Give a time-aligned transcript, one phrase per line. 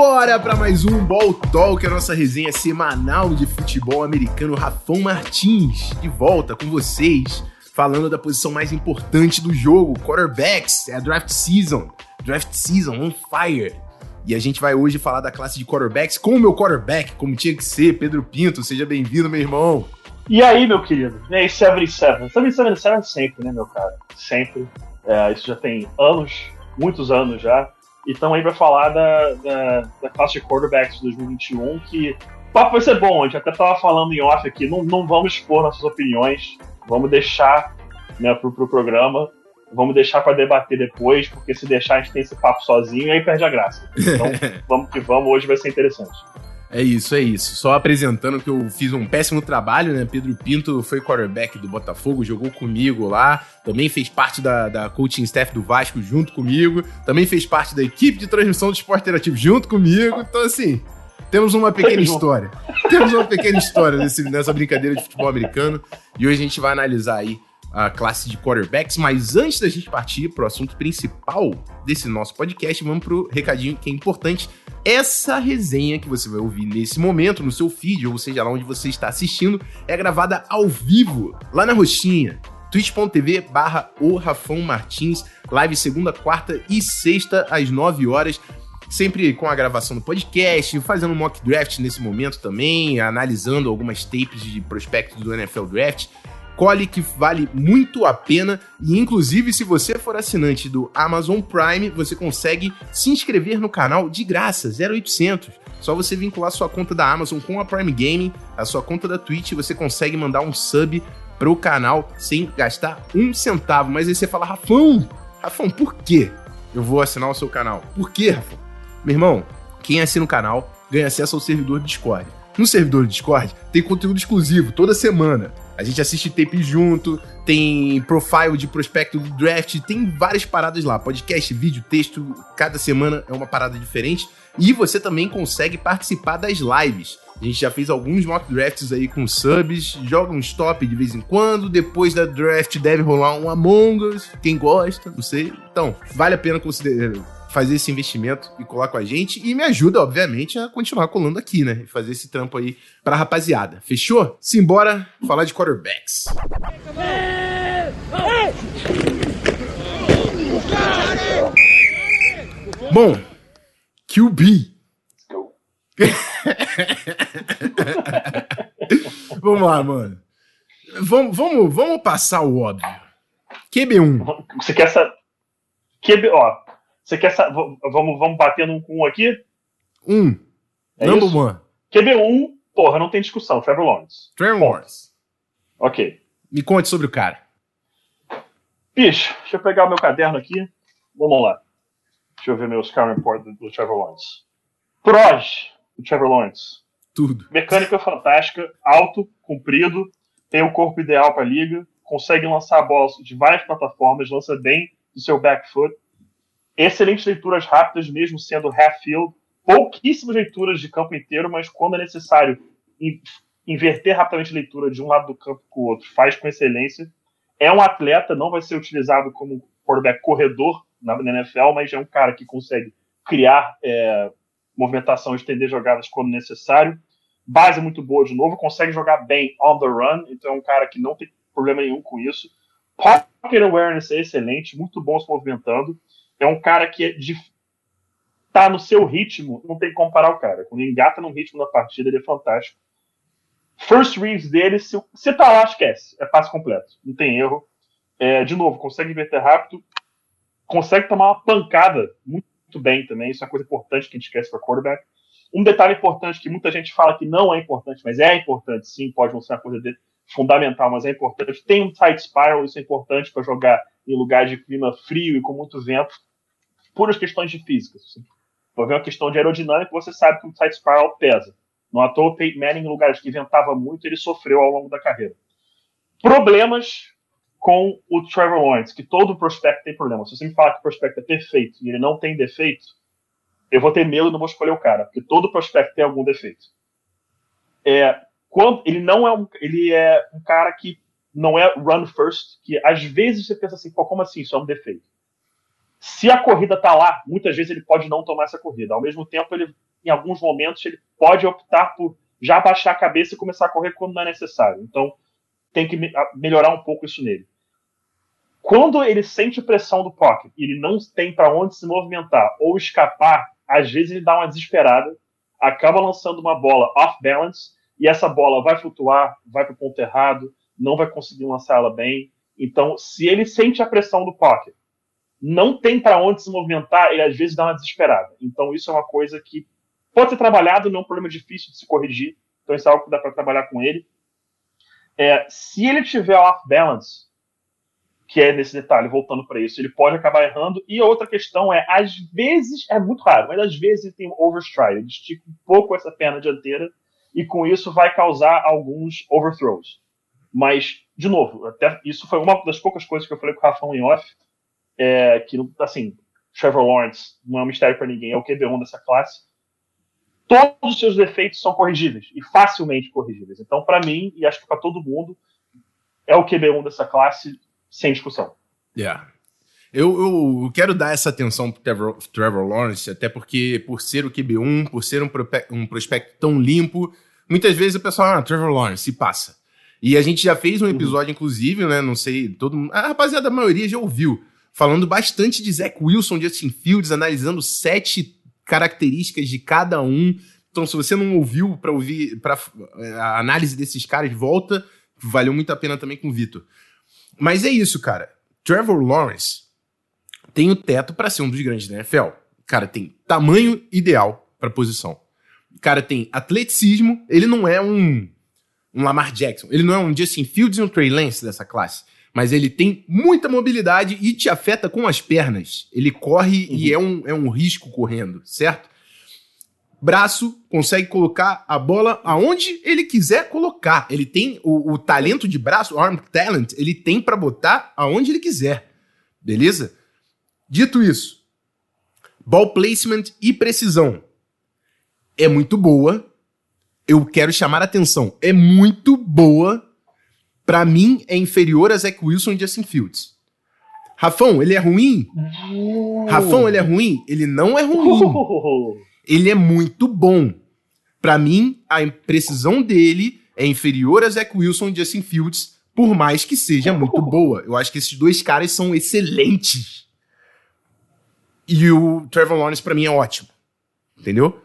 [0.00, 4.54] Bora para mais um Ball Talk, a nossa resenha semanal de futebol americano.
[4.54, 10.88] Rafão Martins de volta com vocês, falando da posição mais importante do jogo, quarterbacks.
[10.88, 11.90] É a draft season,
[12.22, 13.74] draft season on fire.
[14.24, 17.34] E a gente vai hoje falar da classe de quarterbacks com o meu quarterback, como
[17.34, 18.62] tinha que ser, Pedro Pinto.
[18.62, 19.84] Seja bem-vindo, meu irmão.
[20.30, 21.20] E aí, meu querido?
[21.28, 22.32] E aí, 77?
[22.32, 23.96] 77 sempre, né, meu cara?
[24.16, 24.64] Sempre.
[25.04, 26.44] É, isso já tem anos,
[26.78, 27.68] muitos anos já.
[28.08, 32.52] E estamos aí para falar da, da, da, classe de quarterbacks de 2021, que o
[32.54, 33.22] papo vai ser bom.
[33.22, 36.56] A gente até estava falando em off aqui, não, não vamos expor nossas opiniões,
[36.88, 37.76] vamos deixar
[38.18, 39.30] né, pro, pro programa.
[39.70, 43.22] Vamos deixar para debater depois, porque se deixar a gente tem esse papo sozinho, aí
[43.22, 43.86] perde a graça.
[43.98, 44.26] Então,
[44.66, 46.16] vamos que vamos, hoje vai ser interessante.
[46.70, 47.56] É isso, é isso.
[47.56, 50.06] Só apresentando que eu fiz um péssimo trabalho, né?
[50.10, 55.22] Pedro Pinto foi quarterback do Botafogo, jogou comigo lá, também fez parte da, da coaching
[55.22, 59.36] staff do Vasco junto comigo, também fez parte da equipe de transmissão do esporte interativo
[59.36, 60.20] junto comigo.
[60.20, 60.82] Então, assim,
[61.30, 62.50] temos uma pequena história.
[62.90, 65.82] temos uma pequena história nesse, nessa brincadeira de futebol americano.
[66.18, 67.40] E hoje a gente vai analisar aí
[67.72, 71.52] a classe de quarterbacks, mas antes da gente partir para o assunto principal
[71.84, 74.48] desse nosso podcast, vamos para o recadinho que é importante.
[74.88, 78.64] Essa resenha que você vai ouvir nesse momento no seu feed, ou seja lá onde
[78.64, 82.40] você está assistindo, é gravada ao vivo, lá na roxinha,
[82.72, 88.40] twitch.tv barra o Rafão Martins, live segunda, quarta e sexta às 9 horas
[88.88, 94.40] sempre com a gravação do podcast, fazendo mock draft nesse momento também, analisando algumas tapes
[94.40, 96.06] de prospectos do NFL Draft.
[96.58, 101.88] Cole que vale muito a pena e inclusive se você for assinante do Amazon Prime,
[101.88, 105.50] você consegue se inscrever no canal de graça, 0800.
[105.80, 109.16] Só você vincular sua conta da Amazon com a Prime Gaming, a sua conta da
[109.16, 111.00] Twitch, você consegue mandar um sub
[111.38, 113.88] pro canal sem gastar um centavo.
[113.88, 115.08] Mas aí você fala, Rafão,
[115.40, 116.28] Rafão, por quê
[116.74, 117.84] eu vou assinar o seu canal?
[117.94, 118.58] Por quê, Rafão?
[119.04, 119.46] Meu irmão,
[119.80, 122.26] quem assina o canal ganha acesso ao servidor do Discord.
[122.58, 125.52] No servidor do Discord tem conteúdo exclusivo toda semana.
[125.78, 130.98] A gente assiste tape junto, tem profile de prospecto do draft, tem várias paradas lá.
[130.98, 134.28] Podcast, vídeo, texto, cada semana é uma parada diferente.
[134.58, 137.16] E você também consegue participar das lives.
[137.40, 141.14] A gente já fez alguns mock drafts aí com subs, joga um stop de vez
[141.14, 141.68] em quando.
[141.68, 145.52] Depois da draft deve rolar um Among Us, quem gosta, não sei.
[145.70, 149.40] Então, vale a pena considerar fazer esse investimento e colar com a gente.
[149.46, 151.86] E me ajuda, obviamente, a continuar colando aqui, né?
[151.86, 153.80] Fazer esse trampo aí pra rapaziada.
[153.80, 154.36] Fechou?
[154.40, 156.24] Simbora falar de quarterbacks.
[162.92, 163.18] Bom,
[164.06, 164.76] QB.
[169.42, 170.20] vamos lá, mano.
[171.00, 172.88] Vamos, vamos, vamos passar o óbvio.
[173.72, 174.44] QB1.
[174.56, 175.12] Você quer essa.
[176.00, 176.67] QB, ó,
[177.08, 177.54] você quer saber?
[177.90, 179.42] Vamos, vamos bater num com um aqui?
[180.06, 180.38] Um.
[180.98, 181.38] É Number isso?
[181.38, 181.58] one.
[181.90, 183.62] QB1, porra, não tem discussão.
[183.62, 184.30] Trevor Lawrence.
[184.36, 185.10] Trevor Lawrence.
[185.78, 186.20] Ok.
[186.52, 187.40] Me conte sobre o cara.
[188.94, 190.68] Bicho, deixa eu pegar o meu caderno aqui.
[191.16, 191.58] Vamos lá.
[192.36, 194.42] Deixa eu ver meus scouting report do, do Trevor Lawrence.
[195.02, 196.82] Proj do Trevor Lawrence.
[197.14, 197.48] Tudo.
[197.50, 200.10] Mecânica fantástica, alto, comprido,
[200.50, 204.90] tem o corpo ideal para liga, consegue lançar a bola de várias plataformas, lança bem
[205.14, 205.94] do seu back foot
[206.78, 209.34] excelentes leituras rápidas, mesmo sendo half field,
[209.64, 212.56] pouquíssimas leituras de campo inteiro, mas quando é necessário
[213.66, 217.10] inverter rapidamente a leitura de um lado do campo para o outro, faz com excelência.
[217.58, 222.04] É um atleta, não vai ser utilizado como quarterback corredor na, NFL, mas é um
[222.04, 222.94] cara que consegue
[223.26, 224.30] criar é,
[224.76, 226.98] movimentação, estender jogadas quando necessário.
[227.44, 230.86] Base muito boa de novo, consegue jogar bem on the run, então é um cara
[230.86, 232.48] que não tem problema nenhum com isso.
[232.96, 235.98] Pocket awareness é excelente, muito bom se movimentando
[236.40, 237.34] é um cara que é de,
[238.52, 240.64] tá no seu ritmo, não tem que comparar o cara.
[240.64, 242.78] Quando ele engata no ritmo da partida, ele é fantástico.
[243.76, 246.16] First reads dele, se, se tá lá, esquece.
[246.20, 246.94] É passe completo.
[247.04, 247.66] Não tem erro.
[248.18, 249.82] É, de novo, consegue inverter rápido.
[250.66, 252.46] Consegue tomar uma pancada muito
[252.80, 253.30] bem também.
[253.30, 255.04] Isso é uma coisa importante que a gente esquece para quarterback.
[255.54, 259.10] Um detalhe importante que muita gente fala que não é importante, mas é importante sim,
[259.12, 259.80] pode não ser uma coisa
[260.26, 261.64] fundamental, mas é importante.
[261.64, 265.40] Tem um tight spiral, isso é importante para jogar em lugar de clima frio e
[265.40, 266.14] com muito vento
[266.98, 267.96] puras questões de física.
[267.96, 268.24] Assim.
[268.74, 271.54] For ver uma questão de aerodinâmica, você sabe que o tight spiral pesa.
[271.92, 274.88] No à toa, o Peyton Manning, em lugares que ventava muito, ele sofreu ao longo
[274.88, 275.34] da carreira.
[276.20, 277.14] Problemas
[277.56, 280.26] com o Trevor Lawrence, que todo prospecto tem problema.
[280.26, 282.84] Se você me falar que o prospecto é perfeito e ele não tem defeito,
[283.70, 286.24] eu vou ter medo e não vou escolher o cara, porque todo prospecto tem algum
[286.24, 286.66] defeito.
[287.84, 288.20] É,
[288.50, 290.98] quando ele não é um, ele é um cara que
[291.32, 294.66] não é run first, que às vezes você pensa assim, como assim, isso é um
[294.66, 295.07] defeito?
[296.00, 298.94] Se a corrida está lá, muitas vezes ele pode não tomar essa corrida.
[298.94, 299.74] Ao mesmo tempo, ele
[300.04, 303.92] em alguns momentos, ele pode optar por já baixar a cabeça e começar a correr
[303.92, 304.82] quando não é necessário.
[304.82, 305.12] Então,
[305.72, 305.98] tem que
[306.34, 307.46] melhorar um pouco isso nele.
[308.62, 312.76] Quando ele sente pressão do pocket e ele não tem para onde se movimentar ou
[312.76, 315.16] escapar, às vezes ele dá uma desesperada,
[315.60, 319.98] acaba lançando uma bola off balance e essa bola vai flutuar, vai para o ponto
[319.98, 322.30] errado, não vai conseguir lançar ela bem.
[322.58, 324.74] Então, se ele sente a pressão do pocket,
[325.40, 328.34] não tem para onde se movimentar, ele às vezes dá uma desesperada.
[328.40, 329.66] Então, isso é uma coisa que
[330.12, 332.36] pode ser trabalhado, não é um problema difícil de se corrigir.
[332.62, 334.06] Então, isso é algo que dá para trabalhar com ele.
[335.16, 337.28] É, se ele tiver off balance,
[338.28, 340.84] que é nesse detalhe, voltando para isso, ele pode acabar errando.
[340.86, 344.34] E outra questão é, às vezes, é muito raro, mas às vezes ele tem um
[344.38, 346.90] overstride, ele estica um pouco essa perna dianteira
[347.34, 350.00] e com isso vai causar alguns overthrows.
[350.52, 353.70] Mas, de novo, até isso foi uma das poucas coisas que eu falei com o
[353.70, 354.24] Rafão em off,
[354.98, 356.16] é, que, assim,
[356.58, 359.46] Trevor Lawrence não é um mistério para ninguém, é o QB1 dessa classe.
[360.46, 363.60] Todos os seus defeitos são corrigíveis e facilmente corrigíveis.
[363.60, 365.36] Então, para mim, e acho que para todo mundo,
[366.26, 367.58] é o QB1 dessa classe
[367.90, 368.54] sem discussão.
[368.96, 369.28] Yeah.
[369.92, 374.30] Eu, eu, quero dar essa atenção pro Trevor, Trevor, Lawrence, até porque, por ser o
[374.30, 375.30] QB1, por ser um,
[375.70, 377.14] um prospecto tão limpo,
[377.48, 379.56] muitas vezes o pessoal, ah, Trevor Lawrence, se passa.
[380.02, 380.90] E a gente já fez um uhum.
[380.90, 381.32] episódio, uhum.
[381.32, 382.02] inclusive, né?
[382.02, 382.92] Não sei, todo mundo.
[382.92, 384.44] A rapaziada, a maioria já ouviu.
[384.72, 390.38] Falando bastante de Zach Wilson, Justin Fields, analisando sete características de cada um.
[390.70, 392.58] Então, se você não ouviu para ouvir para
[392.98, 394.84] é, a análise desses caras, volta.
[395.20, 396.64] Valeu muito a pena também com o Vitor.
[397.40, 398.28] Mas é isso, cara.
[398.62, 399.62] Trevor Lawrence
[400.54, 402.28] tem o teto para ser um dos grandes da NFL.
[402.66, 405.18] Cara, tem tamanho ideal para posição.
[405.80, 407.24] Cara, tem atleticismo.
[407.28, 408.28] Ele não é um,
[408.92, 409.68] um Lamar Jackson.
[409.70, 412.04] Ele não é um Justin Fields e um Trey Lance dessa classe.
[412.34, 415.88] Mas ele tem muita mobilidade e te afeta com as pernas.
[415.92, 416.76] Ele corre uhum.
[416.76, 418.88] e é um, é um risco correndo, certo?
[420.00, 424.06] braço, consegue colocar a bola aonde ele quiser colocar.
[424.08, 428.30] Ele tem o, o talento de braço, o arm talent, ele tem para botar aonde
[428.30, 428.92] ele quiser.
[429.40, 429.92] Beleza?
[430.68, 431.42] Dito isso,
[432.46, 434.22] ball placement e precisão
[435.38, 436.26] é muito boa.
[437.06, 438.36] Eu quero chamar a atenção.
[438.42, 439.87] É muito boa.
[440.68, 443.30] Para mim, é inferior a Zach Wilson e Justin Fields.
[444.18, 445.26] Rafão, ele é ruim?
[445.72, 446.26] Uh.
[446.26, 447.24] Rafão, ele é ruim?
[447.26, 448.20] Ele não é ruim.
[449.26, 450.52] Ele é muito bom.
[451.22, 456.44] Para mim, a precisão dele é inferior a Zach Wilson e Justin Fields, por mais
[456.44, 457.62] que seja muito boa.
[457.66, 460.06] Eu acho que esses dois caras são excelentes.
[461.66, 463.48] E o Trevor Lawrence para mim é ótimo.
[464.18, 464.60] Entendeu?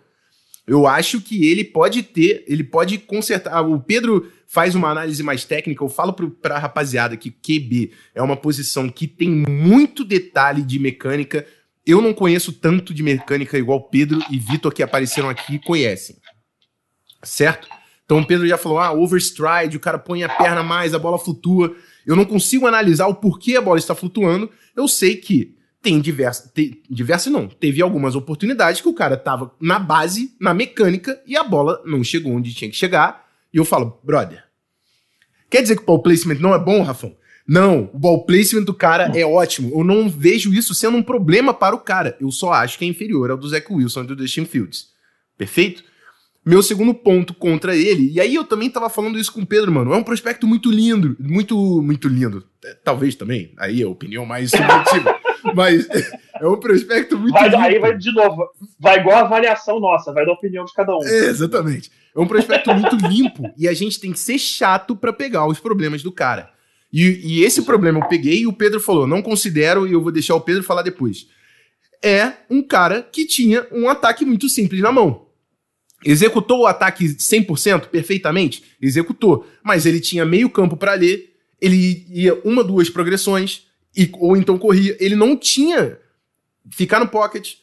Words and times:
Eu 0.65 0.87
acho 0.87 1.19
que 1.19 1.45
ele 1.45 1.63
pode 1.63 2.03
ter, 2.03 2.45
ele 2.47 2.63
pode 2.63 2.97
consertar. 2.97 3.61
O 3.61 3.79
Pedro 3.81 4.31
faz 4.47 4.75
uma 4.75 4.89
análise 4.89 5.21
mais 5.21 5.43
técnica. 5.43 5.83
Eu 5.83 5.89
falo 5.89 6.13
pro, 6.13 6.31
pra 6.31 6.57
rapaziada 6.57 7.17
que 7.17 7.29
QB 7.29 7.91
é 8.15 8.21
uma 8.21 8.37
posição 8.37 8.87
que 8.87 9.07
tem 9.07 9.29
muito 9.29 10.05
detalhe 10.05 10.61
de 10.61 10.79
mecânica, 10.79 11.45
eu 11.85 12.01
não 12.01 12.13
conheço 12.13 12.53
tanto 12.53 12.93
de 12.93 13.03
mecânica 13.03 13.57
igual 13.57 13.89
Pedro 13.89 14.19
e 14.29 14.39
Vitor 14.39 14.73
que 14.73 14.81
apareceram 14.81 15.29
aqui 15.29 15.59
conhecem. 15.59 16.15
Certo? 17.21 17.67
Então 18.05 18.19
o 18.19 18.25
Pedro 18.25 18.47
já 18.47 18.57
falou: 18.57 18.79
ah, 18.79 18.93
overstride, 18.93 19.75
o 19.75 19.81
cara 19.81 19.99
põe 19.99 20.23
a 20.23 20.29
perna 20.29 20.63
mais, 20.63 20.93
a 20.93 20.99
bola 20.99 21.19
flutua. 21.19 21.75
Eu 22.05 22.15
não 22.15 22.25
consigo 22.25 22.67
analisar 22.67 23.07
o 23.07 23.15
porquê 23.15 23.55
a 23.57 23.61
bola 23.61 23.79
está 23.79 23.93
flutuando. 23.93 24.49
Eu 24.75 24.87
sei 24.87 25.17
que 25.17 25.55
tem 25.83 25.99
diversas. 25.99 26.49
Diversas 26.89 27.31
não. 27.31 27.47
Teve 27.47 27.81
algumas 27.81 28.15
oportunidades 28.15 28.79
que 28.79 28.87
o 28.87 28.93
cara 28.93 29.17
tava 29.17 29.53
na 29.59 29.77
base, 29.77 30.33
na 30.39 30.53
mecânica, 30.53 31.21
e 31.27 31.35
a 31.35 31.43
bola 31.43 31.83
não 31.85 32.03
chegou 32.03 32.33
onde 32.33 32.55
tinha 32.55 32.71
que 32.71 32.77
chegar. 32.77 33.27
E 33.53 33.57
eu 33.57 33.65
falo, 33.65 33.99
brother. 34.01 34.43
Quer 35.49 35.61
dizer 35.61 35.75
que 35.75 35.83
o 35.83 35.85
ball 35.85 36.01
placement 36.01 36.39
não 36.39 36.55
é 36.55 36.57
bom, 36.57 36.81
Rafão? 36.81 37.15
Não, 37.45 37.91
o 37.93 37.99
ball 37.99 38.25
placement 38.25 38.63
do 38.63 38.73
cara 38.73 39.11
é 39.13 39.25
ótimo. 39.25 39.71
Eu 39.77 39.83
não 39.83 40.09
vejo 40.09 40.53
isso 40.53 40.73
sendo 40.73 40.95
um 40.95 41.03
problema 41.03 41.53
para 41.53 41.75
o 41.75 41.79
cara. 41.79 42.17
Eu 42.19 42.31
só 42.31 42.53
acho 42.53 42.79
que 42.79 42.85
é 42.85 42.87
inferior 42.87 43.29
ao 43.29 43.37
do 43.37 43.49
Zach 43.49 43.67
Wilson 43.69 44.03
e 44.03 44.07
do 44.07 44.17
Justin 44.17 44.45
Fields. 44.45 44.87
Perfeito? 45.37 45.83
Meu 46.45 46.63
segundo 46.63 46.93
ponto 46.93 47.33
contra 47.33 47.75
ele, 47.75 48.11
e 48.11 48.19
aí 48.19 48.35
eu 48.35 48.43
também 48.43 48.69
tava 48.69 48.89
falando 48.89 49.17
isso 49.17 49.31
com 49.31 49.41
o 49.41 49.45
Pedro, 49.45 49.71
mano. 49.71 49.93
É 49.93 49.97
um 49.97 50.03
prospecto 50.03 50.47
muito 50.47 50.71
lindo, 50.71 51.15
muito, 51.19 51.81
muito 51.81 52.07
lindo. 52.07 52.45
É, 52.63 52.73
talvez 52.73 53.15
também, 53.15 53.53
aí 53.57 53.81
é 53.81 53.85
a 53.85 53.89
opinião 53.89 54.25
mais 54.25 54.51
subjetiva. 54.51 55.19
mas 55.53 55.87
é 56.39 56.47
um 56.47 56.57
prospecto 56.57 57.17
muito 57.17 57.37
lindo. 57.37 57.57
Aí 57.57 57.79
vai 57.79 57.97
de 57.97 58.11
novo, 58.13 58.49
vai 58.79 58.99
igual 58.99 59.17
a 59.17 59.21
avaliação 59.21 59.79
nossa, 59.79 60.13
vai 60.13 60.25
da 60.25 60.31
opinião 60.31 60.65
de 60.65 60.73
cada 60.73 60.95
um. 60.95 61.03
É, 61.03 61.25
exatamente. 61.25 61.91
É 62.15 62.19
um 62.19 62.27
prospecto 62.27 62.73
muito 62.73 62.95
limpo 63.07 63.51
e 63.57 63.67
a 63.67 63.73
gente 63.73 63.99
tem 63.99 64.11
que 64.11 64.19
ser 64.19 64.37
chato 64.37 64.95
para 64.95 65.11
pegar 65.11 65.47
os 65.47 65.59
problemas 65.59 66.03
do 66.03 66.11
cara. 66.11 66.51
E, 66.91 67.21
e 67.23 67.43
esse 67.43 67.63
problema 67.63 67.99
eu 67.99 68.07
peguei 68.07 68.41
e 68.41 68.47
o 68.47 68.53
Pedro 68.53 68.79
falou: 68.79 69.07
não 69.07 69.21
considero, 69.21 69.87
e 69.87 69.93
eu 69.93 70.01
vou 70.01 70.11
deixar 70.11 70.35
o 70.35 70.41
Pedro 70.41 70.63
falar 70.63 70.83
depois. 70.83 71.27
É 72.03 72.33
um 72.49 72.61
cara 72.61 73.01
que 73.01 73.25
tinha 73.25 73.65
um 73.71 73.89
ataque 73.89 74.23
muito 74.25 74.47
simples 74.47 74.81
na 74.81 74.91
mão. 74.91 75.25
Executou 76.05 76.61
o 76.61 76.67
ataque 76.67 77.05
100% 77.05 77.87
perfeitamente? 77.87 78.63
Executou. 78.81 79.47
Mas 79.63 79.85
ele 79.85 80.01
tinha 80.01 80.25
meio 80.25 80.49
campo 80.49 80.75
para 80.75 80.93
ler, 80.93 81.33
ele 81.61 82.05
ia 82.09 82.35
uma, 82.43 82.63
duas 82.63 82.89
progressões, 82.89 83.67
e, 83.95 84.09
ou 84.13 84.35
então 84.35 84.57
corria. 84.57 84.95
Ele 84.99 85.15
não 85.15 85.37
tinha 85.37 85.97
ficar 86.71 86.99
no 86.99 87.07
pocket, 87.07 87.55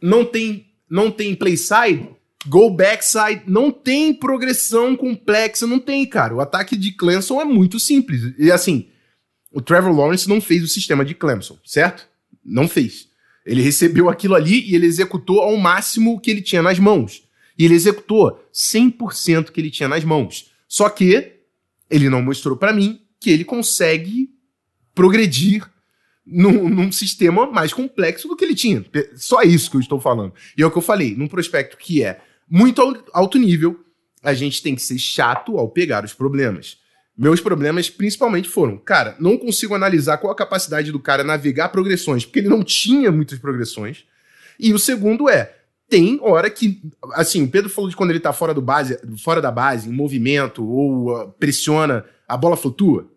não 0.00 0.24
tem, 0.24 0.66
não 0.88 1.10
tem 1.10 1.34
play 1.34 1.56
side, 1.56 2.08
Go 2.46 2.70
backside 2.70 3.42
não 3.46 3.70
tem 3.70 4.12
progressão 4.12 4.96
complexa, 4.96 5.66
não 5.66 5.78
tem, 5.78 6.04
cara. 6.04 6.34
O 6.34 6.40
ataque 6.40 6.76
de 6.76 6.92
Clemson 6.92 7.40
é 7.40 7.44
muito 7.44 7.78
simples. 7.78 8.34
E 8.36 8.50
assim, 8.50 8.88
o 9.52 9.60
Trevor 9.60 9.94
Lawrence 9.94 10.28
não 10.28 10.40
fez 10.40 10.62
o 10.62 10.68
sistema 10.68 11.04
de 11.04 11.14
Clemson, 11.14 11.56
certo? 11.64 12.08
Não 12.44 12.66
fez. 12.66 13.08
Ele 13.46 13.62
recebeu 13.62 14.08
aquilo 14.08 14.34
ali 14.34 14.68
e 14.68 14.74
ele 14.74 14.86
executou 14.86 15.40
ao 15.40 15.56
máximo 15.56 16.14
o 16.14 16.20
que 16.20 16.30
ele 16.30 16.42
tinha 16.42 16.62
nas 16.62 16.78
mãos. 16.78 17.22
E 17.56 17.64
ele 17.64 17.74
executou 17.74 18.44
100% 18.52 19.50
que 19.50 19.60
ele 19.60 19.70
tinha 19.70 19.88
nas 19.88 20.04
mãos. 20.04 20.50
Só 20.66 20.88
que 20.88 21.32
ele 21.88 22.08
não 22.08 22.22
mostrou 22.22 22.56
para 22.56 22.72
mim 22.72 23.02
que 23.20 23.30
ele 23.30 23.44
consegue 23.44 24.30
progredir 24.94 25.68
num, 26.26 26.68
num, 26.68 26.92
sistema 26.92 27.50
mais 27.50 27.72
complexo 27.72 28.28
do 28.28 28.36
que 28.36 28.44
ele 28.44 28.54
tinha. 28.54 28.84
Só 29.16 29.42
isso 29.42 29.70
que 29.70 29.76
eu 29.76 29.80
estou 29.80 30.00
falando. 30.00 30.32
E 30.56 30.62
é 30.62 30.66
o 30.66 30.70
que 30.70 30.78
eu 30.78 30.82
falei, 30.82 31.16
num 31.16 31.28
prospecto 31.28 31.76
que 31.76 32.02
é 32.02 32.20
muito 32.48 32.80
alto 33.12 33.38
nível, 33.38 33.80
a 34.22 34.34
gente 34.34 34.62
tem 34.62 34.74
que 34.74 34.82
ser 34.82 34.98
chato 34.98 35.58
ao 35.58 35.68
pegar 35.68 36.04
os 36.04 36.14
problemas. 36.14 36.78
Meus 37.16 37.40
problemas 37.40 37.90
principalmente 37.90 38.48
foram, 38.48 38.78
cara, 38.78 39.16
não 39.18 39.36
consigo 39.36 39.74
analisar 39.74 40.18
qual 40.18 40.32
a 40.32 40.36
capacidade 40.36 40.90
do 40.90 41.00
cara 41.00 41.24
navegar 41.24 41.68
progressões, 41.68 42.24
porque 42.24 42.38
ele 42.38 42.48
não 42.48 42.62
tinha 42.62 43.10
muitas 43.10 43.38
progressões. 43.38 44.04
E 44.58 44.72
o 44.72 44.78
segundo 44.78 45.28
é, 45.28 45.54
tem 45.92 46.18
hora 46.22 46.48
que. 46.48 46.80
Assim, 47.12 47.42
o 47.42 47.48
Pedro 47.48 47.68
falou 47.68 47.90
de 47.90 47.96
quando 47.96 48.10
ele 48.10 48.20
tá 48.20 48.32
fora, 48.32 48.54
do 48.54 48.62
base, 48.62 48.98
fora 49.22 49.42
da 49.42 49.50
base, 49.50 49.90
em 49.90 49.92
movimento, 49.92 50.66
ou 50.66 51.14
uh, 51.14 51.30
pressiona, 51.32 52.04
a 52.26 52.34
bola 52.34 52.56
flutua. 52.56 53.11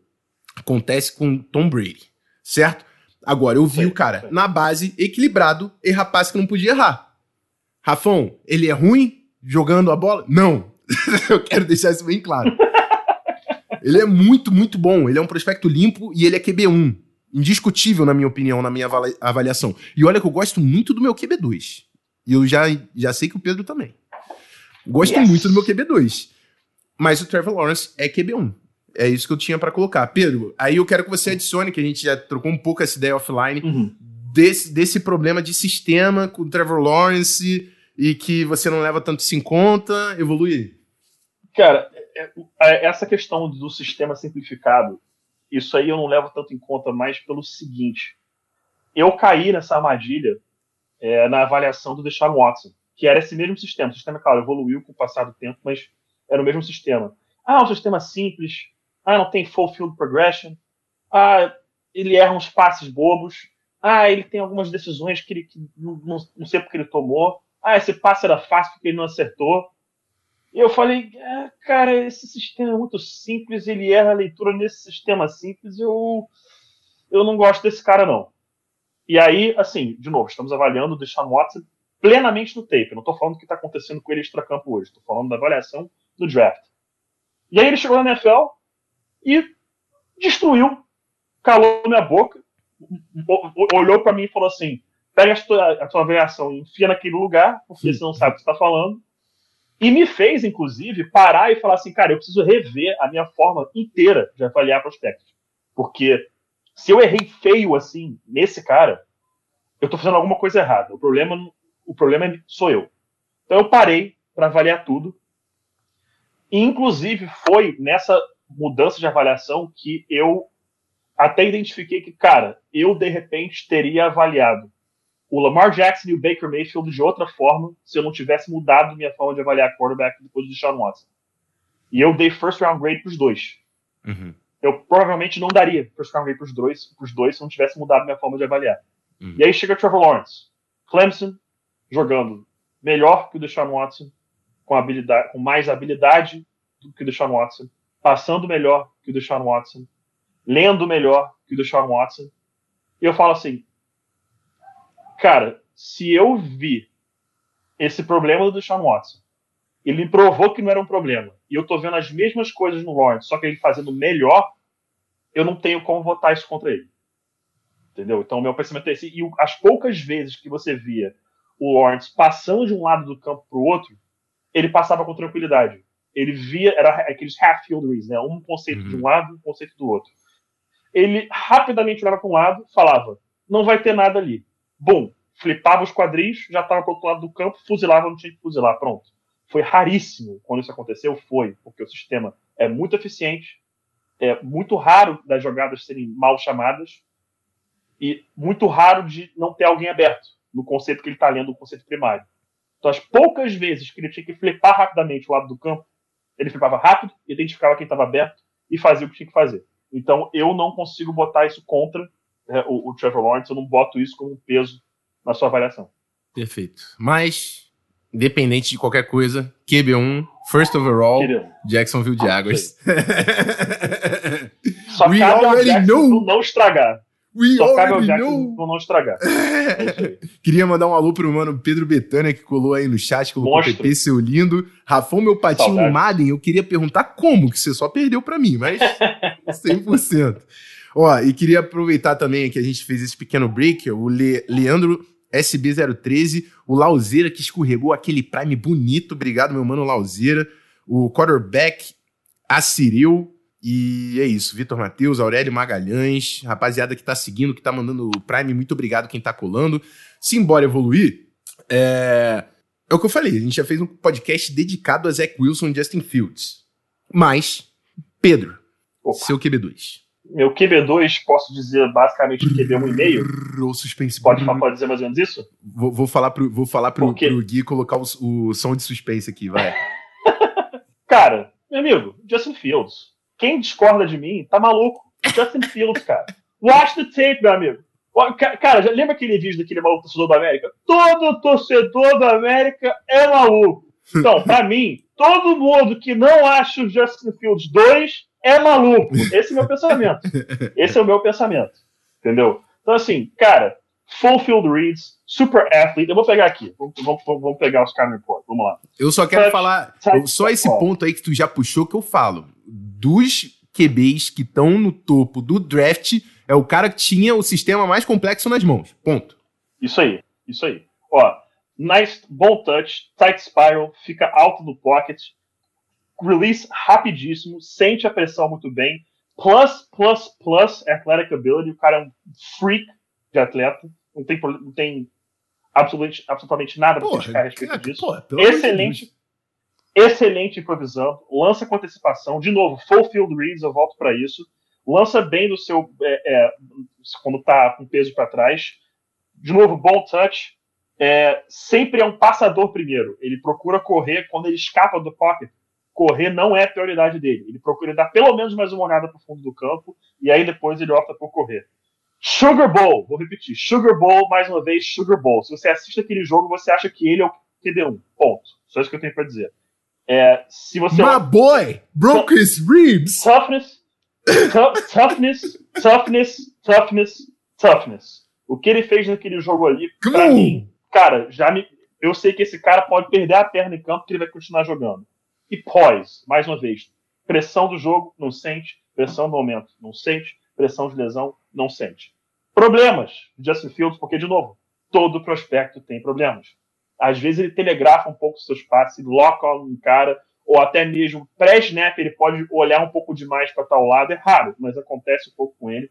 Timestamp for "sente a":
327.61-328.09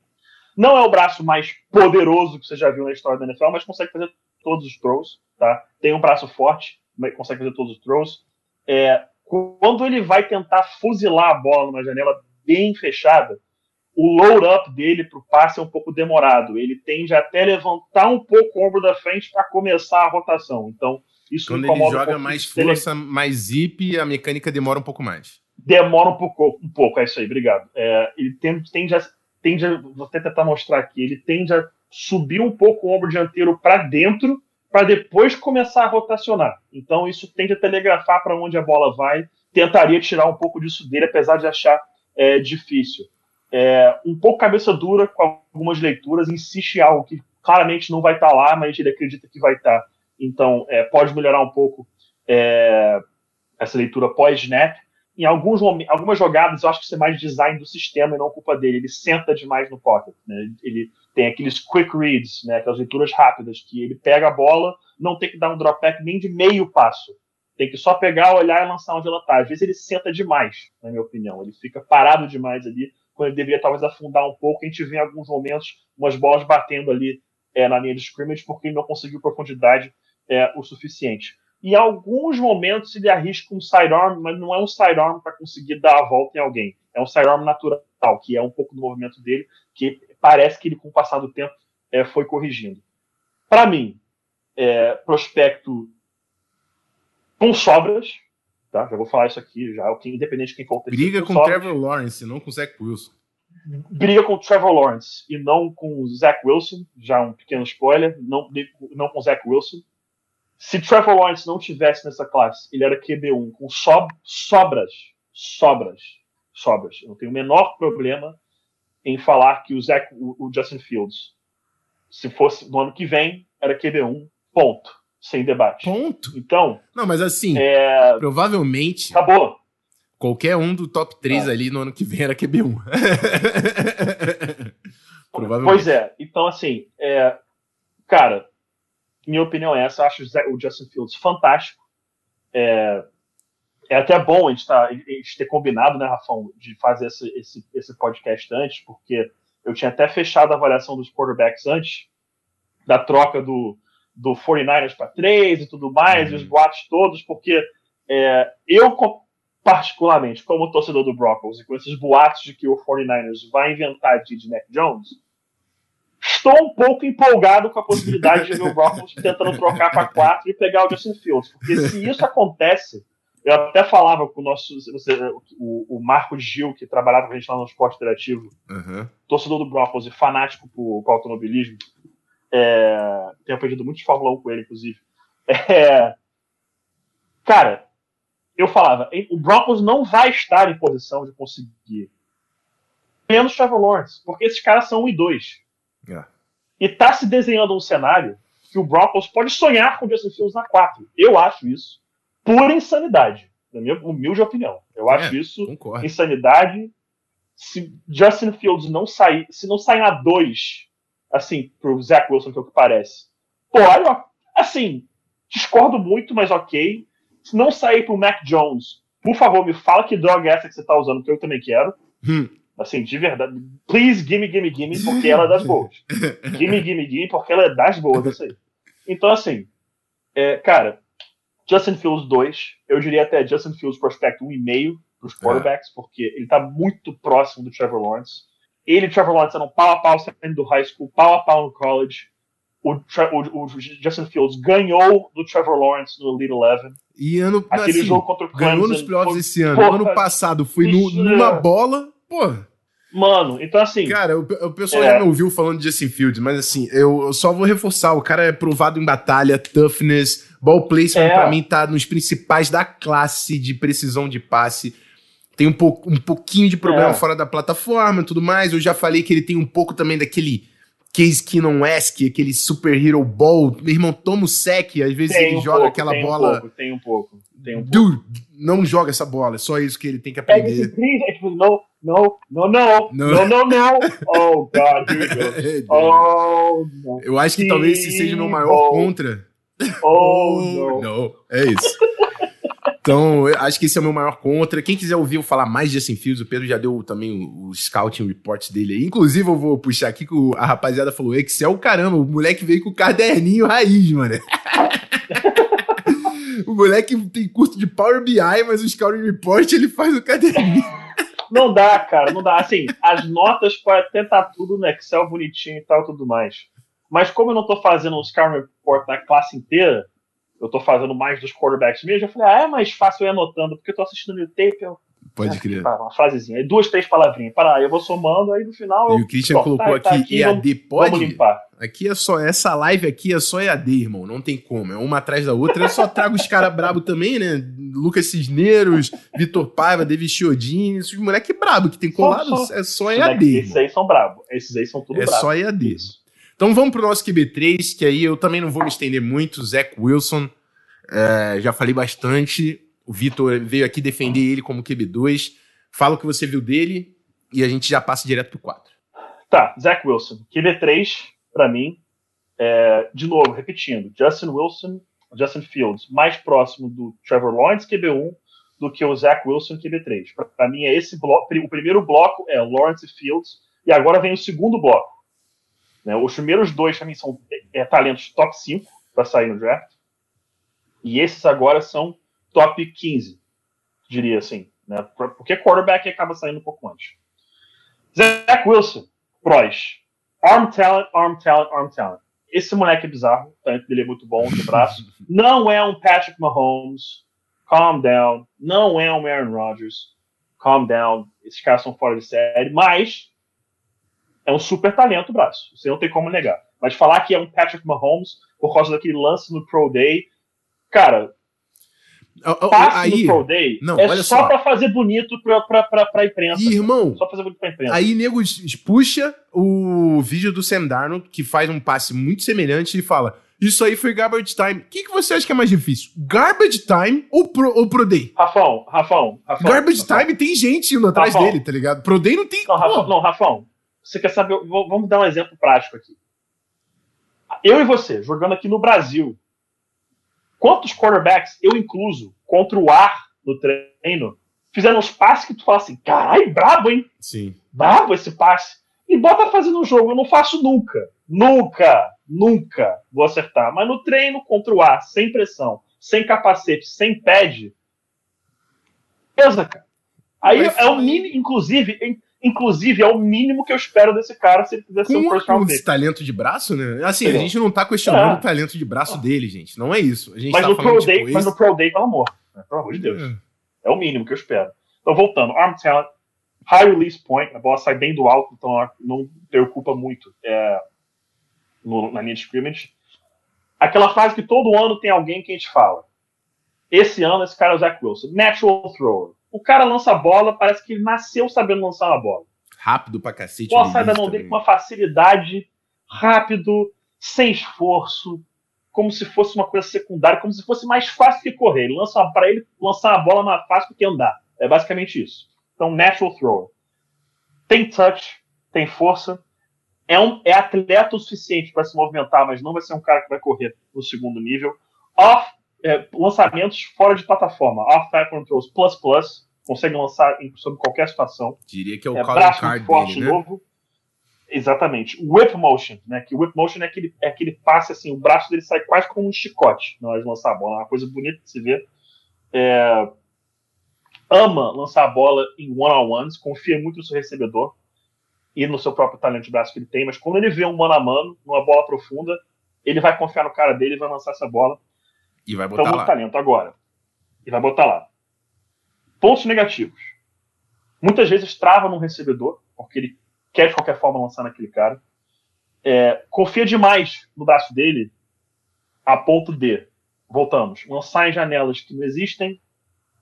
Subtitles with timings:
[0.56, 3.64] Não é o braço mais poderoso que você já viu na história da NFL, mas
[3.64, 4.08] consegue fazer
[4.42, 5.64] todos os throws, tá?
[5.80, 6.78] Tem um braço forte,
[7.16, 8.24] consegue fazer todos os throws.
[8.66, 13.38] É, quando ele vai tentar fuzilar a bola numa janela bem fechada,
[13.96, 16.58] o load-up dele para o passe é um pouco demorado.
[16.58, 20.72] Ele tende até levantar um pouco o ombro da frente para começar a rotação.
[20.74, 25.02] Então, isso Quando ele joga um mais força, mais zip, a mecânica demora um pouco
[25.02, 25.40] mais.
[25.56, 27.68] Demora um pouco, um pouco é isso aí, obrigado.
[27.74, 29.02] É, ele tende, tende, a,
[29.40, 33.08] tende a, vou até tentar mostrar aqui, ele tende a subir um pouco o ombro
[33.08, 36.58] dianteiro para dentro para depois começar a rotacionar.
[36.72, 39.28] Então isso tende a telegrafar para onde a bola vai.
[39.52, 41.80] Tentaria tirar um pouco disso dele, apesar de achar
[42.16, 43.04] é, difícil.
[43.56, 45.22] É, um pouco cabeça dura com
[45.54, 49.28] algumas leituras, insiste em algo que claramente não vai estar tá lá, mas ele acredita
[49.28, 49.78] que vai estar.
[49.78, 49.86] Tá.
[50.18, 51.86] Então é, pode melhorar um pouco
[52.26, 52.98] é,
[53.56, 54.76] essa leitura pós-snap.
[55.16, 58.28] Em alguns, algumas jogadas, eu acho que isso é mais design do sistema e não
[58.28, 58.78] culpa dele.
[58.78, 60.16] Ele senta demais no pocket.
[60.26, 60.48] Né?
[60.60, 65.16] Ele tem aqueles quick reads, né, aquelas leituras rápidas, que ele pega a bola, não
[65.16, 67.12] tem que dar um drop back nem de meio passo.
[67.56, 69.38] Tem que só pegar, olhar e lançar onde ela está.
[69.38, 71.40] Às vezes ele senta demais, na minha opinião.
[71.40, 74.64] Ele fica parado demais ali, quando ele deveria talvez afundar um pouco.
[74.64, 77.20] A gente vê em alguns momentos umas bolas batendo ali
[77.54, 79.94] é, na linha de scrimmage porque ele não conseguiu profundidade
[80.28, 81.36] é, o suficiente.
[81.62, 85.98] Em alguns momentos ele arrisca um sidearm, mas não é um sidearm para conseguir dar
[85.98, 86.76] a volta em alguém.
[86.92, 87.80] É um sidearm natural,
[88.22, 91.32] que é um pouco do movimento dele, que parece que ele, com o passar do
[91.32, 91.54] tempo,
[91.90, 92.82] é, foi corrigindo.
[93.48, 93.98] Para mim,
[94.56, 95.88] é, prospecto
[97.38, 98.12] com sobras,
[98.74, 98.88] tá?
[98.88, 100.82] Já vou falar isso aqui, já, independente de quem for.
[100.84, 103.12] Briga com, o Trevor Lawrence, não com o Zach Wilson.
[103.88, 108.18] Briga com o Trevor Lawrence e não com o Zach Wilson, já um pequeno spoiler,
[108.20, 108.50] não,
[108.96, 109.76] não com o Zach Wilson.
[110.58, 114.90] Se Trevor Lawrence não tivesse nessa classe, ele era QB1 com so, sobras,
[115.32, 116.02] sobras,
[116.52, 117.00] sobras.
[117.02, 118.36] Eu não tenho o menor problema
[119.04, 121.34] em falar que o, Zach, o, o Justin Fields,
[122.10, 125.03] se fosse no ano que vem, era QB1, ponto.
[125.24, 125.86] Sem debate.
[125.86, 126.36] Ponto.
[126.36, 126.78] Então.
[126.94, 128.18] Não, mas assim, é...
[128.18, 129.10] provavelmente.
[129.16, 129.56] Acabou.
[130.18, 131.50] Qualquer um do top 3 é.
[131.50, 132.76] ali no ano que vem era QB1.
[135.32, 135.72] provavelmente.
[135.72, 136.14] Pois é.
[136.18, 137.38] Então, assim, é...
[138.06, 138.46] cara,
[139.26, 140.02] minha opinião é essa.
[140.02, 141.82] Eu acho o Justin Fields fantástico.
[142.52, 143.02] É,
[143.88, 147.26] é até bom a gente, tá, a gente ter combinado, né, Rafão, de fazer esse,
[147.30, 149.32] esse, esse podcast antes, porque
[149.64, 152.08] eu tinha até fechado a avaliação dos quarterbacks antes
[152.86, 153.78] da troca do,
[154.14, 156.34] do 49ers para 3 e tudo mais, uhum.
[156.34, 157.60] e os boatos todos, porque
[158.08, 158.96] é, eu,
[159.62, 164.22] particularmente, como torcedor do Broncos, e com esses boatos de que o 49ers vai inventar
[164.22, 165.08] de Mac Jones,
[166.20, 170.50] estou um pouco empolgado com a possibilidade de ver o Broncos tentando trocar para 4
[170.50, 173.04] e pegar o Justin Fields, porque se isso acontece
[173.44, 174.74] eu até falava com o nosso.
[175.58, 179.06] O, o Marco Gil, que trabalhava com a gente lá no esporte interativo, uhum.
[179.28, 181.76] torcedor do Broncos e fanático por, por automobilismo.
[182.56, 184.98] É, tenho aprendido muito de Fórmula 1 com ele, inclusive.
[185.68, 186.14] É,
[187.44, 187.86] cara,
[188.56, 192.10] eu falava, o Broncos não vai estar em posição de conseguir
[193.28, 195.60] menos Trevor Lawrence, porque esses caras são 1 e 2.
[196.08, 196.24] É.
[196.78, 198.38] E tá se desenhando um cenário
[198.70, 201.08] que o Broncos pode sonhar com o Justin Fields na 4.
[201.16, 202.00] Eu acho isso
[202.44, 204.80] pura insanidade, na minha humilde opinião.
[204.94, 206.06] Eu acho é, isso concordo.
[206.06, 206.90] insanidade.
[207.56, 210.88] Se Justin Fields não sair, se não sair a 2,
[211.34, 213.26] assim, pro Zach Wilson, que é o que parece,
[213.70, 214.24] pô, olha,
[214.56, 215.04] assim,
[215.50, 217.06] discordo muito, mas ok.
[217.42, 220.74] Se não sair pro Mac Jones, por favor, me fala que droga é essa que
[220.74, 221.92] você tá usando, que eu também quero.
[222.26, 222.48] Hum.
[222.78, 223.60] Assim, de verdade.
[223.86, 225.90] Please, gimme, gimme, gimme, porque ela é das boas.
[226.58, 228.56] gimme, gimme, gimme, porque ela é das boas, isso aí.
[229.06, 229.66] Então, assim,
[230.34, 231.00] é, cara,
[231.68, 235.92] Justin Fields 2, eu diria até Justin Fields Prospect 1,5 para os quarterbacks, é.
[235.94, 238.42] porque ele está muito próximo do Trevor Lawrence.
[238.86, 241.66] Ele e Trevor Lawrence eram pau a pau saindo do high school, pau a pau
[241.66, 242.28] no college.
[242.82, 246.92] O, o, o, Justin Fields ganhou do Trevor Lawrence no Elite Eleven.
[247.16, 248.74] E ano Aquele assim, jogo contra o Clemson.
[248.74, 249.76] Ganhou nos playoffs esse ano.
[249.76, 252.08] Porra, ano passado foi no, numa bola.
[252.28, 252.68] Porra.
[253.14, 254.08] Mano, então assim.
[254.08, 255.12] Cara, o, o pessoal é...
[255.12, 258.20] já me ouviu falando de Justin Fields, mas assim, eu, eu, só vou reforçar: o
[258.20, 261.32] cara é provado em batalha, toughness, ball placement, é.
[261.32, 264.94] pra mim tá nos principais da classe de precisão de passe.
[265.56, 267.14] Tem um, pouco, um pouquinho de problema é.
[267.14, 268.72] fora da plataforma e tudo mais.
[268.72, 270.64] Eu já falei que ele tem um pouco também daquele
[271.14, 273.76] Case Keenum-esque, aquele super hero ball.
[273.80, 276.48] Meu irmão toma o sec, às vezes tem ele um joga pouco, aquela tem bola.
[276.48, 277.90] Um pouco, tem um pouco, tem um pouco.
[277.92, 280.92] Dude, não joga essa bola, é só isso que ele tem que aprender.
[280.92, 283.98] É, tipo, não, não, não, não, não, não, não.
[284.26, 287.20] Oh, God, here Oh, não.
[287.22, 289.46] Eu acho que talvez esse seja o meu maior contra.
[290.02, 291.00] Oh, não.
[291.02, 291.98] Não, é isso.
[293.04, 294.80] Então, acho que esse é o meu maior contra.
[294.80, 297.66] Quem quiser ouvir eu falar mais de Justin Fields, o Pedro já deu também o,
[297.68, 299.04] o scouting report dele aí.
[299.04, 302.88] Inclusive, eu vou puxar aqui que a rapaziada falou: Excel, caramba, o moleque veio com
[302.88, 304.36] o caderninho raiz, mano.
[306.66, 310.82] o moleque tem curso de Power BI, mas o scouting report ele faz o caderninho.
[311.50, 312.56] Não dá, cara, não dá.
[312.56, 316.56] Assim, as notas podem até estar tudo no Excel bonitinho e tal, tudo mais.
[317.10, 320.06] Mas como eu não estou fazendo um scouting report na classe inteira,
[320.60, 323.30] eu tô fazendo mais dos quarterbacks mesmo, eu falei, ah, é mais fácil eu ir
[323.30, 324.98] anotando, porque eu tô assistindo no tape, eu...
[325.34, 325.82] Pode crer.
[325.82, 327.52] Tá, uma frasezinha, aí duas, três palavrinhas.
[327.54, 329.10] Para aí, eu vou somando, aí no final.
[329.10, 331.10] Eu, e o Christian colocou tá, aqui, tá aqui, EAD vamos, pode?
[331.10, 331.60] Vamos limpar.
[331.78, 334.26] Aqui é só, essa live aqui é só EAD, irmão.
[334.26, 334.92] Não tem como.
[334.92, 335.82] É uma atrás da outra.
[335.82, 337.62] Eu só trago os caras brabo também, né?
[337.92, 342.50] Lucas Cisneiros, Vitor Paiva, David Chiodini, esses moleque brabo que tem colado.
[342.50, 342.74] Só, só.
[342.74, 343.56] É só EAD.
[343.56, 344.44] Esses aí são brabo.
[344.50, 345.94] Esses aí são tudo É só EAD.
[345.94, 346.23] Isso.
[346.54, 349.64] Então vamos pro nosso QB3, que aí eu também não vou me estender muito.
[349.64, 350.48] Zach Wilson.
[351.10, 352.80] É, já falei bastante.
[353.04, 355.52] O Vitor veio aqui defender ele como QB2.
[355.90, 357.16] Fala o que você viu dele
[357.52, 358.92] e a gente já passa direto pro 4.
[359.50, 360.40] Tá, Zach Wilson.
[360.54, 361.08] QB3,
[361.52, 361.98] para mim,
[362.58, 365.00] é, de novo, repetindo, Justin Wilson,
[365.36, 368.34] Justin Fields, mais próximo do Trevor Lawrence QB1
[368.80, 370.26] do que o Zach Wilson QB3.
[370.56, 371.46] Para mim, é esse bloco.
[371.52, 375.13] O primeiro bloco é Lawrence Fields, e agora vem o segundo bloco.
[376.04, 376.14] Né?
[376.14, 377.40] Os primeiros dois, para mim, são
[377.72, 379.92] é, talentos top 5 para sair no draft.
[381.02, 382.16] E esses agora são
[382.52, 383.40] top 15,
[384.08, 384.70] diria assim.
[384.86, 385.02] Né?
[385.16, 387.14] Porque quarterback acaba saindo um pouco antes.
[388.16, 389.04] Zach Wilson,
[389.42, 390.00] pros.
[390.42, 392.20] Arm talent, arm talent, arm talent.
[392.52, 395.02] Esse moleque é bizarro, o talento dele é muito bom de braço.
[395.28, 397.24] Não é um Patrick Mahomes.
[397.66, 398.46] Calm down.
[398.60, 400.14] Não é um Aaron Rodgers.
[400.60, 401.26] Calm down.
[401.42, 402.70] Esses caras são fora de série.
[402.70, 403.32] Mas
[404.46, 405.70] é um super talento o braço.
[405.76, 406.58] Você não tem como negar.
[406.80, 410.24] Mas falar que é um Patrick Mahomes por causa daquele lance no Pro Day
[410.94, 411.32] Cara,
[412.70, 414.46] passe aí, no Pro Day não, é só, só.
[414.46, 416.62] para fazer bonito pra, pra, pra, pra imprensa.
[416.62, 417.92] E, irmão, só fazer bonito pra imprensa.
[417.92, 418.40] Aí nego
[418.86, 423.84] puxa o vídeo do Sam Darnold, que faz um passe muito semelhante, e fala: Isso
[423.84, 424.82] aí foi garbage time.
[424.82, 426.12] O que, que você acha que é mais difícil?
[426.16, 428.32] Garbage time ou Pro, ou pro Day?
[428.38, 429.68] Rafão, Rafão, Rafão.
[429.68, 430.18] Garbage Rafão.
[430.18, 431.50] time tem gente indo atrás Rafão.
[431.50, 432.04] dele, tá ligado?
[432.04, 432.64] Pro Day não tem.
[432.68, 433.66] Não, Rafão, não, Rafão.
[434.04, 434.56] Você quer saber?
[434.66, 436.16] Vamos dar um exemplo prático aqui.
[437.64, 439.38] Eu e você, jogando aqui no Brasil,
[440.64, 444.38] Quantos quarterbacks, eu incluso, contra o ar no treino,
[444.72, 447.04] fizeram uns passes que tu fala assim, caralho, brabo, hein?
[447.20, 447.54] Sim.
[447.70, 448.78] Brabo esse passe.
[449.06, 451.10] E bota fazendo um jogo, eu não faço nunca.
[451.28, 453.74] Nunca, nunca vou acertar.
[453.74, 457.70] Mas no treino contra o ar, sem pressão, sem capacete, sem pad,
[459.36, 459.84] beleza, cara.
[460.40, 461.98] Aí Mas, é o mínimo, inclusive,
[462.44, 465.48] inclusive, é o mínimo que eu espero desse cara se ele quiser ser um first
[465.48, 465.82] round pick.
[465.82, 467.02] talento de braço, né?
[467.02, 468.34] Assim, a gente não tá questionando é.
[468.34, 469.78] o talento de braço dele, gente.
[469.78, 470.34] Não é isso.
[470.34, 471.50] A gente mas, tá no falando, Pro Day, tipo, mas esse...
[471.50, 472.26] no Pro Day, pelo amor.
[472.54, 472.62] Né?
[472.68, 473.22] Pelo amor de Deus.
[473.22, 473.34] É.
[473.84, 474.70] é o mínimo que eu espero.
[475.00, 475.52] Então, voltando.
[475.54, 476.06] Arm talent,
[476.66, 477.54] high release point.
[477.56, 480.34] A bola sai bem do alto, então não preocupa muito.
[480.44, 480.78] É...
[481.82, 482.92] no, na linha de scrimmage.
[483.80, 486.04] Aquela frase que todo ano tem alguém que a gente fala.
[486.90, 488.28] Esse ano, esse cara é o Zach Wilson.
[488.32, 489.32] Natural thrower.
[489.54, 492.44] O cara lança a bola, parece que ele nasceu sabendo lançar uma bola.
[492.76, 493.70] Rápido pra cacete.
[493.70, 495.70] Bola sai da mão dele com uma facilidade,
[496.10, 498.42] rápido, sem esforço,
[498.90, 501.84] como se fosse uma coisa secundária, como se fosse mais fácil que correr.
[501.84, 504.36] Ele lança para ele lançar a bola mais fácil do que andar.
[504.58, 505.46] É basicamente isso.
[505.76, 506.68] Então, natural thrower.
[507.68, 509.40] Tem touch, tem força,
[510.08, 513.22] é, um, é atleta o suficiente para se movimentar, mas não vai ser um cara
[513.22, 514.74] que vai correr no segundo nível.
[515.16, 515.48] Off,
[515.84, 521.08] é, lançamentos fora de plataforma, off platform throws plus plus, consegue lançar em, sobre qualquer
[521.08, 521.58] situação.
[521.66, 523.32] Diria que é o é, braço card forte dele, né?
[523.32, 523.62] novo.
[524.48, 525.18] Exatamente.
[525.22, 526.20] Whip motion, né?
[526.20, 529.28] Que whip motion é aquele, é aquele passe assim, o braço dele sai quase como
[529.28, 530.76] um chicote na hora de lançar a bola.
[530.76, 531.84] É uma coisa bonita de se ver.
[532.52, 533.08] É,
[534.30, 537.74] ama lançar a bola em one-on-ones, confia muito no seu recebedor
[538.56, 540.76] e no seu próprio talento de braço que ele tem, mas quando ele vê um
[540.76, 542.32] mano a mano, numa bola profunda,
[542.84, 544.78] ele vai confiar no cara dele e vai lançar essa bola.
[545.46, 546.04] E vai botar então, lá.
[546.04, 546.74] talento agora.
[547.46, 548.08] E vai botar lá.
[549.20, 550.00] Pontos negativos.
[551.00, 553.18] Muitas vezes trava no recebedor, porque ele
[553.52, 555.00] quer de qualquer forma lançar naquele cara.
[555.82, 558.10] É, confia demais no braço dele,
[559.04, 559.86] a ponto de,
[560.28, 562.60] voltamos, lançar em janelas que não existem,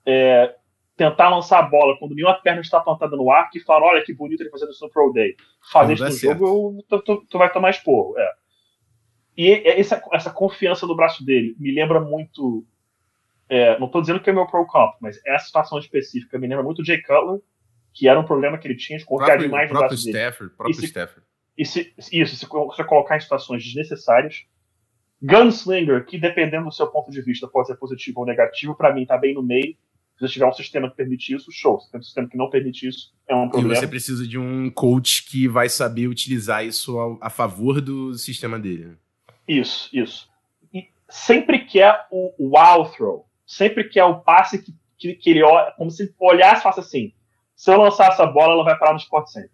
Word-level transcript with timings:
é, 0.07 0.55
tentar 0.97 1.29
lançar 1.29 1.59
a 1.59 1.63
bola 1.63 1.99
quando 1.99 2.15
nenhuma 2.15 2.35
perna 2.35 2.61
está 2.61 2.81
plantada 2.81 3.17
no 3.17 3.31
ar, 3.31 3.51
que 3.51 3.61
fala, 3.61 3.87
olha 3.87 4.05
que 4.05 4.15
bonito 4.15 4.43
ele 4.43 4.51
fazendo 4.51 4.71
isso 4.71 4.85
no 4.85 4.91
Pro 4.91 5.13
Day. 5.13 5.35
Fazer 5.73 5.95
isso 5.95 6.05
no 6.05 6.11
certo. 6.13 6.39
jogo, 6.39 6.85
tu, 6.89 7.03
tu, 7.03 7.27
tu, 7.29 7.39
vai 7.39 7.53
tomar 7.53 7.71
esporro. 7.71 8.17
É. 8.19 8.33
E 9.37 9.51
essa, 9.67 10.03
essa 10.13 10.31
confiança 10.31 10.87
no 10.87 10.97
braço 10.97 11.25
dele 11.25 11.57
me 11.59 11.73
lembra 11.73 12.01
muito. 12.01 12.67
É, 13.49 13.79
não 13.79 13.87
estou 13.87 14.01
dizendo 14.01 14.21
que 14.21 14.31
é 14.31 14.33
meu 14.33 14.47
Pro 14.47 14.67
Comp, 14.67 14.95
mas 15.01 15.21
essa 15.27 15.47
situação 15.47 15.79
específica 15.79 16.39
me 16.39 16.47
lembra 16.47 16.65
muito 16.65 16.81
o 16.81 16.85
Jay 16.85 17.01
Cutler, 17.03 17.41
que 17.93 18.09
era 18.09 18.19
um 18.19 18.25
problema 18.25 18.57
que 18.57 18.67
ele 18.67 18.77
tinha 18.77 18.99
de 18.99 19.05
confiar 19.05 19.27
próprio, 19.27 19.49
demais 19.49 19.71
no 19.71 19.79
braço 19.79 19.95
Stafford, 19.95 20.39
dele. 20.39 20.57
Próprio 20.57 20.71
e 20.71 20.75
se, 20.75 20.87
Stafford. 20.87 21.27
E 21.59 21.67
se, 21.67 21.95
isso, 22.13 22.37
se 22.37 22.47
você 22.47 22.85
colocar 22.85 23.17
em 23.17 23.21
situações 23.21 23.65
desnecessárias. 23.65 24.47
Gunslinger, 25.25 26.05
que 26.05 26.19
dependendo 26.19 26.65
do 26.65 26.73
seu 26.73 26.89
ponto 26.89 27.09
de 27.09 27.23
vista 27.23 27.47
pode 27.47 27.69
ser 27.69 27.77
positivo 27.77 28.21
ou 28.21 28.27
negativo, 28.27 28.75
para 28.75 28.93
mim 28.93 29.03
está 29.03 29.17
bem 29.17 29.35
no 29.35 29.43
meio 29.43 29.77
se 30.17 30.29
você 30.29 30.33
tiver 30.35 30.47
um 30.47 30.53
sistema 30.53 30.91
que 30.91 30.97
permite 30.97 31.35
isso, 31.35 31.51
show. 31.51 31.81
Se 31.81 31.91
tem 31.91 31.99
um 31.99 32.03
sistema 32.03 32.29
que 32.29 32.37
não 32.37 32.49
permite 32.49 32.87
isso, 32.87 33.13
é 33.29 33.35
um 33.35 33.49
problema. 33.49 33.75
E 33.75 33.77
você 33.77 33.89
precisa 33.89 34.27
de 34.27 34.39
um 34.39 34.71
coach 34.71 35.25
que 35.27 35.49
vai 35.49 35.69
saber 35.69 36.07
utilizar 36.07 36.65
isso 36.65 36.99
a, 36.99 37.27
a 37.27 37.31
favor 37.31 37.81
do 37.81 38.15
sistema 38.15 38.59
dele. 38.59 38.97
Isso, 39.59 39.89
isso. 39.93 40.31
E 40.73 40.89
sempre 41.09 41.65
que 41.65 41.81
é 41.81 41.95
o 42.11 42.33
wow 42.39 42.91
throw, 42.91 43.27
sempre 43.47 43.89
que 43.89 43.99
é 43.99 44.05
o 44.05 44.21
passe 44.21 44.63
que, 44.63 44.73
que, 44.99 45.15
que 45.15 45.31
ele 45.31 45.43
olha, 45.43 45.73
como 45.73 45.91
se 45.91 46.15
olhasse 46.19 46.61
e 46.61 46.65
faça 46.65 46.81
assim: 46.81 47.13
se 47.55 47.71
eu 47.71 47.79
lançar 47.79 48.09
essa 48.09 48.27
bola, 48.27 48.55
ela 48.55 48.65
vai 48.65 48.79
parar 48.79 48.93
no 48.93 48.99
Sport 48.99 49.29
Center. 49.29 49.51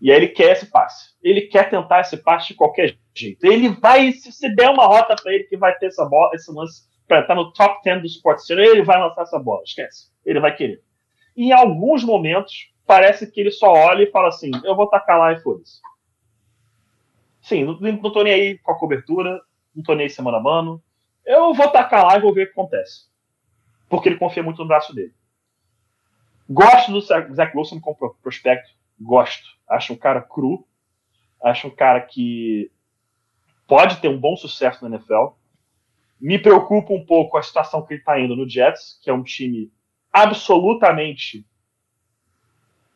E 0.00 0.10
aí 0.10 0.16
ele 0.16 0.28
quer 0.28 0.52
esse 0.52 0.66
passe. 0.66 1.14
Ele 1.22 1.42
quer 1.42 1.70
tentar 1.70 2.00
esse 2.00 2.16
passe 2.18 2.48
de 2.48 2.54
qualquer 2.54 2.96
jeito. 3.14 3.44
Ele 3.44 3.70
vai, 3.70 4.12
se 4.12 4.54
der 4.54 4.68
uma 4.68 4.86
rota 4.86 5.16
para 5.16 5.32
ele 5.32 5.44
que 5.44 5.56
vai 5.56 5.74
ter 5.78 5.86
essa 5.86 6.04
bola, 6.04 6.30
esse 6.34 6.52
lance 6.52 6.82
para 7.08 7.20
estar 7.20 7.34
tá 7.34 7.40
no 7.40 7.52
top 7.52 7.80
10 7.82 8.02
do 8.02 8.06
Sports 8.06 8.46
Center, 8.46 8.64
ele 8.64 8.82
vai 8.82 8.98
lançar 9.00 9.22
essa 9.22 9.38
bola, 9.38 9.62
esquece. 9.64 10.10
Ele 10.24 10.40
vai 10.40 10.54
querer. 10.54 10.82
Em 11.36 11.52
alguns 11.52 12.04
momentos, 12.04 12.70
parece 12.86 13.30
que 13.30 13.40
ele 13.40 13.50
só 13.50 13.72
olha 13.72 14.02
e 14.02 14.10
fala 14.10 14.28
assim: 14.28 14.50
eu 14.64 14.76
vou 14.76 14.88
tacar 14.88 15.18
lá 15.18 15.32
e 15.32 15.40
foda-se. 15.40 15.80
Sim, 17.46 17.62
não, 17.62 17.78
não 17.78 18.12
tô 18.12 18.24
nem 18.24 18.32
aí 18.32 18.58
com 18.58 18.72
a 18.72 18.78
cobertura, 18.78 19.40
não 19.72 19.80
tô 19.80 19.94
nem 19.94 20.02
aí 20.02 20.10
semana 20.10 20.38
a 20.38 20.42
mano. 20.42 20.82
Eu 21.24 21.54
vou 21.54 21.70
tacar 21.70 22.04
lá 22.04 22.16
e 22.16 22.20
vou 22.20 22.34
ver 22.34 22.42
o 22.42 22.46
que 22.46 22.52
acontece. 22.52 23.06
Porque 23.88 24.08
ele 24.08 24.18
confia 24.18 24.42
muito 24.42 24.58
no 24.58 24.66
braço 24.66 24.92
dele. 24.92 25.14
Gosto 26.50 26.90
do 26.90 27.00
Zach 27.00 27.56
Wilson 27.56 27.78
como 27.78 28.16
prospecto. 28.20 28.74
Gosto. 29.00 29.46
Acho 29.68 29.92
um 29.92 29.96
cara 29.96 30.20
cru. 30.20 30.66
Acho 31.40 31.68
um 31.68 31.70
cara 31.70 32.00
que 32.00 32.68
pode 33.68 34.00
ter 34.00 34.08
um 34.08 34.18
bom 34.18 34.36
sucesso 34.36 34.82
na 34.82 34.96
NFL. 34.96 35.36
Me 36.20 36.40
preocupa 36.40 36.92
um 36.92 37.06
pouco 37.06 37.38
a 37.38 37.42
situação 37.44 37.86
que 37.86 37.94
ele 37.94 38.00
está 38.00 38.18
indo 38.18 38.34
no 38.34 38.48
Jets, 38.48 38.98
que 39.00 39.08
é 39.08 39.12
um 39.12 39.22
time 39.22 39.70
absolutamente 40.12 41.46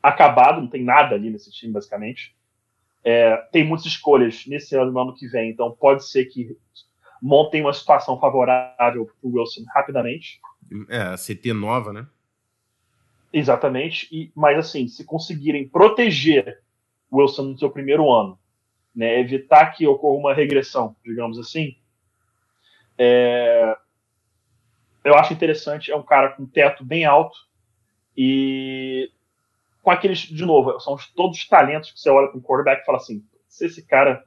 acabado, 0.02 0.60
não 0.60 0.68
tem 0.68 0.82
nada 0.82 1.14
ali 1.14 1.30
nesse 1.30 1.52
time, 1.52 1.72
basicamente. 1.72 2.34
É, 3.02 3.36
tem 3.50 3.64
muitas 3.64 3.86
escolhas 3.86 4.44
nesse 4.46 4.76
ano 4.76 4.90
e 4.90 4.94
no 4.94 5.00
ano 5.00 5.14
que 5.14 5.26
vem, 5.26 5.50
então 5.50 5.70
pode 5.72 6.06
ser 6.08 6.26
que 6.26 6.56
montem 7.20 7.62
uma 7.62 7.72
situação 7.72 8.18
favorável 8.18 9.06
para 9.06 9.28
o 9.28 9.38
Wilson 9.38 9.62
rapidamente. 9.74 10.40
É, 10.88 11.00
a 11.00 11.16
CT 11.16 11.52
nova, 11.52 11.92
né? 11.92 12.06
Exatamente. 13.32 14.08
E, 14.10 14.32
mas 14.34 14.58
assim, 14.58 14.88
se 14.88 15.04
conseguirem 15.04 15.68
proteger 15.68 16.60
o 17.10 17.18
Wilson 17.18 17.42
no 17.42 17.58
seu 17.58 17.70
primeiro 17.70 18.10
ano, 18.12 18.38
né, 18.94 19.20
evitar 19.20 19.70
que 19.70 19.86
ocorra 19.86 20.18
uma 20.18 20.34
regressão, 20.34 20.96
digamos 21.04 21.38
assim, 21.38 21.76
é, 22.98 23.76
eu 25.04 25.14
acho 25.14 25.32
interessante, 25.32 25.90
é 25.90 25.96
um 25.96 26.02
cara 26.02 26.30
com 26.30 26.46
teto 26.46 26.84
bem 26.84 27.04
alto 27.04 27.36
e 28.16 29.10
com 29.82 29.90
aqueles, 29.90 30.20
de 30.20 30.44
novo, 30.44 30.78
são 30.80 30.96
todos 31.14 31.38
os 31.38 31.48
talentos 31.48 31.92
que 31.92 32.00
você 32.00 32.10
olha 32.10 32.28
para 32.28 32.38
um 32.38 32.42
quarterback 32.42 32.82
e 32.82 32.84
fala 32.84 32.98
assim, 32.98 33.24
se 33.48 33.66
esse 33.66 33.86
cara 33.86 34.22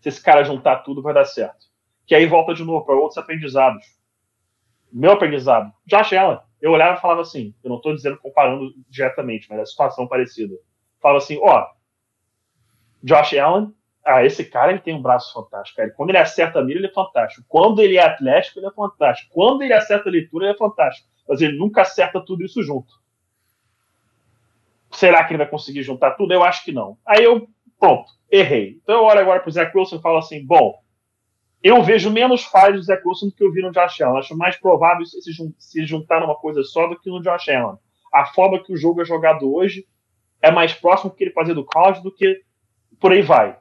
se 0.00 0.08
esse 0.08 0.22
cara 0.22 0.44
juntar 0.44 0.78
tudo, 0.78 1.02
vai 1.02 1.12
dar 1.12 1.24
certo. 1.24 1.66
Que 2.06 2.14
aí 2.14 2.26
volta 2.26 2.54
de 2.54 2.64
novo 2.64 2.84
para 2.84 2.94
outros 2.94 3.18
aprendizados. 3.18 3.84
Meu 4.92 5.12
aprendizado, 5.12 5.72
Josh 5.84 6.12
Allen, 6.12 6.40
eu 6.62 6.70
olhava 6.70 6.96
e 6.96 7.00
falava 7.00 7.20
assim, 7.20 7.54
eu 7.62 7.68
não 7.68 7.76
estou 7.76 7.94
dizendo 7.94 8.16
comparando 8.18 8.72
diretamente, 8.88 9.48
mas 9.50 9.58
é 9.58 9.66
situação 9.66 10.06
parecida. 10.06 10.54
Fala 11.00 11.18
assim, 11.18 11.38
ó, 11.42 11.66
Josh 13.02 13.34
Allen 13.34 13.74
ah, 14.04 14.24
esse 14.24 14.42
cara 14.42 14.72
ele 14.72 14.80
tem 14.80 14.94
um 14.94 15.02
braço 15.02 15.34
fantástico. 15.34 15.76
Cara. 15.76 15.90
Quando 15.90 16.08
ele 16.08 16.18
acerta 16.18 16.58
a 16.60 16.64
mira, 16.64 16.78
ele 16.78 16.86
é 16.86 16.92
fantástico. 16.92 17.44
Quando 17.46 17.80
ele 17.80 17.98
é 17.98 18.02
atlético, 18.02 18.58
ele 18.58 18.66
é 18.66 18.70
fantástico. 18.70 19.30
Quando 19.34 19.60
ele 19.60 19.74
acerta 19.74 20.08
a 20.08 20.12
leitura, 20.12 20.46
ele 20.46 20.54
é 20.54 20.56
fantástico. 20.56 21.06
Mas 21.28 21.42
ele 21.42 21.58
nunca 21.58 21.82
acerta 21.82 22.24
tudo 22.24 22.42
isso 22.42 22.62
junto. 22.62 22.90
Será 24.98 25.22
que 25.22 25.30
ele 25.30 25.38
vai 25.38 25.48
conseguir 25.48 25.84
juntar 25.84 26.16
tudo? 26.16 26.34
Eu 26.34 26.42
acho 26.42 26.64
que 26.64 26.72
não. 26.72 26.98
Aí 27.06 27.22
eu, 27.22 27.48
pronto, 27.78 28.10
errei. 28.28 28.80
Então 28.82 28.96
eu 28.96 29.04
olho 29.04 29.20
agora 29.20 29.38
para 29.38 29.48
o 29.48 29.52
Zach 29.52 29.70
Wilson 29.72 29.94
e 29.94 30.02
falo 30.02 30.18
assim: 30.18 30.44
bom, 30.44 30.74
eu 31.62 31.80
vejo 31.84 32.10
menos 32.10 32.42
falhas 32.42 32.80
do 32.80 32.82
Zach 32.82 33.00
Wilson 33.06 33.26
do 33.26 33.32
que 33.32 33.44
eu 33.44 33.52
vi 33.52 33.62
no 33.62 33.70
Josh 33.70 34.00
Allen. 34.00 34.18
Acho 34.18 34.36
mais 34.36 34.56
provável 34.56 35.06
se, 35.06 35.20
se 35.56 35.86
juntar 35.86 36.20
numa 36.20 36.34
coisa 36.34 36.64
só 36.64 36.88
do 36.88 36.98
que 36.98 37.08
no 37.08 37.22
Josh 37.22 37.48
Allen. 37.48 37.78
A 38.12 38.26
forma 38.26 38.60
que 38.60 38.72
o 38.72 38.76
jogo 38.76 39.00
é 39.00 39.04
jogado 39.04 39.54
hoje 39.54 39.86
é 40.42 40.50
mais 40.50 40.72
próximo 40.72 41.10
do 41.10 41.16
que 41.16 41.22
ele 41.22 41.32
fazia 41.32 41.54
do 41.54 41.64
college 41.64 42.02
do 42.02 42.12
que 42.12 42.42
por 42.98 43.12
aí 43.12 43.22
vai. 43.22 43.56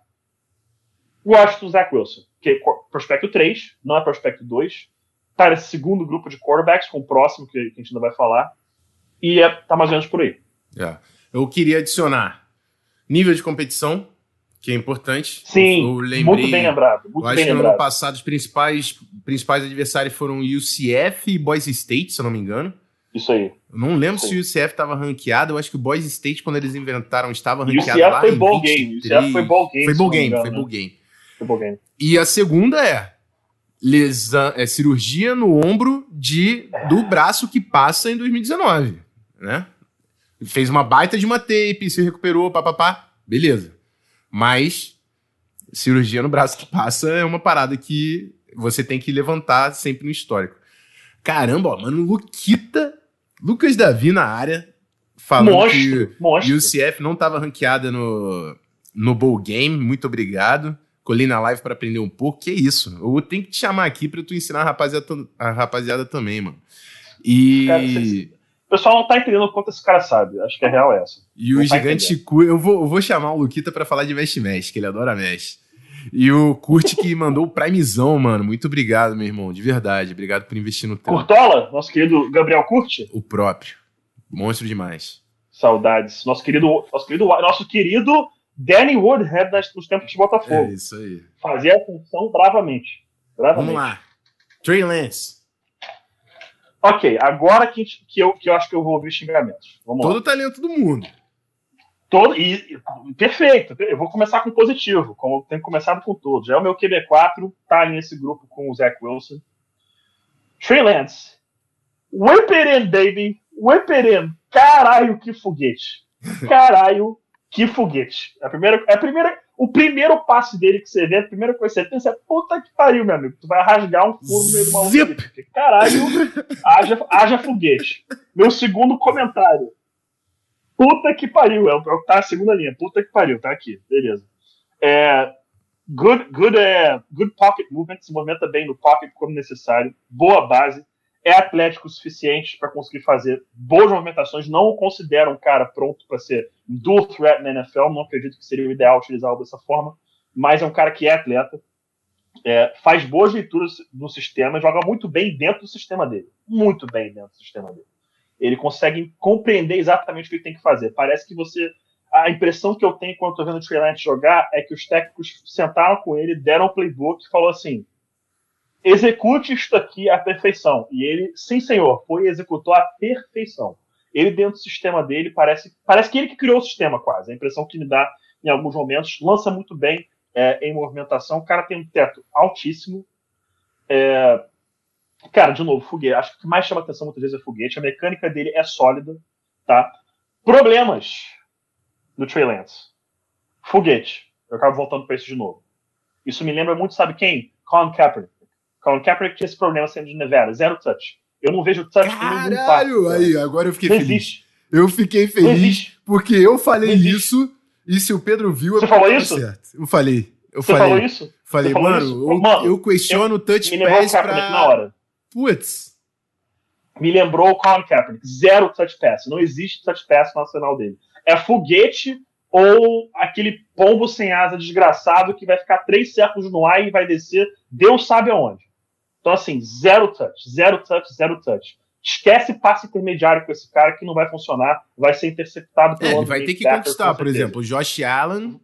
Gosto 1.23 1.65
do 1.65 1.69
Zach 1.69 1.95
Wilson, 1.95 2.21
que 2.41 2.49
é 2.49 2.59
prospecto 2.89 3.29
3, 3.29 3.77
não 3.85 3.95
é 3.95 4.01
prospecto 4.01 4.43
2. 4.43 4.89
Tá 5.35 5.51
nesse 5.51 5.67
segundo 5.67 6.03
grupo 6.03 6.29
de 6.29 6.39
quarterbacks, 6.39 6.89
com 6.89 6.97
o 6.97 7.05
próximo, 7.05 7.45
que 7.45 7.59
a 7.59 7.63
gente 7.63 7.89
ainda 7.89 7.99
vai 7.99 8.11
falar. 8.15 8.51
E 9.21 9.39
é, 9.39 9.49
tá 9.49 9.75
mais 9.75 9.91
ou 9.91 9.97
menos 9.97 10.07
por 10.07 10.21
aí. 10.21 10.41
É. 10.75 10.97
Eu 11.37 11.47
queria 11.47 11.77
adicionar 11.77 12.47
nível 13.07 13.33
de 13.33 13.43
competição, 13.43 14.07
que 14.59 14.71
é 14.71 14.75
importante. 14.75 15.43
Sim, 15.45 15.83
eu 15.83 15.95
lembrei, 15.99 16.23
muito 16.23 16.51
bem 16.51 16.67
lembrado. 16.67 17.03
Muito 17.09 17.25
eu 17.25 17.29
acho 17.29 17.43
que 17.43 17.53
no 17.53 17.59
ano 17.59 17.77
passado 17.77 18.15
os 18.15 18.21
principais, 18.21 18.99
principais 19.23 19.63
adversários 19.63 20.15
foram 20.15 20.39
UCF 20.39 21.31
e 21.31 21.37
Boise 21.37 21.69
State, 21.71 22.11
se 22.11 22.19
eu 22.19 22.23
não 22.23 22.31
me 22.31 22.39
engano. 22.39 22.73
Isso 23.13 23.31
aí. 23.31 23.51
Eu 23.71 23.79
não 23.79 23.95
lembro 23.95 24.19
se 24.19 24.35
o 24.35 24.39
UCF 24.39 24.65
estava 24.65 24.95
ranqueado. 24.95 25.53
Eu 25.53 25.57
acho 25.57 25.69
que 25.69 25.75
o 25.75 25.79
Boise 25.79 26.07
State, 26.07 26.41
quando 26.41 26.57
eles 26.57 26.75
inventaram, 26.75 27.31
estava 27.31 27.63
ranqueado 27.63 27.99
UCF 27.99 28.11
lá 28.11 28.19
foi 28.19 28.31
em 28.31 28.37
ball 28.37 28.61
game. 28.61 28.97
UCF 28.97 29.31
foi 29.31 29.43
ball 29.43 29.69
game. 29.69 29.85
Foi 29.85 29.93
ball 29.93 30.09
game, 30.09 30.41
foi 30.41 30.51
ball 31.47 31.57
game. 31.59 31.79
E 31.99 32.17
a 32.17 32.25
segunda 32.25 32.83
é, 32.83 33.13
lesa, 33.81 34.53
é 34.57 34.65
cirurgia 34.65 35.35
no 35.35 35.63
ombro 35.63 36.07
de, 36.11 36.69
do 36.89 37.03
braço 37.03 37.47
que 37.47 37.61
passa 37.61 38.11
em 38.11 38.17
2019, 38.17 38.99
né? 39.39 39.67
Fez 40.45 40.69
uma 40.69 40.83
baita 40.83 41.17
de 41.17 41.25
uma 41.25 41.39
tape, 41.39 41.89
se 41.89 42.01
recuperou, 42.01 42.51
papapá, 42.51 43.11
beleza. 43.25 43.73
Mas 44.29 44.97
cirurgia 45.73 46.21
no 46.21 46.29
braço 46.29 46.57
que 46.57 46.65
passa 46.65 47.09
é 47.09 47.23
uma 47.23 47.39
parada 47.39 47.75
que 47.75 48.33
você 48.55 48.83
tem 48.83 48.99
que 48.99 49.11
levantar 49.11 49.73
sempre 49.73 50.05
no 50.05 50.11
histórico. 50.11 50.55
Caramba, 51.23 51.69
ó, 51.69 51.81
mano, 51.81 52.03
Luquita, 52.03 52.93
Lucas 53.41 53.75
Davi 53.75 54.11
na 54.11 54.23
área, 54.23 54.73
falando 55.15 55.51
Monstro, 55.51 56.07
que 56.07 56.15
monstro. 56.19 56.53
o 56.53 56.57
UCF 56.57 57.01
não 57.03 57.13
estava 57.13 57.39
ranqueada 57.39 57.91
no, 57.91 58.55
no 58.95 59.13
Bowl 59.13 59.37
Game. 59.39 59.77
Muito 59.77 60.07
obrigado. 60.07 60.77
Colhi 61.03 61.27
na 61.27 61.39
live 61.39 61.61
para 61.61 61.73
aprender 61.73 61.99
um 61.99 62.09
pouco. 62.09 62.39
Que 62.39 62.51
isso? 62.51 62.97
Eu 63.01 63.21
tenho 63.21 63.43
que 63.43 63.51
te 63.51 63.57
chamar 63.57 63.85
aqui 63.85 64.07
para 64.07 64.23
tu 64.23 64.33
ensinar 64.33 64.61
a 64.61 64.65
rapaziada, 64.65 65.05
a 65.37 65.51
rapaziada 65.51 66.05
também, 66.05 66.41
mano. 66.41 66.57
E. 67.23 67.65
Cara, 67.67 67.83
O 68.67 68.69
pessoal 68.71 68.95
não 68.95 69.07
tá 69.07 69.17
entendendo 69.17 69.43
o 69.45 69.51
quanto 69.51 69.69
esse 69.69 69.81
cara 69.83 70.01
sabe. 70.01 70.39
Acho 70.41 70.59
que 70.59 70.65
a 70.65 70.69
real 70.69 70.91
é 70.93 71.01
essa. 71.01 71.21
E 71.35 71.53
o 71.55 71.59
Não 71.59 71.67
tá 71.67 71.77
gigante 71.77 72.17
Cu, 72.17 72.43
eu 72.43 72.57
vou, 72.59 72.81
eu 72.81 72.87
vou 72.87 73.01
chamar 73.01 73.31
o 73.31 73.37
Luquita 73.37 73.71
pra 73.71 73.85
falar 73.85 74.03
de 74.03 74.13
Mesh 74.13 74.37
Mesh, 74.37 74.71
que 74.71 74.79
ele 74.79 74.87
adora 74.87 75.15
Mesh. 75.15 75.59
E 76.11 76.31
o 76.31 76.53
Kurt 76.55 76.95
que 76.95 77.13
mandou 77.15 77.45
o 77.45 77.49
Primezão, 77.49 78.17
mano. 78.19 78.43
Muito 78.43 78.67
obrigado, 78.67 79.15
meu 79.15 79.25
irmão. 79.25 79.53
De 79.53 79.61
verdade. 79.61 80.11
Obrigado 80.11 80.45
por 80.45 80.57
investir 80.57 80.87
no 80.89 80.97
trampo. 80.97 81.19
Curtola, 81.19 81.69
nosso 81.71 81.91
querido 81.91 82.29
Gabriel 82.29 82.63
Curti, 82.65 83.09
O 83.13 83.21
próprio. 83.21 83.75
Monstro 84.29 84.67
demais. 84.67 85.21
saudades. 85.49 86.25
Nosso 86.25 86.43
querido, 86.43 86.67
nosso 86.91 87.07
querido, 87.07 87.25
nosso 87.25 87.65
querido 87.67 88.27
Danny 88.57 88.97
Woodhead 88.97 89.49
nos 89.75 89.87
tempos 89.87 90.11
de 90.11 90.15
É 90.15 90.17
Botafogo. 90.17 90.71
isso 90.73 90.93
aí. 90.95 91.21
Fazia 91.41 91.75
a 91.77 91.85
função 91.85 92.29
bravamente. 92.31 92.89
bravamente. 93.37 93.65
Vamos 93.73 93.81
lá. 93.81 93.99
Trey 94.63 94.83
Lance. 94.83 95.36
Ok, 96.95 97.17
agora 97.21 97.67
que, 97.67 97.83
que, 97.85 98.19
eu, 98.19 98.33
que 98.33 98.49
eu 98.49 98.55
acho 98.55 98.69
que 98.69 98.75
eu 98.75 98.83
vou 98.83 98.93
ouvir 98.93 99.11
xingamentos. 99.11 99.81
Vamos 99.85 100.01
Todo 100.01 100.13
lá. 100.13 100.19
o 100.19 100.23
talento 100.23 100.61
do 100.61 100.69
mundo. 100.69 101.07
Todo, 102.09 102.35
e, 102.35 102.53
e- 102.53 103.13
perfeito. 103.15 103.75
Eu 103.79 103.97
vou 103.97 104.09
começar 104.09 104.39
com 104.41 104.51
positivo, 104.51 105.13
como 105.15 105.37
eu 105.39 105.45
tenho 105.49 105.61
começado 105.61 106.01
com 106.03 106.15
todos. 106.15 106.49
É 106.49 106.55
o 106.55 106.61
meu 106.61 106.75
QB4, 106.75 107.51
tá 107.67 107.85
nesse 107.85 108.17
grupo 108.17 108.47
com 108.47 108.69
o 108.69 108.73
Zach 108.75 108.95
Wilson. 109.01 109.39
Trey 110.65 110.81
Lance. 110.81 111.37
Whip 112.11 112.51
it 112.53 112.69
in, 112.69 112.89
baby. 112.89 113.41
Whip 113.51 113.91
it 113.91 114.07
in. 114.09 114.31
Caralho, 114.49 115.19
que 115.19 115.33
foguete. 115.33 116.05
Caralho, 116.47 117.17
que 117.51 117.67
foguete. 117.67 118.33
A 118.41 118.49
primeira, 118.49 118.83
é 118.87 118.93
a 118.93 118.97
primeira, 118.97 119.37
o 119.57 119.67
primeiro 119.67 120.23
passe 120.23 120.59
dele 120.59 120.79
que 120.79 120.87
você 120.87 121.07
vê, 121.07 121.17
a 121.17 121.27
primeira 121.27 121.53
coisa 121.55 121.73
que 121.73 121.81
você 121.81 121.89
pensa 121.89 122.11
é 122.11 122.17
puta 122.27 122.61
que 122.61 122.69
pariu, 122.75 123.03
meu 123.03 123.15
amigo. 123.15 123.35
Tu 123.41 123.47
vai 123.47 123.63
rasgar 123.63 124.07
um 124.07 124.13
furo 124.13 124.45
no 124.45 124.53
meio 124.53 124.65
do 124.65 124.71
maluco. 124.71 125.23
Caralho, 125.51 125.99
haja, 126.63 127.05
haja 127.09 127.39
foguete. 127.39 128.05
Meu 128.35 128.51
segundo 128.51 128.99
comentário. 128.99 129.71
Puta 130.77 131.11
que 131.15 131.27
pariu. 131.27 131.67
É 131.67 131.73
o 131.73 131.79
é 131.79 131.81
que 131.81 132.05
tá 132.05 132.17
na 132.17 132.21
segunda 132.21 132.53
linha. 132.53 132.75
Puta 132.77 133.01
que 133.03 133.11
pariu. 133.11 133.41
Tá 133.41 133.49
aqui. 133.49 133.81
Beleza. 133.89 134.23
É, 134.79 135.33
good, 135.89 136.25
good, 136.31 136.55
é, 136.55 137.01
good 137.11 137.33
pocket 137.35 137.65
movement. 137.71 137.97
Se 138.01 138.13
movimenta 138.13 138.47
bem 138.47 138.67
no 138.67 138.75
pocket 138.75 139.11
como 139.15 139.33
necessário. 139.33 139.91
Boa 140.07 140.45
base. 140.45 140.85
É 141.27 141.33
atlético 141.33 141.87
o 141.87 141.89
suficiente 141.89 142.57
para 142.57 142.69
conseguir 142.69 143.03
fazer 143.03 143.43
boas 143.53 143.91
movimentações. 143.91 144.47
Não 144.47 144.65
o 144.65 144.77
considero 144.77 145.31
um 145.31 145.37
cara 145.37 145.65
pronto 145.65 146.05
para 146.07 146.19
ser 146.19 146.49
dual 146.67 147.05
threat 147.07 147.41
na 147.41 147.51
NFL. 147.51 147.89
Não 147.89 148.01
acredito 148.01 148.37
que 148.37 148.45
seria 148.45 148.67
o 148.67 148.71
ideal 148.71 148.97
utilizá-lo 148.97 149.39
dessa 149.39 149.57
forma. 149.57 149.97
Mas 150.35 150.61
é 150.61 150.65
um 150.65 150.71
cara 150.71 150.91
que 150.91 151.07
é 151.07 151.13
atleta. 151.13 151.59
É, 152.45 152.73
faz 152.83 153.03
boas 153.03 153.33
leituras 153.33 153.77
no 153.91 154.07
sistema. 154.07 154.61
Joga 154.61 154.85
muito 154.85 155.07
bem 155.07 155.35
dentro 155.35 155.61
do 155.61 155.67
sistema 155.67 156.05
dele. 156.07 156.29
Muito 156.47 156.85
bem 156.85 157.13
dentro 157.13 157.31
do 157.31 157.37
sistema 157.37 157.73
dele 157.73 157.87
ele 158.39 158.55
consegue 158.55 159.13
compreender 159.17 159.77
exatamente 159.77 160.27
o 160.27 160.29
que 160.29 160.35
ele 160.35 160.43
tem 160.43 160.53
que 160.53 160.61
fazer. 160.61 160.91
Parece 160.91 161.27
que 161.27 161.35
você. 161.35 161.69
A 162.13 162.29
impressão 162.29 162.73
que 162.73 162.85
eu 162.85 162.93
tenho 162.93 163.17
quando 163.17 163.31
estou 163.31 163.45
vendo 163.45 163.57
o 163.57 163.59
Trey 163.59 163.79
Lance 163.79 164.01
jogar 164.01 164.49
é 164.53 164.61
que 164.61 164.73
os 164.73 164.87
técnicos 164.87 165.41
sentaram 165.45 166.01
com 166.01 166.17
ele, 166.17 166.35
deram 166.35 166.67
um 166.67 166.69
playbook 166.69 167.23
e 167.23 167.29
falou 167.29 167.49
assim: 167.49 167.85
execute 168.89 169.53
isto 169.53 169.75
aqui 169.75 170.09
à 170.09 170.17
perfeição. 170.17 170.87
E 170.91 171.05
ele, 171.05 171.31
sim, 171.35 171.59
senhor, 171.59 172.03
foi 172.05 172.25
e 172.25 172.29
executou 172.29 172.73
à 172.73 172.81
perfeição. 172.99 173.77
Ele, 174.13 174.31
dentro 174.31 174.53
do 174.53 174.59
sistema 174.59 175.03
dele, 175.03 175.29
parece, 175.29 175.75
parece 175.85 176.09
que 176.09 176.17
ele 176.17 176.27
que 176.27 176.35
criou 176.35 176.57
o 176.57 176.61
sistema 176.61 176.99
quase. 176.99 177.31
A 177.31 177.35
impressão 177.35 177.65
que 177.65 177.77
me 177.77 177.87
dá 177.87 178.09
em 178.43 178.49
alguns 178.49 178.75
momentos. 178.75 179.17
Lança 179.21 179.51
muito 179.51 179.75
bem 179.75 180.07
é, 180.33 180.59
em 180.67 180.73
movimentação. 180.73 181.39
O 181.39 181.45
cara 181.45 181.63
tem 181.63 181.77
um 181.77 181.87
teto 181.87 182.23
altíssimo. 182.33 183.05
É, 183.89 184.43
Cara, 185.31 185.51
de 185.51 185.63
novo, 185.63 185.85
foguete. 185.85 186.13
Acho 186.13 186.31
que 186.31 186.37
o 186.37 186.41
que 186.41 186.47
mais 186.47 186.65
chama 186.65 186.81
atenção 186.81 187.05
muitas 187.05 187.21
vezes 187.21 187.39
é 187.39 187.43
foguete. 187.43 187.79
A 187.79 187.81
mecânica 187.81 188.29
dele 188.29 188.51
é 188.55 188.63
sólida, 188.63 189.17
tá? 189.65 189.91
Problemas 190.43 191.25
do 192.17 192.25
Trey 192.27 192.45
Lance. 192.45 192.91
Foguete. 193.63 194.31
Eu 194.49 194.57
acabo 194.57 194.75
voltando 194.75 195.05
para 195.05 195.15
isso 195.15 195.25
de 195.25 195.35
novo. 195.35 195.63
Isso 196.25 196.43
me 196.43 196.51
lembra 196.51 196.75
muito, 196.75 196.93
sabe 196.93 197.13
quem? 197.13 197.51
Colin 197.65 197.91
Kaepernick. 197.91 198.33
Colin 198.81 199.01
Kaepernick 199.03 199.37
tinha 199.37 199.45
esse 199.45 199.57
problema 199.57 199.87
sendo 199.87 200.05
de 200.07 200.15
Nevada. 200.15 200.53
Zero 200.53 200.79
touch. 200.79 201.17
Eu 201.41 201.51
não 201.51 201.63
vejo 201.63 201.89
touch 201.89 202.09
Caralho! 202.09 203.09
Aí, 203.09 203.37
agora 203.37 203.67
eu 203.69 203.73
fiquei 203.73 203.89
Não 203.89 203.97
feliz. 203.97 204.09
existe. 204.11 204.45
Eu 204.71 204.89
fiquei 204.89 205.27
feliz 205.27 205.97
porque 206.05 206.35
eu 206.35 206.57
falei 206.57 206.93
isso 206.93 207.51
e 207.87 207.99
se 207.99 208.13
o 208.13 208.19
Pedro 208.19 208.51
viu, 208.53 208.73
Você 208.73 208.87
falou 208.87 209.11
isso? 209.13 209.39
certo. 209.39 209.69
Eu 209.75 209.87
falei. 209.87 210.33
Eu 210.51 210.61
Você 210.61 210.71
falei. 210.73 210.87
falou 210.89 211.05
isso? 211.05 211.33
Falei, 211.45 211.71
falou 211.71 211.89
mano, 211.89 212.05
isso? 212.05 212.31
eu, 212.31 212.39
Mano, 212.41 212.65
eu 212.65 212.79
questiono 212.81 213.35
o 213.35 213.39
touch 213.39 213.71
Me 213.71 213.77
lembrou 213.77 213.97
o 213.97 214.01
pass 214.01 214.11
Kaepernick 214.11 214.41
pra. 214.47 214.49
na 214.51 214.65
hora. 214.67 214.93
Putz. 215.31 215.91
me 216.99 217.11
lembrou 217.11 217.49
o 217.49 217.55
Colin 217.55 217.83
Kaepernick. 217.85 218.27
Zero 218.27 218.69
touch 218.73 218.97
pass. 218.99 219.23
Não 219.27 219.39
existe 219.39 219.83
touch 219.83 220.05
pass 220.07 220.31
no 220.35 220.41
nacional 220.41 220.75
dele. 220.77 220.97
É 221.25 221.37
foguete 221.37 222.17
ou 222.49 223.09
aquele 223.15 223.59
pombo 223.75 224.07
sem 224.07 224.31
asa 224.33 224.57
desgraçado 224.57 225.33
que 225.35 225.45
vai 225.45 225.57
ficar 225.57 225.79
três 225.79 226.13
séculos 226.13 226.51
no 226.51 226.65
ar 226.65 226.85
e 226.85 226.89
vai 226.91 227.05
descer 227.05 227.47
Deus 227.71 228.07
sabe 228.07 228.31
aonde. 228.31 228.63
Então, 229.27 229.33
assim, 229.35 229.59
zero 229.59 230.13
touch, 230.13 230.49
zero 230.49 230.81
touch, 230.85 231.13
zero 231.13 231.41
touch. 231.41 231.77
Esquece 232.01 232.53
passe 232.53 232.87
intermediário 232.87 233.45
com 233.45 233.51
esse 233.51 233.69
cara 233.69 233.97
que 233.97 234.05
não 234.05 234.13
vai 234.13 234.29
funcionar, 234.29 234.81
vai 234.97 235.13
ser 235.13 235.27
interceptado 235.27 235.95
É, 235.95 235.97
pelo 235.97 236.11
ele 236.11 236.15
Anthony 236.21 236.27
vai 236.27 236.45
ter 236.45 236.53
que 236.53 236.63
Packers, 236.63 236.83
conquistar, 236.85 237.13
por 237.13 237.27
exemplo, 237.27 237.59
o 237.59 237.63
Josh 237.63 238.01
Allen 238.03 238.57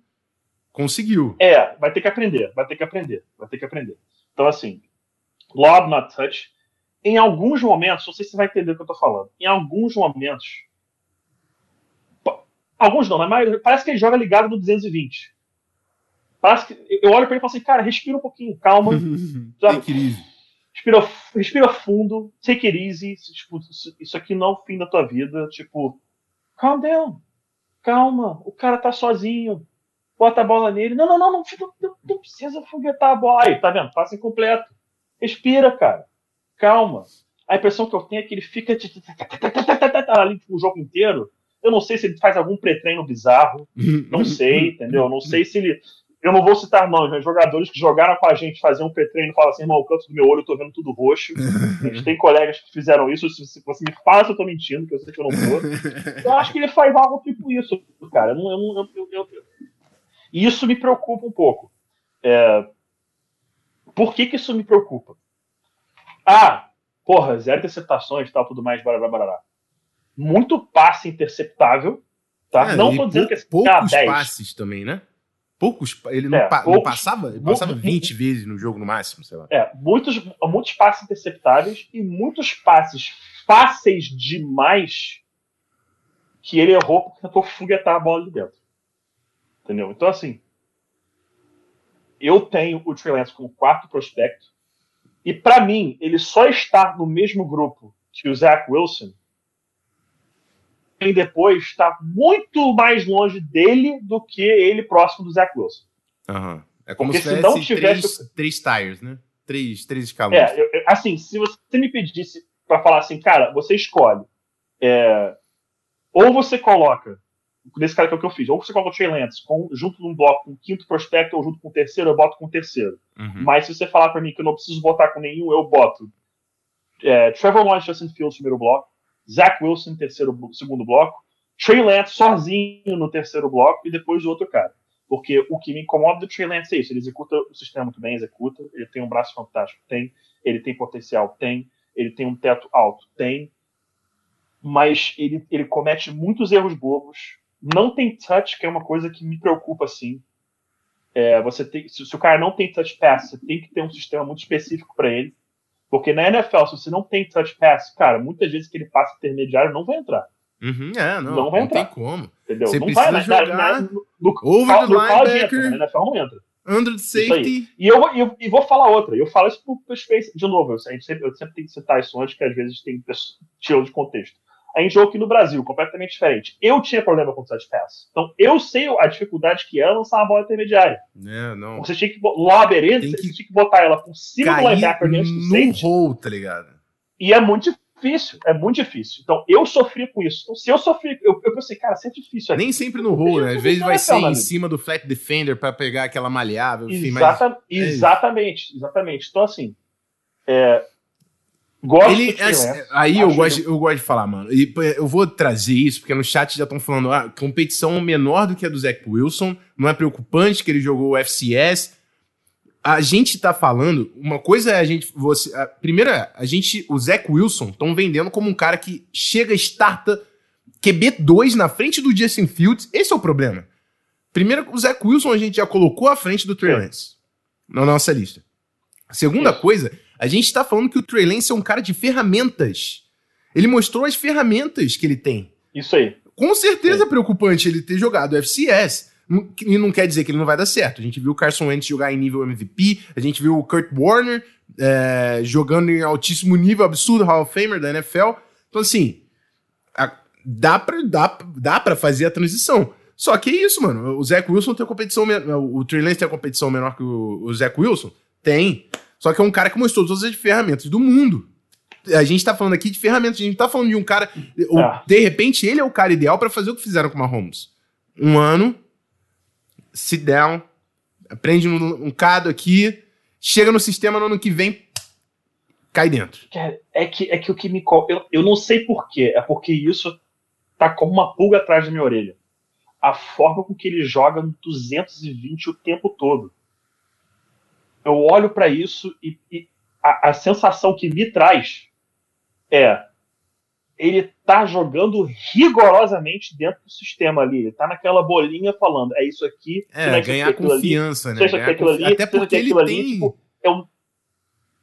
conseguiu. 0.71 1.35
É, 1.37 1.75
vai 1.75 1.91
ter 1.91 1.99
que 1.99 2.07
aprender, 2.07 2.53
vai 2.55 2.65
ter 2.65 2.77
que 2.77 2.83
aprender, 2.83 3.25
vai 3.37 3.49
ter 3.49 3.57
que 3.57 3.65
aprender. 3.65 3.97
Então, 4.31 4.47
assim, 4.47 4.81
lob 5.53 5.89
not 5.89 6.15
touch. 6.15 6.49
Em 7.03 7.17
alguns 7.17 7.61
momentos, 7.61 8.07
não 8.07 8.13
sei 8.13 8.23
se 8.23 8.31
você 8.31 8.37
vai 8.37 8.45
entender 8.45 8.71
o 8.71 8.77
que 8.77 8.83
eu 8.83 8.87
tô 8.87 8.95
falando. 8.95 9.29
Em 9.37 9.45
alguns 9.45 9.97
momentos, 9.97 10.63
alguns 12.79 13.09
não, 13.09 13.17
mas 13.27 13.61
parece 13.61 13.83
que 13.83 13.91
ele 13.91 13.97
joga 13.97 14.15
ligado 14.15 14.47
no 14.47 14.57
220. 14.57 15.35
Parece 16.39 16.67
que 16.67 16.99
eu 17.01 17.11
olho 17.11 17.27
pra 17.27 17.35
ele 17.35 17.39
e 17.39 17.41
falo 17.41 17.51
assim, 17.51 17.59
cara, 17.59 17.81
respira 17.81 18.15
um 18.15 18.21
pouquinho, 18.21 18.57
calma, 18.57 18.91
Tem 19.59 19.81
crise. 19.81 20.32
Respira, 20.83 21.09
respira 21.33 21.69
fundo, 21.69 22.31
take 22.41 22.67
it 22.67 22.77
easy, 22.77 23.15
tipo, 23.15 23.59
isso, 23.99 24.17
aqui 24.17 24.35
não 24.35 24.47
é 24.47 24.49
o 24.51 24.63
fim 24.63 24.77
da 24.77 24.85
tua 24.85 25.07
vida, 25.07 25.47
tipo, 25.49 25.99
calm 26.57 26.81
down, 26.81 27.21
calma, 27.81 28.41
o 28.45 28.51
cara 28.51 28.77
tá 28.77 28.91
sozinho, 28.91 29.65
bota 30.17 30.41
a 30.41 30.43
bola 30.43 30.71
nele, 30.71 30.93
não, 30.95 31.05
não, 31.05 31.17
não, 31.17 31.31
não, 31.31 31.43
não, 31.81 31.95
não, 32.03 32.17
precisa 32.19 32.61
foguetar 32.63 33.11
a 33.11 33.15
bola, 33.15 33.43
aí, 33.43 33.59
tá 33.59 33.71
vendo, 33.71 33.91
passe 33.91 34.15
incompleto, 34.15 34.73
respira, 35.19 35.71
cara, 35.75 36.05
calma, 36.57 37.05
a 37.47 37.55
impressão 37.55 37.89
que 37.89 37.95
eu 37.95 38.01
tenho 38.01 38.19
é 38.21 38.23
que 38.23 38.33
ele 38.33 38.41
fica 38.41 38.73
ali 40.07 40.39
tipo, 40.39 40.55
o 40.55 40.59
jogo 40.59 40.79
inteiro, 40.79 41.31
eu 41.61 41.71
não 41.71 41.79
sei 41.79 41.97
se 41.97 42.07
ele 42.07 42.17
faz 42.17 42.35
algum 42.35 42.57
pré-treino 42.57 43.05
bizarro, 43.05 43.67
não 44.11 44.25
sei, 44.25 44.71
entendeu? 44.71 45.07
Não 45.07 45.21
sei 45.21 45.45
se 45.45 45.59
ele. 45.59 45.81
Eu 46.23 46.31
não 46.31 46.41
vou 46.43 46.55
citar 46.55 46.89
nomes, 46.89 47.11
mas 47.11 47.23
jogadores 47.23 47.69
que 47.69 47.77
jogaram 47.77 48.15
com 48.15 48.25
a 48.27 48.33
gente 48.33 48.59
faziam 48.61 48.87
um 48.87 48.93
pré-treino 48.93 49.33
falam 49.33 49.49
assim, 49.49 49.63
irmão, 49.63 49.77
o 49.77 49.83
canto 49.85 50.07
do 50.07 50.13
meu 50.13 50.25
olho 50.25 50.39
eu 50.39 50.45
tô 50.45 50.55
vendo 50.57 50.71
tudo 50.71 50.93
roxo. 50.93 51.33
A 51.83 51.87
gente 51.93 52.03
tem 52.03 52.17
colegas 52.17 52.59
que 52.61 52.71
fizeram 52.71 53.09
isso. 53.11 53.27
Se 53.29 53.61
você 53.65 53.83
me 53.85 53.93
fala 54.05 54.23
se 54.23 54.31
eu 54.31 54.37
tô 54.37 54.45
mentindo, 54.45 54.87
que 54.87 54.95
eu 54.95 54.99
sei 54.99 55.11
que 55.13 55.19
eu 55.19 55.25
não 55.25 55.31
vou. 55.37 55.59
Eu 56.23 56.33
acho 56.37 56.53
que 56.53 56.59
ele 56.59 56.69
faz 56.69 56.95
algo 56.95 57.21
tipo 57.23 57.51
isso, 57.51 57.77
cara. 58.11 58.31
Eu 58.31 58.37
eu 58.37 58.87
eu- 58.95 59.09
eu- 59.11 59.43
E 60.31 60.45
isso 60.45 60.65
me 60.65 60.75
preocupa 60.77 61.25
um 61.27 61.31
pouco. 61.31 61.69
É, 62.23 62.65
Por 63.93 64.13
que, 64.15 64.25
que 64.27 64.37
isso 64.37 64.53
me 64.55 64.63
preocupa? 64.63 65.15
Ah, 66.25 66.69
porra, 67.05 67.37
zero 67.37 67.59
interceptações 67.59 68.29
e 68.29 68.31
tal, 68.31 68.47
tudo 68.47 68.63
mais, 68.63 68.81
barará, 68.83 69.07
barará. 69.09 69.39
Muito 70.17 70.57
passe 70.67 71.09
interceptável, 71.09 72.01
tá? 72.49 72.71
É, 72.71 72.75
não 72.77 72.95
tô 72.95 73.07
dizendo 73.07 73.23
pou- 73.23 73.27
que 73.27 73.33
esse 73.33 73.45
poucos 73.49 73.91
10. 73.91 74.05
passes 74.09 74.53
também, 74.53 74.85
né? 74.85 75.01
Poucos. 75.63 76.01
Ele 76.07 76.27
não, 76.27 76.37
É, 76.37 76.47
pa- 76.49 76.57
não 76.57 76.73
poucos. 76.73 76.83
passava? 76.83 77.29
Ele 77.29 77.39
passava 77.39 77.73
mu- 77.73 77.79
20 77.79 78.13
vezes 78.13 78.45
no 78.45 78.57
jogo 78.57 78.77
no 78.79 78.85
máximo, 78.85 79.23
sei 79.23 79.37
lá. 79.37 79.47
É, 79.49 79.71
muitos, 79.75 80.21
muitos 80.41 80.73
passes 80.73 81.03
interceptáveis 81.03 81.87
e 81.93 82.01
muitos 82.01 82.53
passes 82.53 83.13
fáceis 83.45 84.05
demais 84.05 85.21
que 86.41 86.59
ele 86.59 86.73
errou 86.73 87.03
porque 87.03 87.21
tentou 87.21 87.43
foguetar 87.43 87.95
a 87.95 87.99
bola 87.99 88.25
de 88.25 88.31
dentro. 88.31 88.57
Entendeu? 89.63 89.89
Então, 89.91 90.09
assim, 90.09 90.41
eu 92.19 92.41
tenho 92.41 92.81
o 92.85 92.95
Trey 92.95 93.13
Lance 93.13 93.33
como 93.33 93.49
quarto 93.49 93.87
prospecto 93.89 94.47
e, 95.25 95.33
para 95.33 95.65
mim, 95.65 95.97
ele 96.01 96.19
só 96.19 96.47
está 96.47 96.95
no 96.97 97.05
mesmo 97.05 97.45
grupo 97.45 97.95
que 98.11 98.27
o 98.29 98.35
Zach 98.35 98.69
Wilson 98.69 99.13
e 101.09 101.13
depois 101.13 101.63
está 101.63 101.97
muito 102.01 102.73
mais 102.73 103.05
longe 103.07 103.39
dele 103.39 103.99
do 104.01 104.21
que 104.21 104.41
ele 104.41 104.83
próximo 104.83 105.25
do 105.25 105.31
Zach 105.31 105.51
Wilson. 105.57 105.83
Aham. 106.29 106.63
É 106.85 106.93
como 106.93 107.11
Porque 107.11 107.23
se 107.27 107.35
se 107.35 107.41
não 107.41 107.59
tivesse 107.61 108.29
três, 108.33 108.59
três 108.59 108.59
tires, 108.59 109.01
né? 109.01 109.17
Três, 109.45 109.85
três 109.85 110.05
escalões. 110.05 110.37
É, 110.39 110.59
eu- 110.59 110.83
assim, 110.87 111.17
se 111.17 111.37
você 111.37 111.57
me 111.73 111.89
pedisse 111.89 112.45
pra 112.67 112.81
falar 112.83 112.99
assim, 112.99 113.19
cara, 113.19 113.51
você 113.53 113.75
escolhe. 113.75 114.23
é, 114.81 115.35
ou 116.11 116.31
você 116.33 116.57
coloca, 116.59 117.17
nesse 117.77 117.95
cara 117.95 118.07
que 118.09 118.13
é 118.13 118.17
o 118.17 118.19
que 118.19 118.25
eu 118.25 118.29
fiz, 118.31 118.49
ou 118.49 118.61
você 118.61 118.73
coloca 118.73 118.91
o 118.91 118.93
Trey 118.93 119.07
Lance 119.07 119.41
com, 119.45 119.69
junto 119.71 120.01
num 120.01 120.13
bloco 120.13 120.43
com 120.45 120.51
o 120.51 120.57
quinto 120.57 120.85
prospecto, 120.85 121.37
ou 121.37 121.43
junto 121.43 121.57
com 121.59 121.69
o 121.69 121.71
terceiro, 121.71 122.09
eu 122.09 122.15
boto 122.15 122.37
com 122.37 122.45
o 122.45 122.49
terceiro. 122.49 122.99
Uhum. 123.17 123.43
Mas 123.43 123.65
se 123.65 123.73
você 123.73 123.87
falar 123.87 124.09
pra 124.09 124.19
mim 124.21 124.33
que 124.33 124.41
eu 124.41 124.45
não 124.45 124.53
preciso 124.53 124.81
botar 124.81 125.07
com 125.09 125.19
nenhum, 125.21 125.51
eu 125.53 125.63
boto 125.63 126.09
é, 127.01 127.31
Trevor 127.31 127.63
Lawrence, 127.65 127.87
Justin 127.87 128.09
Fields, 128.09 128.35
primeiro 128.37 128.57
bloco, 128.59 128.87
Zach 129.29 129.63
Wilson, 129.63 129.95
terceiro, 129.95 130.37
segundo 130.53 130.85
bloco, 130.85 131.23
Trey 131.63 131.81
Lance 131.81 132.13
sozinho 132.13 132.97
no 132.97 133.09
terceiro 133.09 133.49
bloco 133.49 133.87
e 133.87 133.91
depois 133.91 134.25
o 134.25 134.29
outro 134.29 134.47
cara. 134.47 134.73
Porque 135.07 135.45
o 135.49 135.59
que 135.59 135.73
me 135.73 135.81
incomoda 135.81 136.19
do 136.19 136.27
Trey 136.27 136.47
Lance 136.47 136.75
é 136.75 136.79
isso, 136.79 136.91
ele 136.91 136.99
executa 136.99 137.35
o 137.35 137.53
sistema 137.53 137.85
muito 137.85 138.01
bem, 138.01 138.15
executa, 138.15 138.63
ele 138.73 138.87
tem 138.87 139.01
um 139.01 139.09
braço 139.09 139.33
fantástico, 139.33 139.81
tem, 139.87 140.11
ele 140.43 140.59
tem 140.59 140.75
potencial, 140.75 141.35
tem, 141.39 141.69
ele 141.95 142.11
tem 142.11 142.25
um 142.25 142.35
teto 142.35 142.67
alto, 142.71 143.07
tem, 143.15 143.51
mas 144.61 145.13
ele, 145.17 145.45
ele 145.51 145.65
comete 145.65 146.09
muitos 146.09 146.51
erros 146.51 146.73
bobos, 146.73 147.37
não 147.61 147.93
tem 147.93 148.15
touch, 148.15 148.57
que 148.57 148.65
é 148.65 148.69
uma 148.69 148.83
coisa 148.83 149.09
que 149.09 149.25
me 149.25 149.39
preocupa 149.39 149.85
assim. 149.85 150.21
É, 151.13 151.41
você 151.41 151.63
tem, 151.63 151.87
se, 151.87 152.05
se 152.05 152.15
o 152.15 152.19
cara 152.19 152.39
não 152.39 152.51
tem 152.51 152.71
touch 152.71 152.97
pass, 152.97 153.29
você 153.29 153.37
tem 153.37 153.61
que 153.61 153.73
ter 153.73 153.81
um 153.81 153.91
sistema 153.91 154.25
muito 154.25 154.39
específico 154.39 154.95
para 154.95 155.11
ele. 155.11 155.35
Porque 155.93 156.11
na 156.11 156.27
NFL, 156.27 156.65
se 156.65 156.71
você 156.77 156.89
não 156.89 157.03
tem 157.03 157.29
touch 157.29 157.55
pass, 157.59 157.93
cara, 157.95 158.17
muitas 158.17 158.51
vezes 158.51 158.67
que 158.67 158.75
ele 158.79 158.85
passa 158.89 159.13
intermediário 159.15 159.71
não 159.71 159.85
vai 159.85 159.97
entrar. 159.97 160.25
Uhum, 160.59 160.91
é, 160.97 161.21
não, 161.21 161.21
Não 161.21 161.35
não, 161.35 161.51
vai 161.51 161.67
tem 161.67 161.81
entrar. 161.81 161.85
como. 161.93 162.31
Entendeu? 162.45 162.67
Você 162.67 162.79
não 162.79 162.87
precisa 162.87 163.11
vai, 163.11 163.11
na- 163.11 163.19
jogar 163.19 163.47
na, 163.47 163.73
na, 163.73 163.81
no, 163.81 164.05
no, 164.19 164.33
over 164.43 164.75
the 164.75 164.81
no 164.87 164.87
college 164.87 165.33
linebacker. 165.33 165.59
entra, 165.59 165.69
na 165.69 165.75
NFL 165.85 165.97
não 165.99 166.15
entra. 166.15 166.37
Under 166.65 166.93
the 166.93 166.97
safety. 166.99 167.67
E 167.77 167.87
eu, 167.87 168.01
eu, 168.15 168.35
e 168.39 168.49
vou 168.49 168.63
falar 168.63 168.87
outra. 168.89 169.15
Eu 169.15 169.27
falo 169.27 169.49
isso 169.49 169.63
pro, 169.63 169.77
pro 169.85 169.95
Space, 169.95 170.31
de 170.35 170.47
novo, 170.47 170.71
eu, 170.73 170.79
sempre, 170.79 171.27
eu 171.27 171.35
sempre 171.35 171.53
tenho 171.53 171.67
que 171.67 171.73
citar 171.73 171.99
isso 171.99 172.19
antes, 172.19 172.33
que 172.35 172.43
às 172.43 172.55
vezes 172.55 172.81
tem 172.81 172.99
tiro 173.59 173.83
de 173.83 173.91
contexto. 173.91 174.35
A 174.75 174.81
gente 174.81 174.93
jogou 174.95 175.09
aqui 175.09 175.19
no 175.19 175.27
Brasil, 175.27 175.63
completamente 175.63 176.13
diferente. 176.13 176.57
Eu 176.59 176.81
tinha 176.81 177.01
problema 177.01 177.31
com 177.31 177.41
o 177.41 177.45
touch 177.45 177.67
pass. 177.69 178.07
Então, 178.09 178.33
eu 178.39 178.59
sei 178.59 178.87
a 178.99 179.05
dificuldade 179.05 179.67
que 179.69 179.79
é 179.79 179.87
lançar 179.89 180.17
uma 180.17 180.27
bola 180.27 180.43
intermediária. 180.43 180.99
É, 181.25 181.55
não. 181.55 181.77
Você 181.77 181.93
tinha 181.95 182.09
que 182.09 182.19
ele, 182.73 182.99
Tem 182.99 183.11
você 183.11 183.31
tinha 183.33 183.47
que 183.47 183.53
botar 183.53 183.83
ela 183.83 183.97
por 183.97 184.15
cima 184.15 184.55
do 184.55 184.67
linebacker 184.69 185.09
dentro 185.11 185.31
do 185.31 185.41
safety. 185.43 185.85
hole, 185.85 186.15
tá 186.19 186.29
ligado? 186.29 186.73
E 187.19 187.31
é 187.31 187.39
muito 187.39 187.71
difícil, 187.95 188.39
é 188.47 188.53
muito 188.53 188.77
difícil. 188.77 189.21
Então, 189.23 189.45
eu 189.47 189.63
sofri 189.65 190.07
com 190.11 190.23
isso. 190.23 190.41
Então, 190.43 190.55
se 190.55 190.71
eu 190.71 190.77
sofri, 190.79 191.19
eu, 191.21 191.39
eu 191.45 191.53
pensei, 191.53 191.77
cara, 191.77 191.93
isso 191.93 192.07
é 192.07 192.11
difícil. 192.11 192.55
Nem 192.57 192.71
sempre 192.71 193.01
no 193.03 193.13
hole, 193.13 193.45
né? 193.45 193.55
Às 193.55 193.61
vezes 193.61 193.79
vai 193.79 193.91
Não, 193.93 193.97
ser 193.99 194.19
não, 194.21 194.31
em 194.31 194.35
cima 194.35 194.67
do 194.67 194.79
flat 194.79 195.05
defender 195.05 195.55
pra 195.55 195.71
pegar 195.71 196.05
aquela 196.05 196.29
maleável, 196.31 196.89
enfim, 196.89 197.11
mas 197.11 197.23
Exata- 197.23 197.57
isso. 197.69 197.93
exatamente, 197.93 198.75
exatamente. 198.75 199.27
Então, 199.29 199.43
assim, 199.43 199.75
é, 200.47 200.83
gosto 201.83 202.11
Ele, 202.11 202.35
é- 202.39 202.45
Lance. 202.45 202.85
aí 202.91 203.19
eu 203.19 203.33
gosto, 203.33 203.61
eu 203.61 203.77
gosto 203.77 203.97
de 203.97 204.03
falar, 204.03 204.25
mano. 204.27 204.51
E, 204.51 204.73
eu 204.95 205.07
vou 205.07 205.27
trazer 205.27 205.73
isso, 205.73 205.99
porque 205.99 206.13
no 206.13 206.23
chat 206.23 206.57
já 206.57 206.63
estão 206.63 206.79
falando, 206.79 207.11
ah, 207.11 207.29
competição 207.29 207.99
menor 207.99 208.47
do 208.47 208.55
que 208.55 208.65
a 208.65 208.69
do 208.69 208.77
Zach 208.77 209.01
Wilson, 209.07 209.55
não 209.77 209.89
é 209.89 209.93
preocupante 209.93 210.63
que 210.63 210.71
ele 210.71 210.79
jogou 210.81 211.11
o 211.11 211.17
FCS. 211.17 211.93
A 212.83 212.99
gente 212.99 213.37
tá 213.39 213.53
falando, 213.53 214.11
uma 214.15 214.39
coisa 214.39 214.71
é 214.71 214.79
a 214.79 214.83
gente. 214.83 215.11
Você, 215.15 215.55
a, 215.55 215.65
primeiro 215.65 216.09
é, 216.09 216.31
a 216.35 216.45
gente, 216.45 216.85
o 216.89 216.99
Zach 216.99 217.25
Wilson 217.29 217.69
estão 217.69 217.95
vendendo 217.95 218.29
como 218.29 218.49
um 218.49 218.53
cara 218.53 218.77
que 218.77 219.05
chega, 219.13 219.53
starta 219.53 220.21
QB2 220.81 221.55
na 221.55 221.69
frente 221.69 222.01
do 222.01 222.15
Justin 222.15 222.47
Fields. 222.47 222.89
Esse 222.91 223.13
é 223.13 223.15
o 223.15 223.19
problema. 223.19 223.65
Primeiro, 224.33 224.67
o 224.71 224.77
Zach 224.77 224.99
Wilson 225.05 225.31
a 225.31 225.37
gente 225.37 225.55
já 225.57 225.65
colocou 225.65 226.09
à 226.09 226.15
frente 226.15 226.45
do 226.45 226.55
Trey 226.55 226.73
É. 226.73 226.77
Lance 226.77 227.13
na 227.67 227.85
nossa 227.85 228.11
lista. 228.11 228.43
A 229.07 229.13
segunda 229.13 229.53
coisa, 229.53 229.91
a 230.23 230.27
gente 230.27 230.51
tá 230.53 230.63
falando 230.63 230.89
que 230.89 230.97
o 230.97 231.03
Trey 231.03 231.25
Lance 231.25 231.51
é 231.51 231.55
um 231.55 231.61
cara 231.61 231.81
de 231.81 231.93
ferramentas. 231.93 233.01
Ele 233.55 233.67
mostrou 233.67 234.05
as 234.05 234.15
ferramentas 234.15 234.95
que 234.97 235.05
ele 235.05 235.15
tem. 235.17 235.51
Isso 235.75 235.95
aí. 235.95 236.15
Com 236.35 236.55
certeza 236.55 237.03
é 237.03 237.05
preocupante 237.05 237.67
ele 237.67 237.81
ter 237.81 237.97
jogado 237.97 238.35
FCS. 238.37 239.11
E 239.65 239.77
não 239.77 239.91
quer 239.91 240.07
dizer 240.07 240.23
que 240.23 240.31
ele 240.31 240.37
não 240.37 240.45
vai 240.45 240.57
dar 240.57 240.65
certo. 240.65 240.99
A 240.99 241.03
gente 241.03 241.19
viu 241.19 241.31
o 241.31 241.35
Carson 241.35 241.67
Wentz 241.67 241.85
jogar 241.87 242.11
em 242.11 242.17
nível 242.17 242.43
MVP, 242.43 242.99
a 243.15 243.19
gente 243.19 243.41
viu 243.41 243.57
o 243.57 243.63
Kurt 243.63 243.87
Warner 243.95 244.43
é, 244.79 245.41
jogando 245.43 245.89
em 245.91 246.01
altíssimo 246.01 246.55
nível, 246.55 246.83
absurdo, 246.85 247.23
Hall 247.23 247.43
of 247.43 247.53
Famer 247.53 247.79
da 247.79 247.89
NFL. 247.89 248.31
Então, 248.69 248.81
assim, 248.81 249.21
a- 249.95 250.17
dá, 250.45 250.79
pra, 250.79 251.01
dá, 251.03 251.37
dá 251.57 251.79
pra 251.79 251.95
fazer 251.95 252.25
a 252.25 252.31
transição. 252.31 252.93
Só 253.15 253.37
que 253.37 253.49
é 253.51 253.65
isso, 253.65 253.81
mano. 253.81 254.17
O 254.17 254.23
Zach 254.23 254.51
Wilson 254.51 254.73
tem 254.73 254.85
competição. 254.85 255.25
O 255.73 255.85
Trey 255.85 256.01
Lance 256.01 256.17
tem 256.17 256.25
a 256.25 256.31
competição 256.31 256.69
menor 256.71 256.95
que 256.97 257.03
o, 257.03 257.43
o 257.43 257.53
Zach 257.53 257.79
Wilson? 257.79 258.11
Tem. 258.41 258.89
Só 259.23 259.33
que 259.33 259.39
é 259.39 259.43
um 259.45 259.49
cara 259.49 259.69
que 259.69 259.79
mostrou 259.79 260.05
todas 260.05 260.21
as 260.21 260.35
ferramentas 260.35 260.87
do 260.87 260.99
mundo. 260.99 261.47
A 262.13 262.25
gente 262.25 262.43
tá 262.43 262.53
falando 262.53 262.73
aqui 262.73 262.89
de 262.89 262.99
ferramentas, 262.99 263.39
a 263.39 263.43
gente 263.45 263.55
tá 263.55 263.69
falando 263.69 263.87
de 263.87 263.95
um 263.95 264.03
cara. 264.03 264.29
o- 264.69 264.77
Ah. 264.79 265.01
De 265.07 265.17
repente, 265.19 265.65
ele 265.65 265.79
é 265.79 265.83
o 265.83 265.89
cara 265.89 266.11
ideal 266.11 266.37
pra 266.37 266.49
fazer 266.49 266.71
o 266.71 266.75
que 266.75 266.83
fizeram 266.83 267.09
com 267.09 267.15
o 267.15 267.19
Mahomes. 267.19 267.69
Um 268.19 268.37
ano, 268.37 268.75
sit 269.93 270.25
down, 270.25 270.61
aprende 271.29 271.69
um, 271.69 272.07
um 272.07 272.11
cado 272.11 272.49
aqui, 272.49 273.01
chega 273.39 273.71
no 273.71 273.79
sistema 273.79 274.19
no 274.19 274.25
ano 274.25 274.37
que 274.37 274.49
vem, 274.49 274.81
cai 275.93 276.09
dentro. 276.09 276.41
Cara, 276.51 276.77
é 276.93 277.05
que, 277.05 277.31
é 277.31 277.37
que 277.37 277.49
o 277.49 277.55
que 277.55 277.69
me. 277.69 277.81
Eu, 278.09 278.25
eu 278.29 278.43
não 278.43 278.57
sei 278.57 278.81
porquê. 278.81 279.31
É 279.33 279.41
porque 279.41 279.71
isso 279.71 280.19
tá 280.77 280.89
como 280.89 281.13
uma 281.13 281.33
pulga 281.33 281.59
atrás 281.59 281.85
da 281.85 281.91
minha 281.91 282.03
orelha. 282.03 282.35
A 283.01 283.13
forma 283.13 283.63
com 283.63 283.73
que 283.73 283.87
ele 283.87 284.03
joga 284.03 284.41
no 284.41 284.53
220 284.61 285.69
o 285.69 285.73
tempo 285.73 286.09
todo. 286.09 286.51
Eu 288.05 288.17
olho 288.19 288.49
pra 288.49 288.67
isso 288.67 289.15
e, 289.21 289.37
e 289.51 289.67
a, 290.01 290.29
a 290.29 290.33
sensação 290.33 290.95
que 290.95 291.09
me 291.09 291.31
traz 291.31 291.87
é. 292.71 293.03
Ele 293.95 294.33
tá 294.43 294.65
jogando 294.65 295.21
rigorosamente 295.53 296.57
dentro 296.57 296.81
do 296.83 296.89
sistema 296.89 297.43
ali. 297.43 297.59
Ele 297.59 297.71
tá 297.71 297.87
naquela 297.87 298.23
bolinha 298.23 298.73
falando: 298.73 299.15
é 299.15 299.23
isso 299.23 299.45
aqui. 299.45 299.85
É, 299.93 300.19
ganhar 300.19 300.47
aqui, 300.47 300.55
aquilo 300.55 300.71
ali, 300.71 300.81
confiança, 300.81 301.33
né? 301.33 301.47
Ganhar 301.47 301.69
aquilo 301.69 301.89
confi- 301.91 302.03
ali, 302.03 302.13
Até 302.13 302.25
porque 302.25 302.55
ele 302.55 302.63
aquilo 302.65 302.79
ali, 302.79 302.95
tem. 302.95 303.11
tipo, 303.13 303.37
eu, 303.63 303.87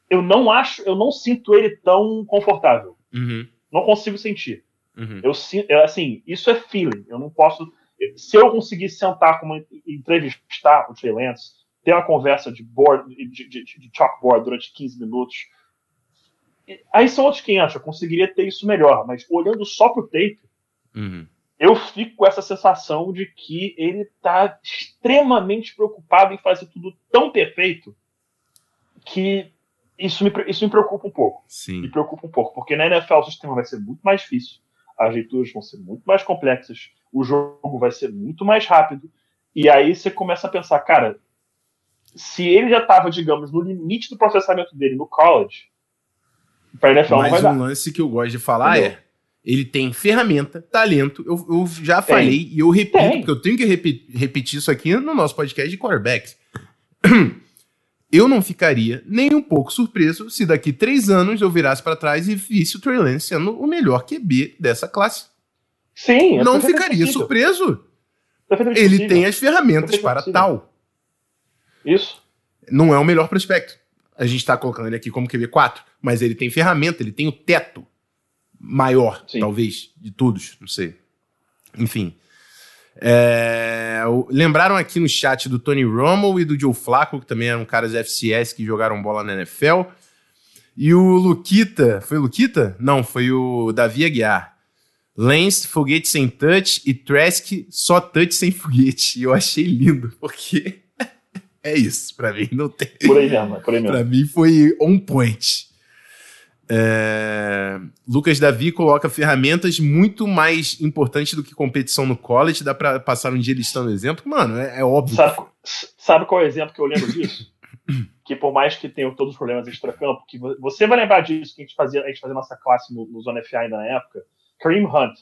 eu 0.08 0.22
não 0.22 0.50
acho, 0.50 0.82
eu 0.82 0.94
não 0.94 1.10
sinto 1.10 1.54
ele 1.54 1.76
tão 1.78 2.24
confortável. 2.24 2.96
Uhum, 3.12 3.46
Não 3.72 3.82
consigo 3.84 4.16
sentir. 4.16 4.64
uhum. 4.96 5.20
Eu 5.24 5.34
sinto, 5.34 5.68
é, 5.70 5.82
assim, 5.84 6.22
isso 6.24 6.48
é 6.48 6.54
feeling. 6.54 7.04
Eu 7.08 7.18
não 7.18 7.28
posso. 7.28 7.70
Se 8.16 8.36
eu 8.36 8.50
conseguir 8.50 8.88
sentar 8.88 9.40
como 9.40 9.60
entrevistar 9.86 10.86
o 10.90 10.94
Trey 10.94 11.12
Lance, 11.12 11.52
ter 11.82 11.92
uma 11.92 12.04
conversa 12.04 12.52
de 12.52 12.62
board, 12.62 13.14
de, 13.14 13.48
de, 13.48 13.64
de 13.64 13.90
chalkboard 13.94 14.44
durante 14.44 14.72
15 14.72 14.98
minutos, 15.00 15.36
aí 16.92 17.08
são 17.08 17.24
outros 17.24 17.42
500. 17.42 17.74
Eu 17.74 17.80
conseguiria 17.80 18.32
ter 18.32 18.46
isso 18.46 18.66
melhor, 18.66 19.06
mas 19.06 19.26
olhando 19.30 19.64
só 19.64 19.88
pro 19.88 20.06
tape, 20.06 20.40
uhum. 20.94 21.26
eu 21.58 21.74
fico 21.74 22.16
com 22.16 22.26
essa 22.26 22.42
sensação 22.42 23.12
de 23.12 23.26
que 23.26 23.74
ele 23.78 24.02
está 24.02 24.58
extremamente 24.62 25.74
preocupado 25.74 26.34
em 26.34 26.38
fazer 26.38 26.66
tudo 26.66 26.94
tão 27.10 27.30
perfeito 27.30 27.96
que 29.04 29.50
isso 29.98 30.24
me, 30.24 30.32
isso 30.46 30.64
me 30.64 30.70
preocupa 30.70 31.06
um 31.06 31.10
pouco. 31.10 31.42
Me 31.42 31.44
Sim. 31.48 31.90
preocupa 31.90 32.26
um 32.26 32.30
pouco, 32.30 32.54
porque 32.54 32.76
na 32.76 32.86
NFL 32.86 33.14
o 33.14 33.24
sistema 33.24 33.54
vai 33.54 33.64
ser 33.64 33.78
muito 33.78 34.00
mais 34.02 34.22
difícil, 34.22 34.60
as 34.98 35.14
leituras 35.14 35.52
vão 35.52 35.62
ser 35.62 35.78
muito 35.78 36.02
mais 36.04 36.22
complexas, 36.22 36.90
o 37.12 37.24
jogo 37.24 37.78
vai 37.78 37.90
ser 37.90 38.10
muito 38.10 38.44
mais 38.44 38.66
rápido, 38.66 39.10
e 39.54 39.68
aí 39.68 39.94
você 39.94 40.10
começa 40.10 40.46
a 40.46 40.50
pensar, 40.50 40.78
cara, 40.80 41.18
se 42.16 42.46
ele 42.46 42.68
já 42.70 42.78
estava, 42.78 43.11
digamos, 43.11 43.52
no 43.52 43.61
limite 43.61 44.08
do 44.11 44.16
processamento 44.18 44.74
dele 44.76 44.96
no 44.96 45.06
college, 45.06 45.64
para 46.80 46.92
NFL 46.92 47.12
não 47.14 47.20
vai 47.22 47.30
Mas 47.30 47.42
dar. 47.42 47.52
um 47.52 47.58
lance 47.61 47.92
que 47.92 48.00
eu 48.00 48.08
gosto 48.08 48.30
de 48.32 48.38
falar 48.38 48.78
Entendeu? 48.78 48.96
é. 48.98 49.02
Ele 49.42 49.64
tem 49.64 49.90
ferramenta, 49.92 50.61
talento. 50.61 51.24
Eu, 51.26 51.34
eu 51.48 51.66
já 51.82 52.02
falei 52.02 52.50
e 52.52 52.58
eu 52.58 52.68
repito, 52.68 52.98
Tem. 52.98 53.18
porque 53.18 53.30
eu 53.30 53.40
tenho 53.40 53.56
que 53.56 53.64
repi- 53.64 54.06
repetir 54.14 54.58
isso 54.58 54.70
aqui 54.70 54.94
no 54.94 55.14
nosso 55.14 55.34
podcast 55.34 55.70
de 55.70 55.78
quarterbacks. 55.78 56.36
Eu 58.12 58.26
não 58.26 58.42
ficaria 58.42 59.04
nem 59.06 59.32
um 59.32 59.40
pouco 59.40 59.72
surpreso 59.72 60.28
se 60.30 60.44
daqui 60.44 60.72
três 60.72 61.08
anos 61.08 61.40
eu 61.40 61.48
virasse 61.48 61.80
pra 61.80 61.94
trás 61.94 62.28
e 62.28 62.34
visse 62.34 62.76
o 62.76 62.80
Trey 62.80 62.98
Lance 62.98 63.28
sendo 63.28 63.56
o 63.56 63.68
melhor 63.68 64.04
QB 64.04 64.56
dessa 64.58 64.88
classe. 64.88 65.26
Sim, 65.94 66.38
é 66.40 66.42
não 66.42 66.61
ficaria 66.61 66.88
possível. 66.98 67.12
surpreso. 67.12 67.84
Ele 68.50 68.66
possível. 68.88 69.08
tem 69.08 69.26
as 69.26 69.38
ferramentas 69.38 69.96
para 69.98 70.16
possível. 70.22 70.32
tal. 70.32 70.69
Isso. 71.84 72.22
Não 72.70 72.94
é 72.94 72.98
o 72.98 73.04
melhor 73.04 73.28
prospecto. 73.28 73.78
A 74.16 74.26
gente 74.26 74.44
tá 74.44 74.56
colocando 74.56 74.86
ele 74.86 74.96
aqui 74.96 75.10
como 75.10 75.28
QB4, 75.28 75.80
mas 76.00 76.20
ele 76.22 76.34
tem 76.34 76.50
ferramenta, 76.50 77.02
ele 77.02 77.12
tem 77.12 77.26
o 77.26 77.32
teto 77.32 77.86
maior, 78.58 79.24
Sim. 79.26 79.40
talvez, 79.40 79.90
de 79.96 80.10
todos, 80.10 80.56
não 80.60 80.68
sei. 80.68 80.94
Enfim. 81.78 82.14
É, 82.96 84.02
lembraram 84.28 84.76
aqui 84.76 85.00
no 85.00 85.08
chat 85.08 85.48
do 85.48 85.58
Tony 85.58 85.84
Romo 85.84 86.38
e 86.38 86.44
do 86.44 86.58
Joe 86.58 86.74
Flacco, 86.74 87.20
que 87.20 87.26
também 87.26 87.48
eram 87.48 87.64
caras 87.64 87.94
FCS 87.94 88.52
que 88.52 88.64
jogaram 88.64 89.00
bola 89.02 89.24
na 89.24 89.34
NFL. 89.34 89.82
E 90.76 90.92
o 90.92 91.16
Luquita, 91.16 92.00
foi 92.02 92.18
o 92.18 92.22
Luquita? 92.22 92.76
Não, 92.78 93.02
foi 93.02 93.30
o 93.30 93.72
Davi 93.72 94.04
Aguiar. 94.04 94.56
Lance, 95.16 95.66
foguete 95.66 96.08
sem 96.08 96.28
touch 96.28 96.82
e 96.86 96.94
Trask, 96.94 97.66
só 97.68 98.00
touch 98.00 98.34
sem 98.34 98.50
foguete. 98.50 99.18
E 99.18 99.24
eu 99.24 99.34
achei 99.34 99.64
lindo, 99.64 100.12
porque 100.20 100.80
É 101.62 101.74
isso, 101.74 102.16
pra 102.16 102.32
mim 102.32 102.48
não 102.52 102.68
tem. 102.68 102.88
Por 103.06 103.18
aí 103.18 103.28
mesmo, 103.28 103.56
é 103.56 103.61
por 103.61 103.74
aí 103.74 103.80
mesmo. 103.80 103.96
pra 103.96 104.04
mim 104.04 104.26
foi 104.26 104.76
on 104.80 104.98
point. 104.98 105.68
É... 106.72 107.80
Lucas 108.08 108.38
Davi 108.38 108.70
coloca 108.70 109.11
ferramentas 109.11 109.80
muito 109.80 110.26
mais 110.26 110.80
importantes 110.80 111.34
do 111.34 111.42
que 111.42 111.54
competição 111.54 112.06
no 112.06 112.16
college. 112.16 112.62
Dá 112.62 112.72
pra 112.72 113.00
passar 113.00 113.32
um 113.32 113.38
dia 113.38 113.54
listando 113.54 113.90
exemplo? 113.90 114.28
Mano, 114.28 114.58
é, 114.58 114.80
é 114.80 114.84
óbvio. 114.84 115.16
Sabe, 115.16 115.36
sabe, 115.98 116.26
qual 116.26 116.40
é 116.40 116.44
o 116.44 116.46
exemplo 116.46 116.72
que 116.72 116.80
eu 116.80 116.86
lembro 116.86 117.12
disso? 117.12 117.52
que 118.24 118.36
por 118.36 118.52
mais 118.52 118.76
que 118.76 118.88
tenha 118.88 119.11
todos 119.16 119.32
os 119.32 119.38
problemas 119.38 119.66
extra-campo, 119.66 120.24
que 120.28 120.38
você 120.61 120.86
vai 120.86 120.98
lembrar 120.98 121.20
disso, 121.22 121.54
que 121.56 121.62
a 121.62 121.64
gente 121.66 121.74
fazia, 121.74 122.02
a 122.02 122.06
gente 122.06 122.20
fazia 122.20 122.34
nossa 122.34 122.56
classe 122.56 122.94
no, 122.94 123.04
no 123.06 123.20
Zona 123.20 123.42
FA 123.42 123.58
ainda 123.61 123.76
na 123.76 123.86
época, 123.86 124.22
Kareem 124.61 124.86
Hunt, 124.86 125.18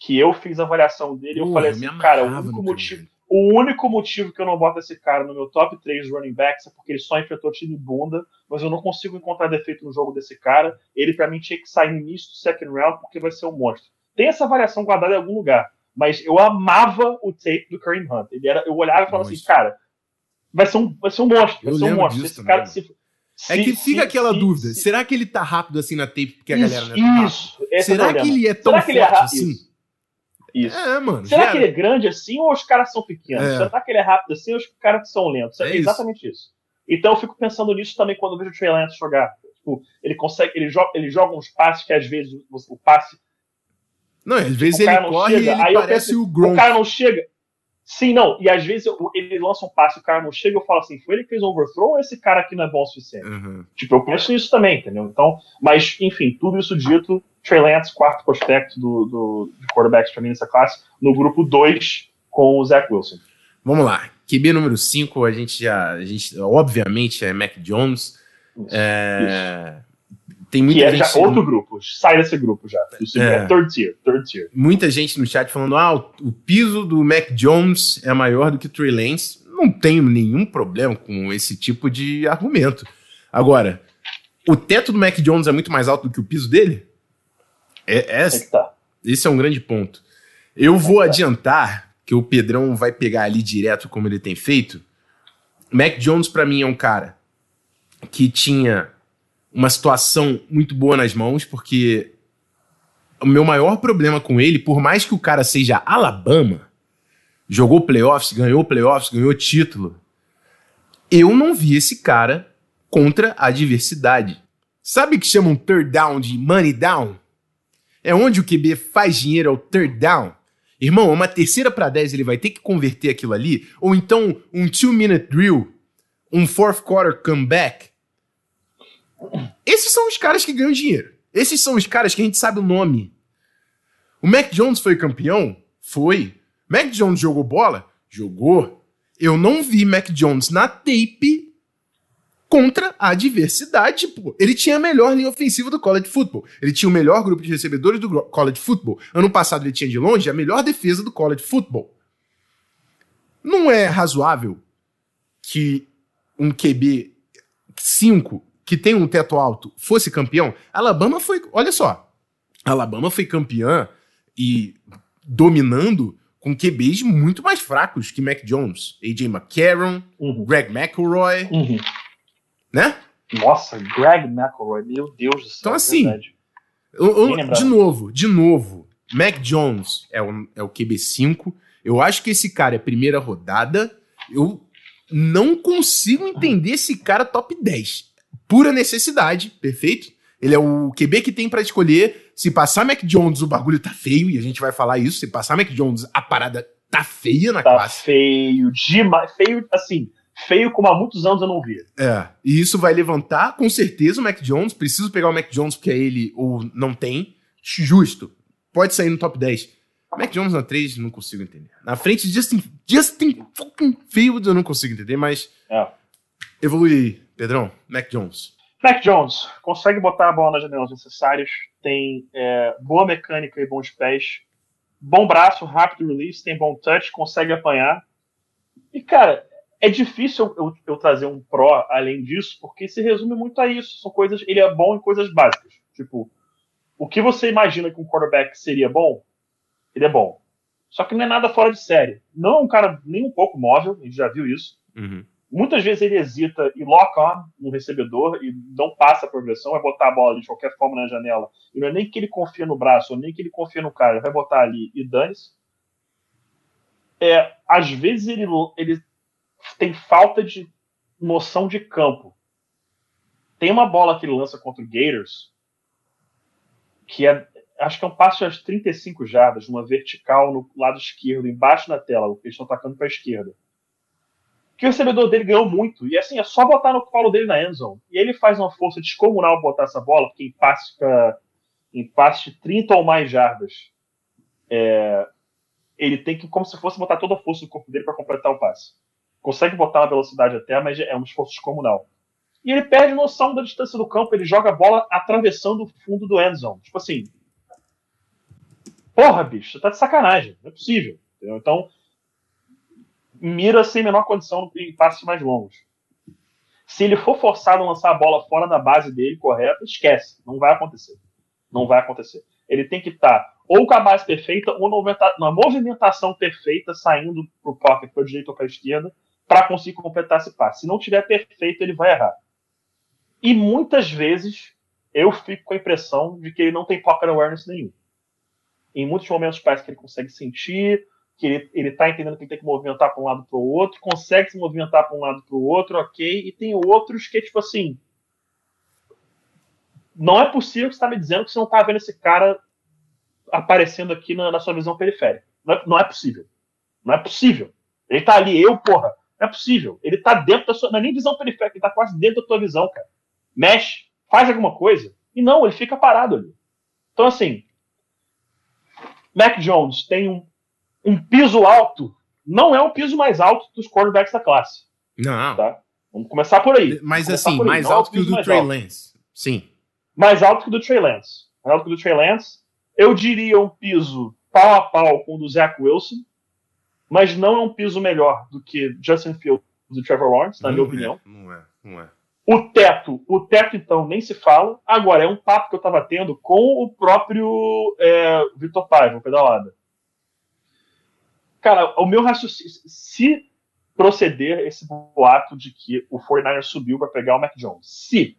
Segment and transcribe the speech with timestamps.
[0.00, 3.58] que eu fiz a avaliação dele e eu falei assim, cara, o único motivo o
[3.58, 6.70] único motivo que eu não boto esse cara no meu top 3 running backs é
[6.70, 10.38] porque ele só enfrentou time bunda, mas eu não consigo encontrar defeito no jogo desse
[10.38, 10.78] cara.
[10.94, 13.52] Ele, para mim, tinha que sair no início do second round porque vai ser um
[13.56, 13.90] monstro.
[14.14, 18.28] Tem essa variação guardada em algum lugar, mas eu amava o tape do Kareem Hunt.
[18.30, 19.76] Ele era, eu olhava e falava assim, cara,
[20.54, 22.24] vai ser um, vai ser um monstro, vai eu ser um monstro.
[22.24, 22.96] Esse cara, se,
[23.50, 26.28] é que fica se, aquela dúvida: se, será que ele tá rápido assim na tape
[26.28, 28.98] porque a isso, galera não é Isso, Será é que ele é tão será forte
[28.98, 29.50] é assim?
[29.50, 29.75] Isso.
[30.56, 30.74] Isso.
[30.74, 31.26] É, mano.
[31.26, 33.44] Será que ele é grande assim ou os caras são pequenos?
[33.44, 33.58] É.
[33.58, 35.60] Será que ele é rápido assim ou os caras são lentos?
[35.60, 36.50] É, é exatamente isso.
[36.88, 39.34] Então eu fico pensando nisso também quando eu vejo o Trey Lance jogar.
[39.56, 43.18] Tipo, ele consegue, ele joga, ele joga uns passes que às vezes o, o passe.
[44.24, 45.44] Não, às vezes ele corre chega.
[45.44, 46.54] e ele Aí parece penso, o Gronk.
[46.54, 47.22] O cara não chega.
[47.86, 48.36] Sim, não.
[48.40, 50.98] E às vezes eu, ele lança um passe, o cara não chega, eu falo assim,
[50.98, 53.28] foi ele que fez o overthrow ou esse cara aqui não é bom o suficiente?
[53.28, 53.64] Uhum.
[53.76, 55.04] Tipo, eu penso isso também, entendeu?
[55.04, 60.20] Então, mas, enfim, tudo isso dito, Trey Lance, quarto prospecto do, do, de quarterbacks para
[60.20, 63.18] mim nessa classe, no grupo 2 com o Zach Wilson.
[63.64, 64.10] Vamos lá.
[64.28, 65.92] QB número 5, a gente já.
[65.92, 68.18] A gente, obviamente, é Mac Jones.
[68.56, 69.85] Isso, é, isso.
[70.56, 71.78] Tem muita que é gente, já outro grupo.
[71.82, 72.78] Sai desse grupo já.
[73.16, 74.48] É, é third tier, third tier.
[74.54, 78.64] Muita gente no chat falando: ah, o, piso do Mac Jones é maior do que
[78.64, 79.44] o Trey Lance.
[79.46, 82.86] Não tenho nenhum problema com esse tipo de argumento.
[83.30, 83.82] Agora,
[84.48, 86.86] o teto do Mac Jones é muito mais alto do que o piso dele?
[87.86, 88.72] É, é, tá.
[89.04, 90.02] Esse é um grande ponto.
[90.56, 94.80] Eu vou adiantar que o Pedrão vai pegar ali direto como ele tem feito.
[95.70, 97.18] Mac Jones, para mim, é um cara
[98.10, 98.88] que tinha
[99.52, 102.12] uma situação muito boa nas mãos, porque
[103.20, 106.68] o meu maior problema com ele, por mais que o cara seja Alabama,
[107.48, 109.98] jogou playoffs, ganhou playoffs, ganhou título,
[111.10, 112.52] eu não vi esse cara
[112.90, 114.42] contra a adversidade.
[114.82, 117.16] Sabe que chamam third down de money down?
[118.02, 120.32] É onde o QB faz dinheiro, é o third down.
[120.80, 124.68] Irmão, uma terceira para 10 ele vai ter que converter aquilo ali, ou então um
[124.68, 125.72] two-minute drill,
[126.30, 127.88] um fourth quarter comeback.
[129.64, 131.12] Esses são os caras que ganham dinheiro.
[131.32, 133.12] Esses são os caras que a gente sabe o nome.
[134.22, 135.56] O Mac Jones foi campeão?
[135.80, 136.34] Foi.
[136.68, 137.88] Mac Jones jogou bola?
[138.08, 138.84] Jogou.
[139.18, 141.54] Eu não vi Mac Jones na tape
[142.48, 144.34] contra a adversidade, pô.
[144.38, 146.44] Ele tinha a melhor linha ofensiva do college football.
[146.60, 148.98] Ele tinha o melhor grupo de recebedores do college football.
[149.12, 151.94] Ano passado ele tinha de longe a melhor defesa do college football.
[153.42, 154.58] Não é razoável
[155.42, 155.86] que
[156.38, 157.14] um QB
[157.78, 160.52] 5 que tem um teto alto fosse campeão?
[160.72, 162.12] Alabama foi, olha só.
[162.64, 163.88] Alabama foi campeã
[164.36, 164.74] e
[165.24, 170.44] dominando com QBs muito mais fracos que Mac Jones, AJ McCarron, uhum.
[170.44, 171.48] Greg McElroy.
[171.50, 171.78] Uhum
[172.76, 172.94] né?
[173.32, 175.58] Nossa, Greg McElroy, meu Deus do céu.
[175.60, 176.06] Então, assim,
[176.92, 181.52] eu, eu, de novo, de novo, Mac Jones é o, é o QB5.
[181.82, 183.96] Eu acho que esse cara é primeira rodada.
[184.30, 184.62] Eu
[185.10, 188.12] não consigo entender esse cara top 10.
[188.48, 190.08] Pura necessidade, perfeito?
[190.40, 192.32] Ele é o QB que tem para escolher.
[192.34, 195.18] Se passar Mac Jones, o bagulho tá feio, e a gente vai falar isso.
[195.18, 197.98] Se passar Mac Jones, a parada tá feia na tá classe.
[197.98, 199.32] Tá feio, demais.
[199.32, 200.10] Feio, assim,
[200.46, 201.84] feio como há muitos anos eu não via.
[201.98, 204.74] É, e isso vai levantar com certeza o Mac Jones.
[204.74, 207.36] Preciso pegar o Mac Jones porque é ele ou não tem.
[207.62, 208.30] Justo.
[208.72, 209.76] Pode sair no top 10.
[210.16, 211.70] Mac Jones na 3, não consigo entender.
[211.84, 215.48] Na frente, Justin, Justin fucking Fields, eu não consigo entender, mas.
[215.70, 215.88] É.
[216.62, 217.70] Evolui, Pedrão.
[217.88, 218.56] Mac Jones.
[218.82, 221.50] Mac Jones consegue botar a bola nas janelas necessárias,
[221.82, 224.42] tem é, boa mecânica e bons pés,
[225.00, 228.04] bom braço, rápido release, tem bom touch, consegue apanhar.
[228.92, 229.46] E, cara,
[229.80, 234.00] é difícil eu, eu, trazer um pró além disso, porque se resume muito a isso.
[234.00, 234.42] São coisas.
[234.46, 235.74] Ele é bom em coisas básicas.
[235.94, 236.30] Tipo,
[236.98, 239.22] o que você imagina que um quarterback seria bom,
[239.94, 240.40] ele é bom.
[240.88, 242.22] Só que não é nada fora de série.
[242.34, 244.78] Não é um cara nem um pouco móvel, a gente já viu isso.
[244.96, 245.24] Uhum.
[245.50, 249.82] Muitas vezes ele hesita e lock on no recebedor e não passa a progressão, vai
[249.82, 251.48] botar a bola de qualquer forma na janela.
[251.72, 254.20] E não é nem que ele confia no braço, nem que ele confia no cara,
[254.20, 255.50] vai botar ali e dane-se.
[257.20, 258.44] É, às vezes ele,
[258.76, 259.00] ele
[259.78, 260.68] tem falta de
[261.20, 262.36] noção de campo.
[263.58, 265.52] Tem uma bola que ele lança contra o Gators,
[267.06, 267.48] que é,
[267.80, 271.98] acho que é um passe às 35 jardas, uma vertical no lado esquerdo, embaixo da
[271.98, 273.54] tela, eles estão atacando para a esquerda.
[274.76, 276.06] Que o recebedor dele ganhou muito.
[276.06, 278.00] E assim, é só botar no colo dele na endzone.
[278.10, 281.38] E ele faz uma força descomunal botar essa bola, porque em passe, pra,
[281.92, 283.72] em passe de 30 ou mais jardas,
[284.68, 285.26] é,
[285.96, 288.52] ele tem que, como se fosse botar toda a força do corpo dele para completar
[288.52, 288.92] o passe.
[289.40, 292.06] Consegue botar na velocidade até, mas é um esforço descomunal.
[292.64, 296.26] E ele perde noção da distância do campo, ele joga a bola atravessando o fundo
[296.26, 296.80] do endzone.
[296.82, 297.24] Tipo assim.
[299.14, 300.58] Porra, bicho, tá de sacanagem.
[300.62, 301.18] Não é possível.
[301.36, 301.56] Entendeu?
[301.56, 301.88] Então,
[303.46, 305.76] mira sem menor condição em passes mais longos.
[306.86, 310.42] Se ele for forçado a lançar a bola fora da base dele correta, esquece.
[310.46, 311.16] Não vai acontecer.
[311.70, 312.42] Não vai acontecer.
[312.68, 314.88] Ele tem que estar tá ou com a base perfeita, ou
[315.38, 319.12] na movimentação perfeita, saindo para o pocket para a direita ou para esquerda,
[319.46, 320.82] para conseguir completar esse passe.
[320.82, 322.34] Se não tiver perfeito, ele vai errar.
[323.42, 324.72] E muitas vezes
[325.12, 327.92] eu fico com a impressão de que ele não tem pocket awareness nenhum.
[328.94, 331.04] Em muitos momentos parece que ele consegue sentir,
[331.36, 333.70] que ele, ele tá entendendo que ele tem que movimentar para um lado para o
[333.70, 337.42] outro, consegue se movimentar para um lado para o outro, ok, e tem outros que,
[337.42, 337.98] tipo assim,
[340.14, 342.58] não é possível que você está me dizendo que você não está vendo esse cara
[343.52, 345.46] aparecendo aqui na, na sua visão periférica.
[345.64, 346.46] Não é, não é, possível.
[347.04, 347.72] Não é possível.
[348.08, 349.12] Ele está ali, eu, porra.
[349.38, 350.00] Não é possível.
[350.02, 350.90] Ele está dentro da sua.
[350.90, 353.06] Não é nem visão periférica, ele está quase dentro da tua visão, cara.
[353.54, 355.14] Mexe, faz alguma coisa.
[355.34, 356.54] E não, ele fica parado ali.
[357.12, 357.64] Então, assim,
[359.34, 360.46] Mac Jones tem um,
[361.06, 364.82] um piso alto, não é o piso mais alto dos quarterbacks da classe.
[365.16, 365.56] Não.
[365.56, 365.80] Tá?
[366.12, 366.98] Vamos começar por aí.
[367.02, 369.16] Mas assim, mais alto que o do Trey Lance.
[369.32, 369.62] Sim.
[370.16, 371.46] Mais alto que o do Trey Lance.
[371.64, 372.58] Mais alto que o do Trey Lance.
[372.96, 376.16] Eu diria um piso pau a pau com o do Zach Wilson,
[377.08, 380.76] mas não é um piso melhor do que Justin Fields e Trevor Lawrence, na não
[380.76, 381.20] minha é, opinião.
[381.24, 382.10] Não é, não é.
[382.46, 384.78] O teto, o teto, então, nem se fala.
[384.86, 389.74] Agora, é um papo que eu estava tendo com o próprio é, Vitor Paiva, pedalada.
[391.66, 392.72] Cara, o meu raciocínio.
[392.86, 393.42] Se
[393.96, 398.36] proceder esse boato de que o 49 subiu para pegar o Mac Jones, se.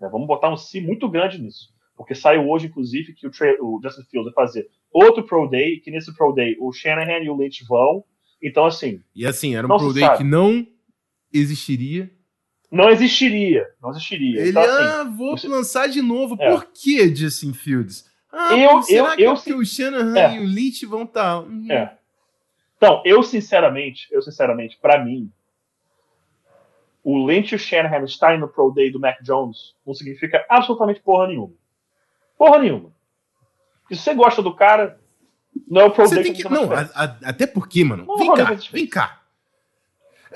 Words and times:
Né, 0.00 0.08
vamos 0.10 0.26
botar 0.26 0.50
um 0.50 0.56
se 0.56 0.80
muito 0.80 1.08
grande 1.08 1.40
nisso. 1.40 1.72
Porque 1.96 2.12
saiu 2.12 2.48
hoje, 2.48 2.66
inclusive, 2.66 3.12
que 3.12 3.24
o, 3.24 3.30
o 3.60 3.80
Justin 3.80 4.02
Fields 4.10 4.34
vai 4.34 4.46
fazer 4.46 4.68
outro 4.90 5.22
Pro 5.22 5.48
Day, 5.48 5.78
que 5.78 5.92
nesse 5.92 6.12
Pro 6.16 6.32
Day 6.32 6.56
o 6.58 6.72
Shanahan 6.72 7.22
e 7.22 7.30
o 7.30 7.36
Lynch 7.36 7.64
vão. 7.68 8.02
Então, 8.42 8.66
assim. 8.66 9.00
E 9.14 9.24
assim, 9.24 9.54
era 9.54 9.64
um 9.64 9.78
Pro 9.78 9.94
Day 9.94 10.02
sabe. 10.02 10.18
que 10.18 10.24
não 10.24 10.66
existiria. 11.32 12.10
Não 12.68 12.90
existiria. 12.90 13.64
Não 13.80 13.90
existiria. 13.90 14.40
Ele, 14.40 14.50
então, 14.50 14.62
assim, 14.64 14.72
ah, 14.72 15.04
vou 15.04 15.38
você... 15.38 15.46
lançar 15.46 15.88
de 15.88 16.02
novo. 16.02 16.36
É. 16.40 16.50
Por 16.50 16.64
que 16.72 17.14
Justin 17.14 17.52
Fields? 17.52 18.10
Ah, 18.32 18.56
eu, 18.56 18.82
será 18.82 19.10
eu, 19.10 19.16
que, 19.16 19.22
é 19.22 19.26
eu, 19.28 19.34
porque 19.34 19.54
o 19.54 19.64
Shanahan 19.64 20.18
é. 20.18 20.34
e 20.34 20.40
o 20.40 20.44
Lynch 20.44 20.84
vão 20.84 21.04
estar. 21.04 21.42
Tá... 21.42 21.46
Hum. 21.46 21.70
É. 21.70 21.99
Então, 22.80 23.02
eu 23.04 23.22
sinceramente, 23.22 24.08
eu 24.10 24.22
sinceramente, 24.22 24.78
para 24.80 25.04
mim, 25.04 25.30
o 27.04 27.26
Lynch 27.26 27.52
e 27.52 27.56
o 27.56 27.58
Shanahan 27.58 28.02
estarem 28.06 28.40
no 28.40 28.48
Pro 28.48 28.70
Day 28.70 28.90
do 28.90 28.98
Mac 28.98 29.20
Jones 29.22 29.74
não 29.86 29.92
significa 29.92 30.46
absolutamente 30.48 30.98
porra 31.02 31.26
nenhuma. 31.28 31.52
Porra 32.38 32.58
nenhuma. 32.58 32.90
E 33.90 33.94
se 33.94 34.02
você 34.02 34.14
gosta 34.14 34.40
do 34.40 34.56
cara, 34.56 34.98
não 35.68 35.82
é 35.82 35.84
o 35.84 35.90
Pro 35.90 36.06
você 36.08 36.14
Day 36.14 36.24
tem 36.24 36.32
que, 36.32 36.48
Não, 36.48 36.72
a, 36.72 36.80
a, 36.94 37.04
até 37.28 37.46
porque, 37.46 37.84
mano. 37.84 38.06
Não, 38.06 38.16
vem 38.16 38.32
cá, 38.34 38.56
vem 38.72 38.86
cá. 38.86 39.20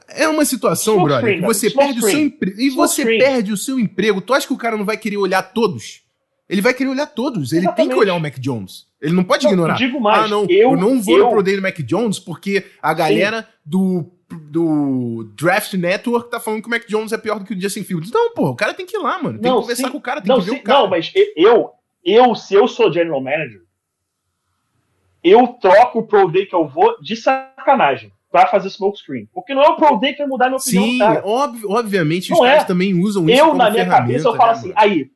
É 0.07 0.28
uma 0.28 0.45
situação, 0.45 0.97
Small 0.97 1.07
brother, 1.07 1.40
que 1.40 1.47
você 1.47 1.70
perde 1.70 1.99
screen. 2.01 2.05
o 2.05 2.11
seu 2.11 2.20
emprego. 2.26 2.61
E 2.61 2.70
Small 2.70 2.88
você 2.88 3.03
screen. 3.03 3.18
perde 3.20 3.53
o 3.53 3.57
seu 3.57 3.80
emprego. 3.80 4.20
Tu 4.20 4.34
acha 4.34 4.47
que 4.47 4.53
o 4.53 4.59
cara 4.59 4.76
não 4.76 4.84
vai 4.84 4.99
querer 4.99 5.16
olhar 5.16 5.42
todos? 5.42 6.03
Ele 6.47 6.61
vai 6.61 6.74
querer 6.74 6.90
olhar 6.90 7.07
todos. 7.07 7.53
Ele 7.53 7.62
Exatamente. 7.62 7.88
tem 7.88 7.97
que 7.97 8.03
olhar 8.03 8.14
o 8.14 8.20
Mac 8.20 8.38
Jones. 8.38 8.86
Ele 9.05 9.12
não 9.12 9.22
pode 9.22 9.44
não, 9.44 9.52
ignorar. 9.52 9.74
digo 9.74 10.00
mais, 10.00 10.24
ah, 10.24 10.28
não, 10.28 10.46
eu, 10.48 10.70
eu 10.70 10.76
não 10.76 11.00
vou 11.00 11.18
eu... 11.18 11.24
no 11.24 11.30
Pro 11.30 11.42
do 11.42 11.62
Mac 11.62 11.78
Jones 11.80 12.18
porque 12.18 12.64
a 12.80 12.94
galera 12.94 13.46
do, 13.62 14.11
do 14.30 15.30
Draft 15.36 15.74
Network 15.74 16.30
tá 16.30 16.40
falando 16.40 16.62
que 16.62 16.68
o 16.68 16.70
Mac 16.70 16.86
Jones 16.88 17.12
é 17.12 17.18
pior 17.18 17.38
do 17.38 17.44
que 17.44 17.52
o 17.52 17.61
Justin 17.61 17.84
Fields. 17.84 18.11
Não, 18.11 18.32
pô, 18.32 18.48
o 18.48 18.57
cara 18.57 18.72
tem 18.72 18.86
que 18.86 18.96
ir 18.96 19.00
lá, 19.00 19.22
mano. 19.22 19.38
Tem 19.38 19.50
não, 19.50 19.59
que 19.59 19.62
conversar 19.62 19.86
sim. 19.88 19.92
com 19.92 19.98
o 19.98 20.00
cara, 20.00 20.22
tem 20.22 20.28
não, 20.30 20.40
que 20.40 20.46
ver 20.46 20.52
sim, 20.52 20.57
o 20.59 20.62
cara. 20.62 20.78
Não, 20.78 20.88
mas 20.88 21.12
eu, 21.36 21.70
eu, 22.02 22.34
se 22.34 22.55
eu 22.55 22.66
sou 22.66 22.90
general 22.90 23.20
manager, 23.20 23.61
eu 25.22 25.48
troco 25.48 25.98
o 25.98 26.07
Pro 26.07 26.30
Day 26.30 26.46
que 26.46 26.55
eu 26.55 26.66
vou 26.66 26.98
de 27.02 27.14
sacanagem 27.14 28.11
para 28.32 28.46
fazer 28.46 28.70
smoke 28.70 28.98
screen. 28.98 29.28
Porque 29.34 29.55
não 29.55 29.62
é 29.62 29.68
o 29.68 29.76
Pro 29.76 29.98
Day 29.98 30.12
que 30.12 30.18
vai 30.18 30.26
mudar 30.26 30.46
minha 30.46 30.57
opinião, 30.57 30.84
Sim, 30.84 30.98
cara. 30.98 31.22
Óbvio, 31.26 31.70
obviamente 31.70 32.30
não 32.30 32.38
os 32.38 32.46
é. 32.46 32.50
caras 32.50 32.64
também 32.64 32.98
usam 32.98 33.28
isso 33.28 33.38
Eu, 33.38 33.55
na 33.55 33.70
minha 33.70 33.86
cabeça, 33.86 34.28
eu 34.28 34.34
falo 34.34 34.52
né, 34.52 34.52
assim, 34.52 34.68
mano? 34.68 34.80
aí, 34.80 35.11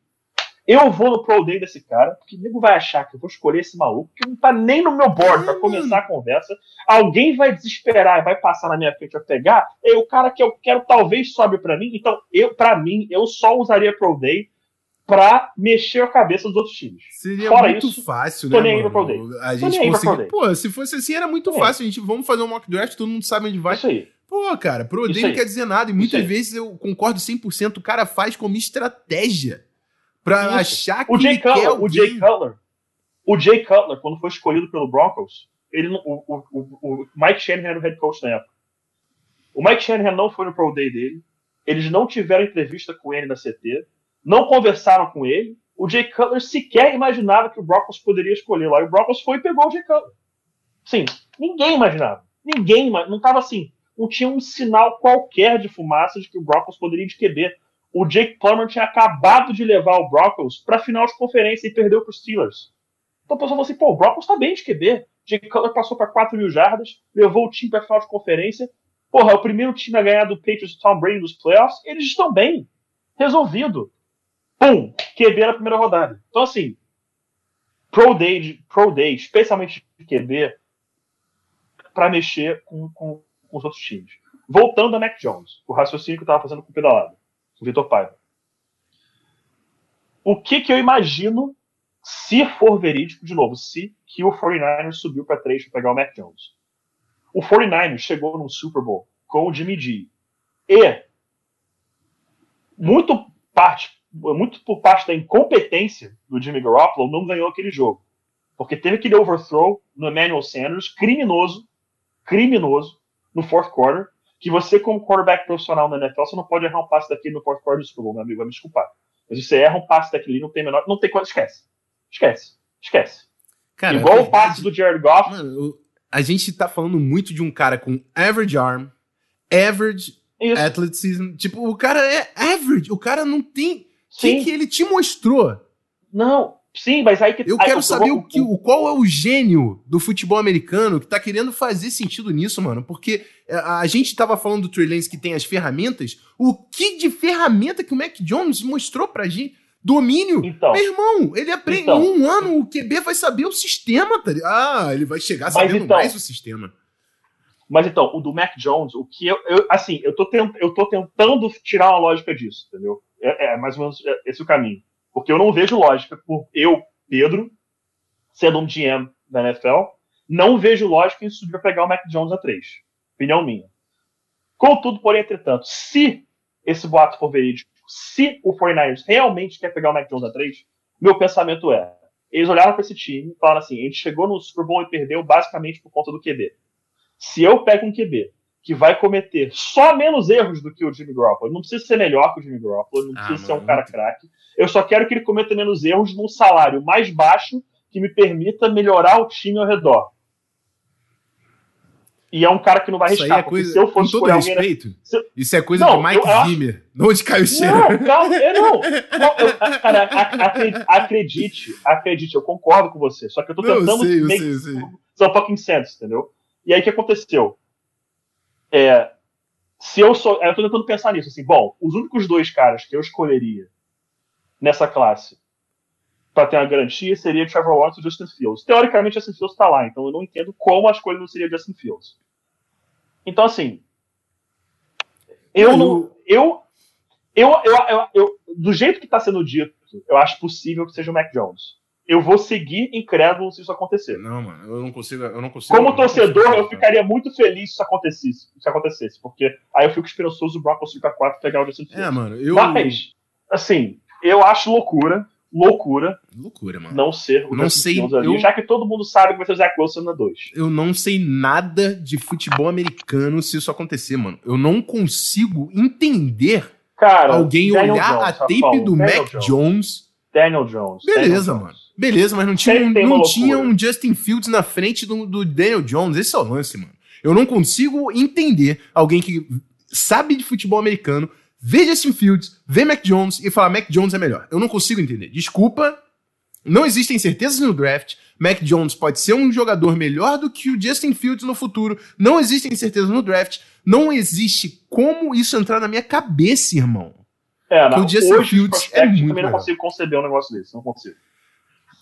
eu 0.68 0.90
vou 0.92 1.10
no 1.10 1.24
Pro 1.24 1.42
Day 1.46 1.58
desse 1.58 1.80
cara, 1.80 2.10
porque 2.10 2.36
o 2.36 2.40
nego 2.40 2.60
vai 2.60 2.74
achar 2.74 3.02
que 3.04 3.16
eu 3.16 3.20
vou 3.20 3.28
escolher 3.28 3.60
esse 3.60 3.74
maluco, 3.74 4.10
que 4.14 4.28
não 4.28 4.36
tá 4.36 4.52
nem 4.52 4.82
no 4.82 4.94
meu 4.94 5.08
board 5.08 5.46
para 5.46 5.54
começar 5.54 5.98
a 6.00 6.02
conversa. 6.06 6.54
Alguém 6.86 7.34
vai 7.34 7.54
desesperar, 7.54 8.22
vai 8.22 8.36
passar 8.36 8.68
na 8.68 8.76
minha 8.76 8.94
frente 8.94 9.16
a 9.16 9.20
pegar, 9.20 9.66
e 9.82 9.96
o 9.96 10.06
cara 10.06 10.30
que 10.30 10.42
eu 10.42 10.52
quero 10.62 10.84
talvez 10.86 11.32
sobe 11.32 11.56
para 11.56 11.78
mim. 11.78 11.90
Então, 11.94 12.18
eu 12.30 12.54
para 12.54 12.76
mim, 12.78 13.08
eu 13.10 13.26
só 13.26 13.56
usaria 13.58 13.96
Pro 13.96 14.18
Day 14.20 14.50
para 15.06 15.50
mexer 15.56 16.02
a 16.02 16.06
cabeça 16.06 16.48
dos 16.48 16.56
outros 16.56 16.76
times. 16.76 17.02
Seria 17.12 17.48
Fora 17.48 17.70
muito 17.70 17.86
isso, 17.86 18.04
fácil, 18.04 18.50
tô 18.50 18.58
né, 18.58 18.64
nem 18.64 18.72
aí 18.76 18.82
mano? 18.82 18.90
pro 18.90 19.06
Day. 19.06 19.40
A 19.40 19.56
gente 19.56 19.78
conseguir... 19.78 20.24
Pô, 20.26 20.54
se 20.54 20.68
fosse 20.68 20.96
assim, 20.96 21.14
era 21.14 21.26
muito 21.26 21.48
É. 21.48 21.58
fácil. 21.58 21.82
A 21.82 21.86
gente, 21.86 21.98
vamos 21.98 22.26
fazer 22.26 22.42
um 22.42 22.48
mock 22.48 22.70
draft, 22.70 22.94
todo 22.94 23.08
mundo 23.08 23.24
sabe 23.24 23.48
onde 23.48 23.58
vai. 23.58 23.74
Isso 23.74 23.86
aí. 23.86 24.06
Pô, 24.28 24.54
cara, 24.58 24.84
Pro 24.84 25.10
Day 25.10 25.22
não 25.22 25.32
quer 25.32 25.44
dizer 25.46 25.64
nada. 25.64 25.90
E 25.90 25.94
muitas 25.94 26.22
vezes 26.22 26.52
eu 26.54 26.76
concordo 26.76 27.18
100%. 27.18 27.78
O 27.78 27.80
cara 27.80 28.04
faz 28.04 28.36
como 28.36 28.54
estratégia 28.54 29.64
pra 30.28 30.46
Isso. 30.46 30.54
achar 30.54 31.04
que 31.04 31.12
O 31.12 31.18
Jay 31.18 31.38
Cutler, 31.38 31.82
o. 31.82 31.88
Jay 31.88 32.18
Cutler, 32.18 32.54
o 33.26 33.38
Jay 33.38 33.64
Cutler, 33.64 34.00
quando 34.00 34.18
foi 34.20 34.30
escolhido 34.30 34.70
pelo 34.70 34.90
Broncos, 34.90 35.48
ele, 35.72 35.88
o, 35.88 36.00
o, 36.26 36.44
o, 36.82 37.06
Mike 37.14 37.40
Shanahan 37.40 37.68
era 37.68 37.78
o 37.78 37.82
head 37.82 37.96
coach 37.96 38.22
na 38.22 38.36
época. 38.36 38.50
O 39.54 39.62
Mike 39.62 39.82
Shanahan 39.82 40.16
não 40.16 40.30
foi 40.30 40.46
no 40.46 40.54
Pro 40.54 40.72
Day 40.72 40.90
dele, 40.90 41.22
eles 41.66 41.90
não 41.90 42.06
tiveram 42.06 42.44
entrevista 42.44 42.94
com 42.94 43.12
ele 43.12 43.26
na 43.26 43.34
CT, 43.34 43.86
não 44.24 44.46
conversaram 44.46 45.10
com 45.10 45.26
ele. 45.26 45.58
O 45.76 45.88
Jay 45.88 46.04
Cutler 46.04 46.40
sequer 46.40 46.94
imaginava 46.94 47.50
que 47.50 47.60
o 47.60 47.62
Broncos 47.62 47.98
poderia 47.98 48.32
escolher 48.32 48.68
lá. 48.68 48.80
E 48.80 48.84
o 48.84 48.90
Broncos 48.90 49.20
foi 49.20 49.36
e 49.36 49.42
pegou 49.42 49.66
o 49.66 49.70
Jay 49.70 49.82
Cutler. 49.82 50.12
Sim, 50.84 51.04
ninguém 51.38 51.76
imaginava. 51.76 52.24
Ninguém, 52.42 52.90
não 52.90 53.20
tava 53.20 53.38
assim, 53.38 53.70
não 53.96 54.08
tinha 54.08 54.28
um 54.28 54.40
sinal 54.40 54.98
qualquer 54.98 55.58
de 55.58 55.68
fumaça 55.68 56.20
de 56.20 56.30
que 56.30 56.38
o 56.38 56.42
Broncos 56.42 56.78
poderia 56.78 57.06
de 57.06 57.18
QB. 57.18 57.50
O 57.92 58.04
Jake 58.04 58.38
Plummer 58.38 58.66
tinha 58.66 58.84
acabado 58.84 59.52
de 59.52 59.64
levar 59.64 59.98
o 59.98 60.08
Broncos 60.08 60.58
para 60.58 60.78
final 60.78 61.06
de 61.06 61.16
conferência 61.16 61.66
e 61.66 61.72
perdeu 61.74 62.02
para 62.02 62.10
os 62.10 62.20
Steelers. 62.20 62.72
Então 63.24 63.36
o 63.36 63.40
pessoal 63.40 63.56
falou 63.56 63.62
assim: 63.62 63.76
pô, 63.76 63.92
o 63.92 63.96
Broncos 63.96 64.26
tá 64.26 64.36
bem 64.36 64.54
de 64.54 64.64
QB. 64.64 65.06
Jake 65.24 65.48
Cutler 65.48 65.72
passou 65.72 65.96
para 65.96 66.06
4 66.06 66.38
mil 66.38 66.50
jardas, 66.50 67.02
levou 67.14 67.46
o 67.46 67.50
time 67.50 67.70
para 67.70 67.82
final 67.82 68.00
de 68.00 68.08
conferência. 68.08 68.68
Porra, 69.10 69.32
é 69.32 69.34
o 69.34 69.42
primeiro 69.42 69.72
time 69.72 69.98
a 69.98 70.02
ganhar 70.02 70.24
do 70.24 70.36
Patriots 70.36 70.76
Tom 70.76 70.98
Brady 71.00 71.20
nos 71.20 71.32
playoffs. 71.32 71.80
Eles 71.84 72.04
estão 72.04 72.32
bem. 72.32 72.68
Resolvido. 73.18 73.90
Pum! 74.58 74.92
QB 75.16 75.46
na 75.46 75.54
primeira 75.54 75.76
rodada. 75.76 76.22
Então, 76.28 76.42
assim, 76.42 76.76
Pro 77.90 78.14
Day, 78.14 78.60
Pro 78.68 78.90
Day 78.90 79.14
especialmente 79.14 79.86
de 79.98 80.04
QB, 80.04 80.54
para 81.94 82.10
mexer 82.10 82.62
com, 82.64 82.90
com, 82.92 83.22
com 83.48 83.56
os 83.56 83.64
outros 83.64 83.82
times. 83.82 84.12
Voltando 84.48 84.96
a 84.96 85.00
Mac 85.00 85.18
Jones, 85.18 85.62
o 85.66 85.72
raciocínio 85.72 86.18
que 86.18 86.22
eu 86.22 86.24
estava 86.24 86.42
fazendo 86.42 86.62
com 86.62 86.70
o 86.70 86.74
pedalado, 86.74 87.17
Vitor 87.64 87.88
Paiva. 87.88 88.16
O 90.24 90.40
que, 90.40 90.60
que 90.60 90.72
eu 90.72 90.78
imagino, 90.78 91.56
se 92.02 92.44
for 92.58 92.78
verídico, 92.78 93.24
de 93.24 93.34
novo, 93.34 93.56
se 93.56 93.96
que 94.06 94.22
o 94.22 94.32
49ers 94.32 94.94
subiu 94.94 95.24
para 95.24 95.40
3 95.40 95.64
para 95.64 95.72
pegar 95.72 95.92
o 95.92 95.94
Mac 95.94 96.14
Jones? 96.14 96.54
O 97.32 97.40
49ers 97.40 97.98
chegou 97.98 98.38
num 98.38 98.48
Super 98.48 98.82
Bowl 98.82 99.08
com 99.26 99.48
o 99.48 99.54
Jimmy 99.54 99.78
G. 99.78 100.08
E 100.68 101.04
muito 102.76 103.26
parte, 103.52 103.90
muito 104.12 104.62
por 104.64 104.80
parte 104.80 105.06
da 105.06 105.14
incompetência 105.14 106.16
do 106.28 106.40
Jimmy 106.40 106.60
Garoppolo, 106.60 107.10
não 107.10 107.26
ganhou 107.26 107.48
aquele 107.48 107.70
jogo. 107.70 108.04
Porque 108.56 108.76
teve 108.76 108.96
aquele 108.96 109.14
overthrow 109.14 109.82
no 109.94 110.08
Emmanuel 110.08 110.42
Sanders, 110.42 110.88
criminoso, 110.88 111.68
criminoso, 112.24 113.00
no 113.34 113.42
fourth 113.42 113.70
quarter, 113.70 114.08
que 114.38 114.50
você, 114.50 114.78
como 114.78 115.04
quarterback 115.04 115.46
profissional 115.46 115.88
na 115.88 115.96
NFL, 115.96 116.20
você 116.20 116.36
não 116.36 116.44
pode 116.44 116.64
errar 116.64 116.80
um 116.80 116.88
passe 116.88 117.08
daquele 117.08 117.34
no 117.34 117.42
fourth 117.42 117.62
quarter 117.62 117.82
do 117.82 117.88
Super 117.88 118.02
Bowl, 118.02 118.14
meu 118.14 118.22
amigo, 118.22 118.38
vai 118.38 118.46
me 118.46 118.52
desculpar. 118.52 118.86
Mas 119.28 119.44
você 119.44 119.56
erra 119.56 119.76
um 119.76 119.86
passe 119.86 120.12
daquele, 120.12 120.40
não 120.40 120.50
tem 120.50 120.64
menor, 120.64 120.84
não 120.86 120.98
tem 120.98 121.10
quanto, 121.10 121.26
esquece. 121.26 121.64
Esquece. 122.10 122.52
Esquece. 122.82 123.26
Cara, 123.76 123.96
Igual 123.96 124.22
o 124.22 124.30
passe 124.30 124.62
do 124.62 124.72
Jared 124.72 125.00
Goff. 125.00 125.30
Mano, 125.30 125.78
a 126.10 126.20
gente 126.20 126.52
tá 126.52 126.68
falando 126.68 126.98
muito 126.98 127.34
de 127.34 127.42
um 127.42 127.50
cara 127.50 127.78
com 127.78 128.02
average 128.14 128.56
arm, 128.56 128.86
average 129.52 130.14
Isso. 130.40 130.60
athleticism. 130.60 131.34
Tipo, 131.36 131.68
o 131.68 131.76
cara 131.76 132.00
é 132.00 132.30
average. 132.34 132.90
O 132.90 132.98
cara 132.98 133.24
não 133.24 133.42
tem. 133.42 133.86
O 134.16 134.20
que, 134.20 134.42
que 134.42 134.50
ele 134.50 134.66
te 134.66 134.84
mostrou? 134.84 135.60
Não, 136.12 136.57
Sim, 136.78 137.02
mas 137.02 137.20
aí 137.20 137.34
que 137.34 137.44
Eu 137.46 137.58
quero 137.58 137.82
saber 137.82 138.12
o 138.12 138.22
que, 138.22 138.40
o, 138.40 138.56
qual 138.56 138.88
é 138.88 138.92
o 138.92 139.04
gênio 139.04 139.82
do 139.84 139.98
futebol 139.98 140.38
americano 140.38 141.00
que 141.00 141.06
tá 141.06 141.18
querendo 141.18 141.52
fazer 141.52 141.90
sentido 141.90 142.30
nisso, 142.30 142.62
mano. 142.62 142.84
Porque 142.84 143.26
é, 143.48 143.56
a, 143.56 143.86
gente 143.86 144.14
tava 144.14 144.36
falando 144.36 144.62
do 144.62 144.68
Trey 144.68 144.86
Lance 144.86 145.10
que 145.10 145.18
tem 145.18 145.34
as 145.34 145.44
ferramentas. 145.44 146.20
O 146.38 146.54
que 146.54 146.96
de 146.96 147.10
ferramenta 147.10 147.82
que 147.82 147.92
o 147.92 147.96
Mac 147.96 148.14
Jones 148.20 148.62
mostrou 148.62 149.08
pra 149.08 149.28
gente? 149.28 149.56
Domínio. 149.82 150.44
Então, 150.44 150.72
Meu 150.72 150.84
irmão, 150.84 151.36
ele 151.36 151.50
aprende. 151.50 151.82
Então, 151.82 152.02
em 152.02 152.20
um 152.20 152.30
ano, 152.30 152.58
o 152.58 152.66
QB 152.66 153.00
vai 153.00 153.14
saber 153.14 153.46
o 153.46 153.52
sistema, 153.52 154.22
tá 154.22 154.32
Ah, 154.44 154.90
ele 154.92 155.04
vai 155.04 155.20
chegar 155.20 155.50
sabendo 155.50 155.84
então, 155.84 155.96
mais 155.96 156.14
o 156.14 156.20
sistema. 156.20 156.72
Mas 157.68 157.86
então, 157.86 158.10
o 158.14 158.20
do 158.20 158.32
Mac 158.32 158.56
Jones, 158.56 158.94
o 158.94 159.04
que 159.04 159.26
eu. 159.26 159.38
eu 159.48 159.66
assim, 159.70 160.00
eu 160.02 160.14
tô, 160.14 160.26
tent, 160.26 160.52
eu 160.56 160.72
tô 160.74 160.86
tentando 160.86 161.48
tirar 161.62 161.90
uma 161.90 161.98
lógica 161.98 162.34
disso, 162.34 162.66
entendeu? 162.68 163.00
É, 163.20 163.54
é 163.54 163.56
mais 163.56 163.76
ou 163.76 163.82
menos 163.82 164.02
esse 164.26 164.42
o 164.42 164.46
caminho. 164.46 164.80
Porque 165.18 165.32
eu 165.32 165.38
não 165.38 165.52
vejo 165.52 165.76
lógica 165.76 166.16
por 166.16 166.48
eu, 166.54 166.80
Pedro, 167.08 167.50
sendo 168.32 168.60
um 168.60 168.66
GM 168.66 169.10
da 169.28 169.42
NFL, 169.42 169.82
não 170.28 170.56
vejo 170.58 170.86
lógica 170.86 171.24
em 171.24 171.30
subir 171.30 171.60
pegar 171.60 171.82
o 171.82 171.88
Mac 171.88 172.06
Jones 172.08 172.32
a 172.32 172.38
3. 172.38 172.64
Opinião 173.16 173.44
minha. 173.44 173.68
Contudo, 174.56 175.00
porém, 175.00 175.22
entretanto, 175.22 175.66
se 175.66 176.24
esse 176.64 176.86
boato 176.86 177.18
for 177.18 177.32
verídico, 177.32 177.68
se 177.88 178.40
o 178.44 178.56
49ers 178.56 179.02
realmente 179.08 179.58
quer 179.58 179.74
pegar 179.74 179.90
o 179.90 179.92
Mac 179.92 180.08
Jones 180.08 180.22
a 180.22 180.32
3, 180.32 180.64
meu 181.00 181.18
pensamento 181.18 181.72
é: 181.72 181.92
eles 182.30 182.48
olharam 182.48 182.74
para 182.74 182.82
esse 182.82 182.94
time 182.94 183.32
e 183.32 183.38
falaram 183.40 183.58
assim, 183.58 183.80
a 183.80 183.84
gente 183.84 183.96
chegou 183.96 184.28
no 184.28 184.40
Super 184.40 184.64
Bowl 184.64 184.82
e 184.82 184.88
perdeu 184.88 185.20
basicamente 185.24 185.82
por 185.82 185.90
conta 185.90 186.12
do 186.12 186.20
QB. 186.20 186.52
Se 187.18 187.42
eu 187.42 187.64
pego 187.64 187.86
um 187.86 187.92
QB 187.92 188.32
que 188.68 188.74
vai 188.74 189.00
cometer 189.00 189.48
só 189.50 189.96
menos 189.96 190.28
erros 190.28 190.62
do 190.62 190.70
que 190.70 190.84
o 190.84 190.92
Jimmy 190.92 191.14
Garoppolo. 191.14 191.50
não 191.50 191.60
precisa 191.60 191.86
ser 191.86 191.96
melhor 191.96 192.34
que 192.34 192.40
o 192.40 192.42
Jimmy 192.42 192.60
Garoppolo, 192.60 193.06
não 193.06 193.14
precisa 193.14 193.34
ah, 193.42 193.46
ser 193.46 193.52
um 193.54 193.64
cara 193.64 193.82
craque. 193.82 194.28
Eu 194.58 194.68
só 194.68 194.82
quero 194.82 195.08
que 195.08 195.14
ele 195.14 195.22
cometa 195.22 195.54
menos 195.54 195.84
erros 195.84 196.14
num 196.14 196.28
salário 196.28 196.84
mais 196.84 197.08
baixo 197.08 197.62
que 197.90 197.98
me 197.98 198.10
permita 198.10 198.68
melhorar 198.68 199.22
o 199.22 199.26
time 199.26 199.58
ao 199.58 199.66
redor. 199.66 200.10
E 202.30 202.44
é 202.44 202.50
um 202.50 202.58
cara 202.58 202.80
que 202.80 202.90
não 202.90 202.98
vai 202.98 203.08
arriscar. 203.08 203.38
É 203.38 203.42
coisa, 203.42 203.72
se 203.72 203.78
eu 203.78 203.90
fosse 203.90 204.12
com 204.12 204.20
todo 204.20 204.30
respeito, 204.32 204.88
eu... 205.10 205.24
isso 205.34 205.56
é 205.56 205.62
coisa 205.62 205.86
não, 205.86 205.96
de 205.96 206.06
Mike 206.06 206.28
eu, 206.28 206.44
Zimmer, 206.44 206.84
não 206.94 207.10
de 207.10 207.24
Caio 207.24 207.46
Cheiro. 207.46 207.74
Não, 207.74 207.98
calma, 208.04 208.36
eu 208.36 208.52
não. 208.52 208.72
não 208.72 209.36
eu, 209.38 209.80
cara, 209.80 210.02
acredite, 210.88 211.74
acredite, 211.86 212.34
eu 212.34 212.42
concordo 212.42 212.90
com 212.90 212.98
você. 212.98 213.30
Só 213.30 213.42
que 213.42 213.52
eu 213.52 213.56
tô 213.56 213.62
tentando. 213.62 213.86
Não, 213.86 214.04
eu 214.04 214.06
sei, 214.06 214.20
eu 214.20 214.28
sei, 214.28 214.52
eu 214.52 214.58
sei. 214.58 214.88
São 215.14 215.32
fucking 215.32 215.56
sense, 215.56 215.96
entendeu? 215.96 216.28
E 216.66 216.74
aí 216.74 216.80
o 216.80 216.84
que 216.84 216.90
aconteceu? 216.90 217.57
É, 218.70 219.12
se 219.78 220.00
eu 220.00 220.14
sou. 220.14 220.42
Eu 220.42 220.54
tô 220.54 220.62
tentando 220.62 220.84
pensar 220.84 221.12
nisso, 221.12 221.28
assim, 221.28 221.44
bom, 221.44 221.76
os 221.80 221.94
únicos 221.94 222.26
dois 222.26 222.50
caras 222.50 222.84
que 222.84 222.94
eu 222.94 223.00
escolheria 223.00 223.68
nessa 224.60 224.88
classe 224.88 225.38
para 226.34 226.46
ter 226.46 226.56
uma 226.56 226.66
garantia 226.66 227.16
seria 227.16 227.46
Trevor 227.46 227.78
Lawrence 227.78 228.00
e 228.00 228.02
Justin 228.02 228.26
Fields. 228.26 228.64
Teoricamente, 228.64 229.14
Justin 229.14 229.32
Fields 229.32 229.52
está 229.52 229.68
lá, 229.68 229.86
então 229.86 230.06
eu 230.06 230.12
não 230.12 230.22
entendo 230.22 230.54
como 230.56 230.88
a 230.88 230.92
escolha 230.92 231.18
não 231.18 231.26
seria 231.26 231.48
Justin 231.48 231.74
Fields. 231.74 232.18
Então, 233.24 233.44
assim, 233.44 233.82
eu 235.54 235.76
não. 235.76 236.10
Eu, 236.26 236.62
eu, 237.34 237.50
eu, 237.64 237.76
eu, 237.88 238.08
eu 238.14 238.38
do 238.56 238.72
jeito 238.72 239.00
que 239.00 239.06
está 239.06 239.18
sendo 239.18 239.44
dito, 239.44 239.74
eu 240.08 240.16
acho 240.16 240.38
possível 240.38 240.84
que 240.86 240.92
seja 240.92 241.10
o 241.10 241.14
Mac 241.14 241.32
Jones 241.32 241.77
eu 242.08 242.22
vou 242.22 242.38
seguir 242.38 242.88
incrédulo 242.94 243.52
se 243.52 243.60
isso 243.60 243.70
acontecer. 243.70 244.16
Não, 244.16 244.40
mano, 244.40 244.64
eu 244.64 244.82
não 244.82 244.90
consigo, 244.90 245.24
eu 245.24 245.42
não 245.42 245.50
consigo. 245.50 245.76
Como 245.76 245.94
torcedor, 245.94 246.42
consigo, 246.44 246.62
eu 246.62 246.68
ficaria 246.68 247.02
muito 247.02 247.30
feliz 247.36 247.68
se 247.68 247.74
isso 247.74 247.82
acontecesse, 247.82 248.48
se 248.58 248.68
acontecesse, 248.68 249.20
porque 249.20 249.54
aí 249.76 249.86
eu 249.86 249.92
fico 249.92 250.06
esperançoso 250.06 250.58
o 250.58 250.62
Broncos 250.62 250.94
ficar 250.94 251.10
4 251.10 251.38
pegar 251.42 251.62
o 251.62 251.66
Justin 251.66 251.84
Fields. 251.84 252.06
É, 252.06 252.10
mano, 252.10 252.36
eu 252.36 252.54
Mas 252.54 253.12
assim, 253.50 254.00
eu 254.22 254.42
acho 254.42 254.70
loucura, 254.70 255.26
loucura. 255.52 256.18
Loucura, 256.34 256.80
mano. 256.80 256.96
Não 256.96 257.12
ser 257.12 257.44
o 257.44 257.54
não 257.54 257.68
sei, 257.68 258.00
ali, 258.00 258.26
eu... 258.26 258.38
já 258.38 258.54
que 258.54 258.62
todo 258.62 258.86
mundo 258.86 259.04
sabe 259.04 259.32
que 259.32 259.36
vai 259.36 259.46
ser 259.46 259.52
o 259.52 259.56
Zach 259.56 259.78
Wilson 259.78 260.00
na 260.00 260.12
2. 260.12 260.52
Eu 260.54 260.70
não 260.70 260.94
sei 260.94 261.18
nada 261.18 261.94
de 261.94 262.16
futebol 262.16 262.68
americano 262.68 263.42
se 263.42 263.58
isso 263.58 263.70
acontecer, 263.70 264.16
mano. 264.16 264.38
Eu 264.46 264.56
não 264.56 264.80
consigo 264.80 265.70
entender 265.74 266.72
Cara, 266.96 267.34
alguém 267.34 267.70
Daniel 267.70 267.94
olhar 267.94 268.14
Jones, 268.14 268.28
a 268.28 268.32
tape 268.32 268.80
do 268.80 268.96
Daniel 268.96 269.22
Mac 269.22 269.30
Jones. 269.32 269.46
Jones. 269.46 270.08
Daniel 270.32 270.64
Jones. 270.64 271.04
Beleza, 271.04 271.52
Daniel 271.52 271.66
mano. 271.66 271.87
Beleza, 271.98 272.36
mas 272.36 272.46
não 272.46 272.54
tinha, 272.54 272.80
um, 272.80 272.92
não 272.92 273.22
tinha 273.22 273.58
um 273.58 273.76
Justin 273.76 274.14
Fields 274.14 274.48
na 274.48 274.62
frente 274.62 275.04
do, 275.04 275.26
do 275.26 275.44
Daniel 275.44 275.82
Jones. 275.82 276.16
Esse 276.16 276.36
é 276.36 276.38
o 276.38 276.44
lance, 276.44 276.78
mano. 276.78 276.92
Eu 277.24 277.34
não 277.34 277.44
consigo 277.44 278.12
entender 278.12 278.80
alguém 278.94 279.20
que 279.20 279.44
sabe 279.88 280.36
de 280.36 280.44
futebol 280.44 280.78
americano, 280.78 281.28
vê 281.60 281.84
Justin 281.84 282.12
Fields, 282.12 282.60
vê 282.68 282.84
Mac 282.84 283.02
Jones 283.02 283.40
e 283.40 283.50
falar 283.50 283.70
Mac 283.70 283.90
Jones 283.90 284.14
é 284.14 284.18
melhor. 284.18 284.46
Eu 284.48 284.60
não 284.60 284.68
consigo 284.68 285.00
entender. 285.00 285.28
Desculpa, 285.30 285.98
não 286.64 286.86
existem 286.86 287.18
certezas 287.18 287.58
no 287.58 287.74
draft. 287.74 288.14
Mac 288.38 288.60
Jones 288.62 288.94
pode 288.94 289.18
ser 289.18 289.34
um 289.34 289.50
jogador 289.50 289.96
melhor 289.96 290.38
do 290.38 290.48
que 290.48 290.70
o 290.70 290.80
Justin 290.80 291.14
Fields 291.14 291.44
no 291.44 291.54
futuro. 291.54 291.98
Não 292.16 292.38
existem 292.38 292.76
certezas 292.76 293.10
no 293.10 293.22
draft. 293.22 293.58
Não 293.84 294.12
existe 294.12 294.86
como 294.88 295.34
isso 295.34 295.56
entrar 295.56 295.80
na 295.80 295.88
minha 295.88 296.02
cabeça, 296.02 296.76
irmão. 296.76 297.12
É, 297.68 297.90
não, 297.90 298.04
o 298.04 298.08
Justin 298.08 298.44
Fields 298.44 298.88
é 298.92 299.04
muito 299.04 299.28
também 299.28 299.42
não 299.42 299.50
consigo 299.50 299.78
conceber 299.78 300.18
um 300.20 300.22
negócio 300.22 300.56
desse. 300.56 300.72
Não 300.72 300.82
consigo. 300.82 301.16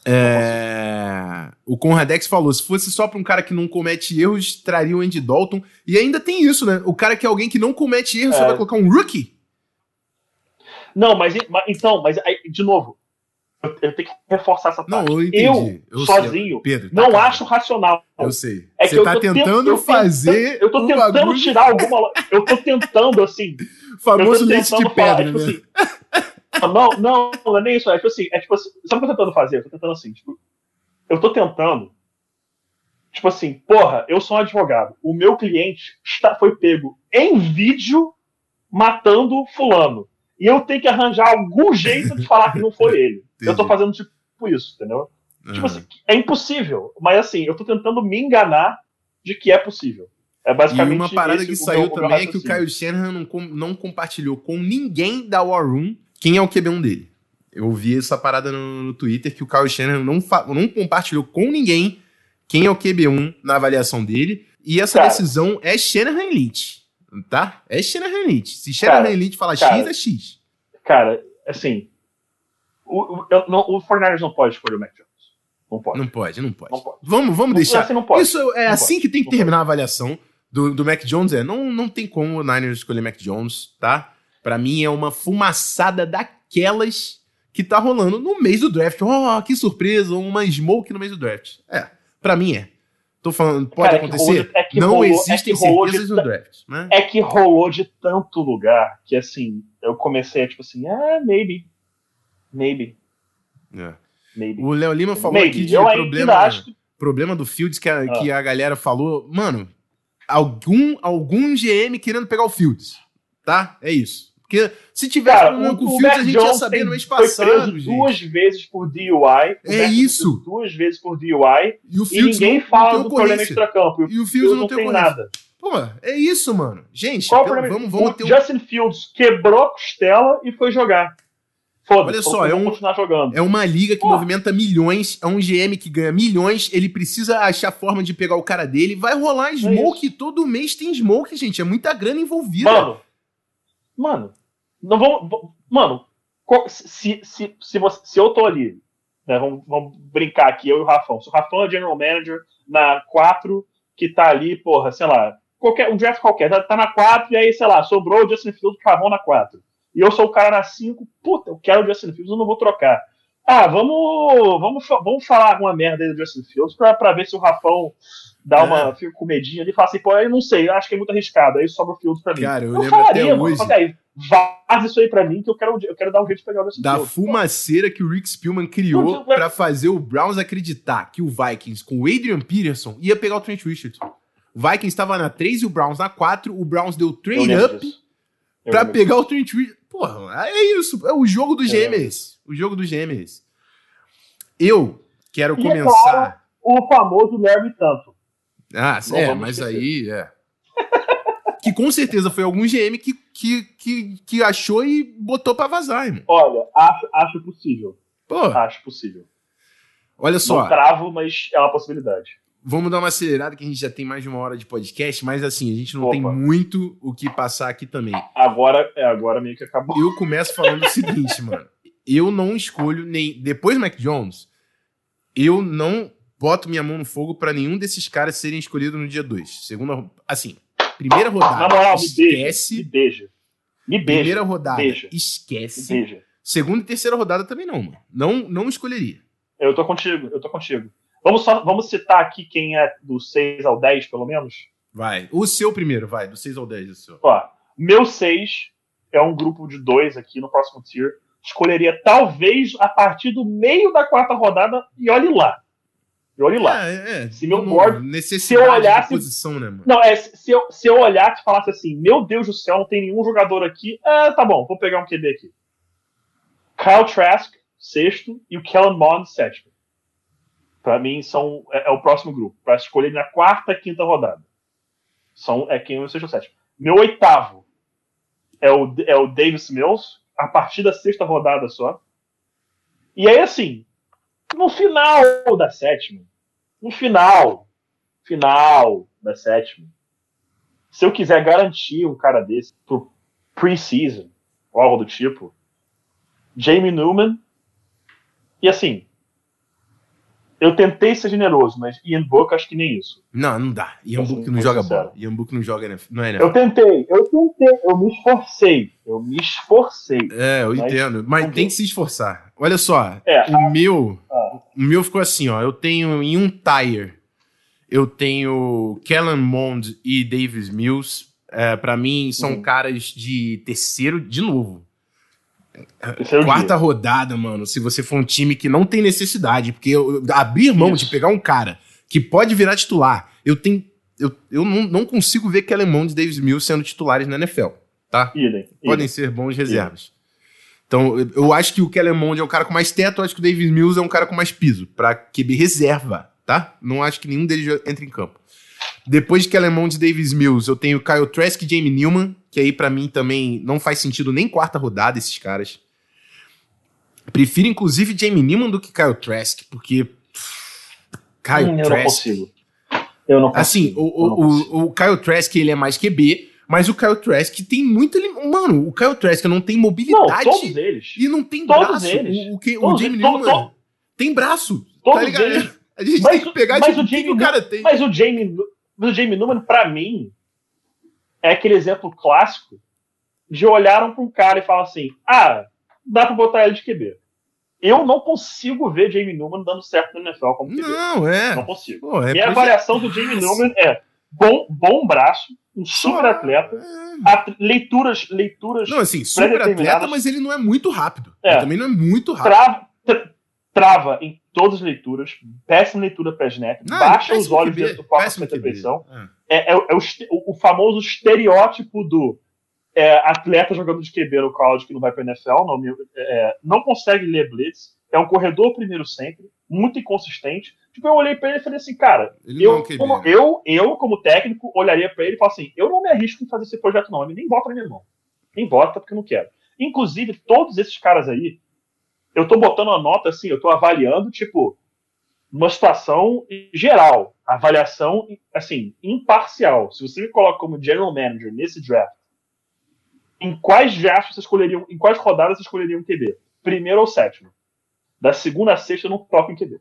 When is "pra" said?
3.08-3.18, 166.76-166.94, 166.94-167.12, 172.22-172.32, 175.08-175.24, 179.24-179.50, 205.54-205.66, 227.34-227.52, 270.82-270.98, 272.62-272.76, 344.86-345.14, 352.72-352.90, 379.60-379.88, 384.14-384.22, 386.26-386.34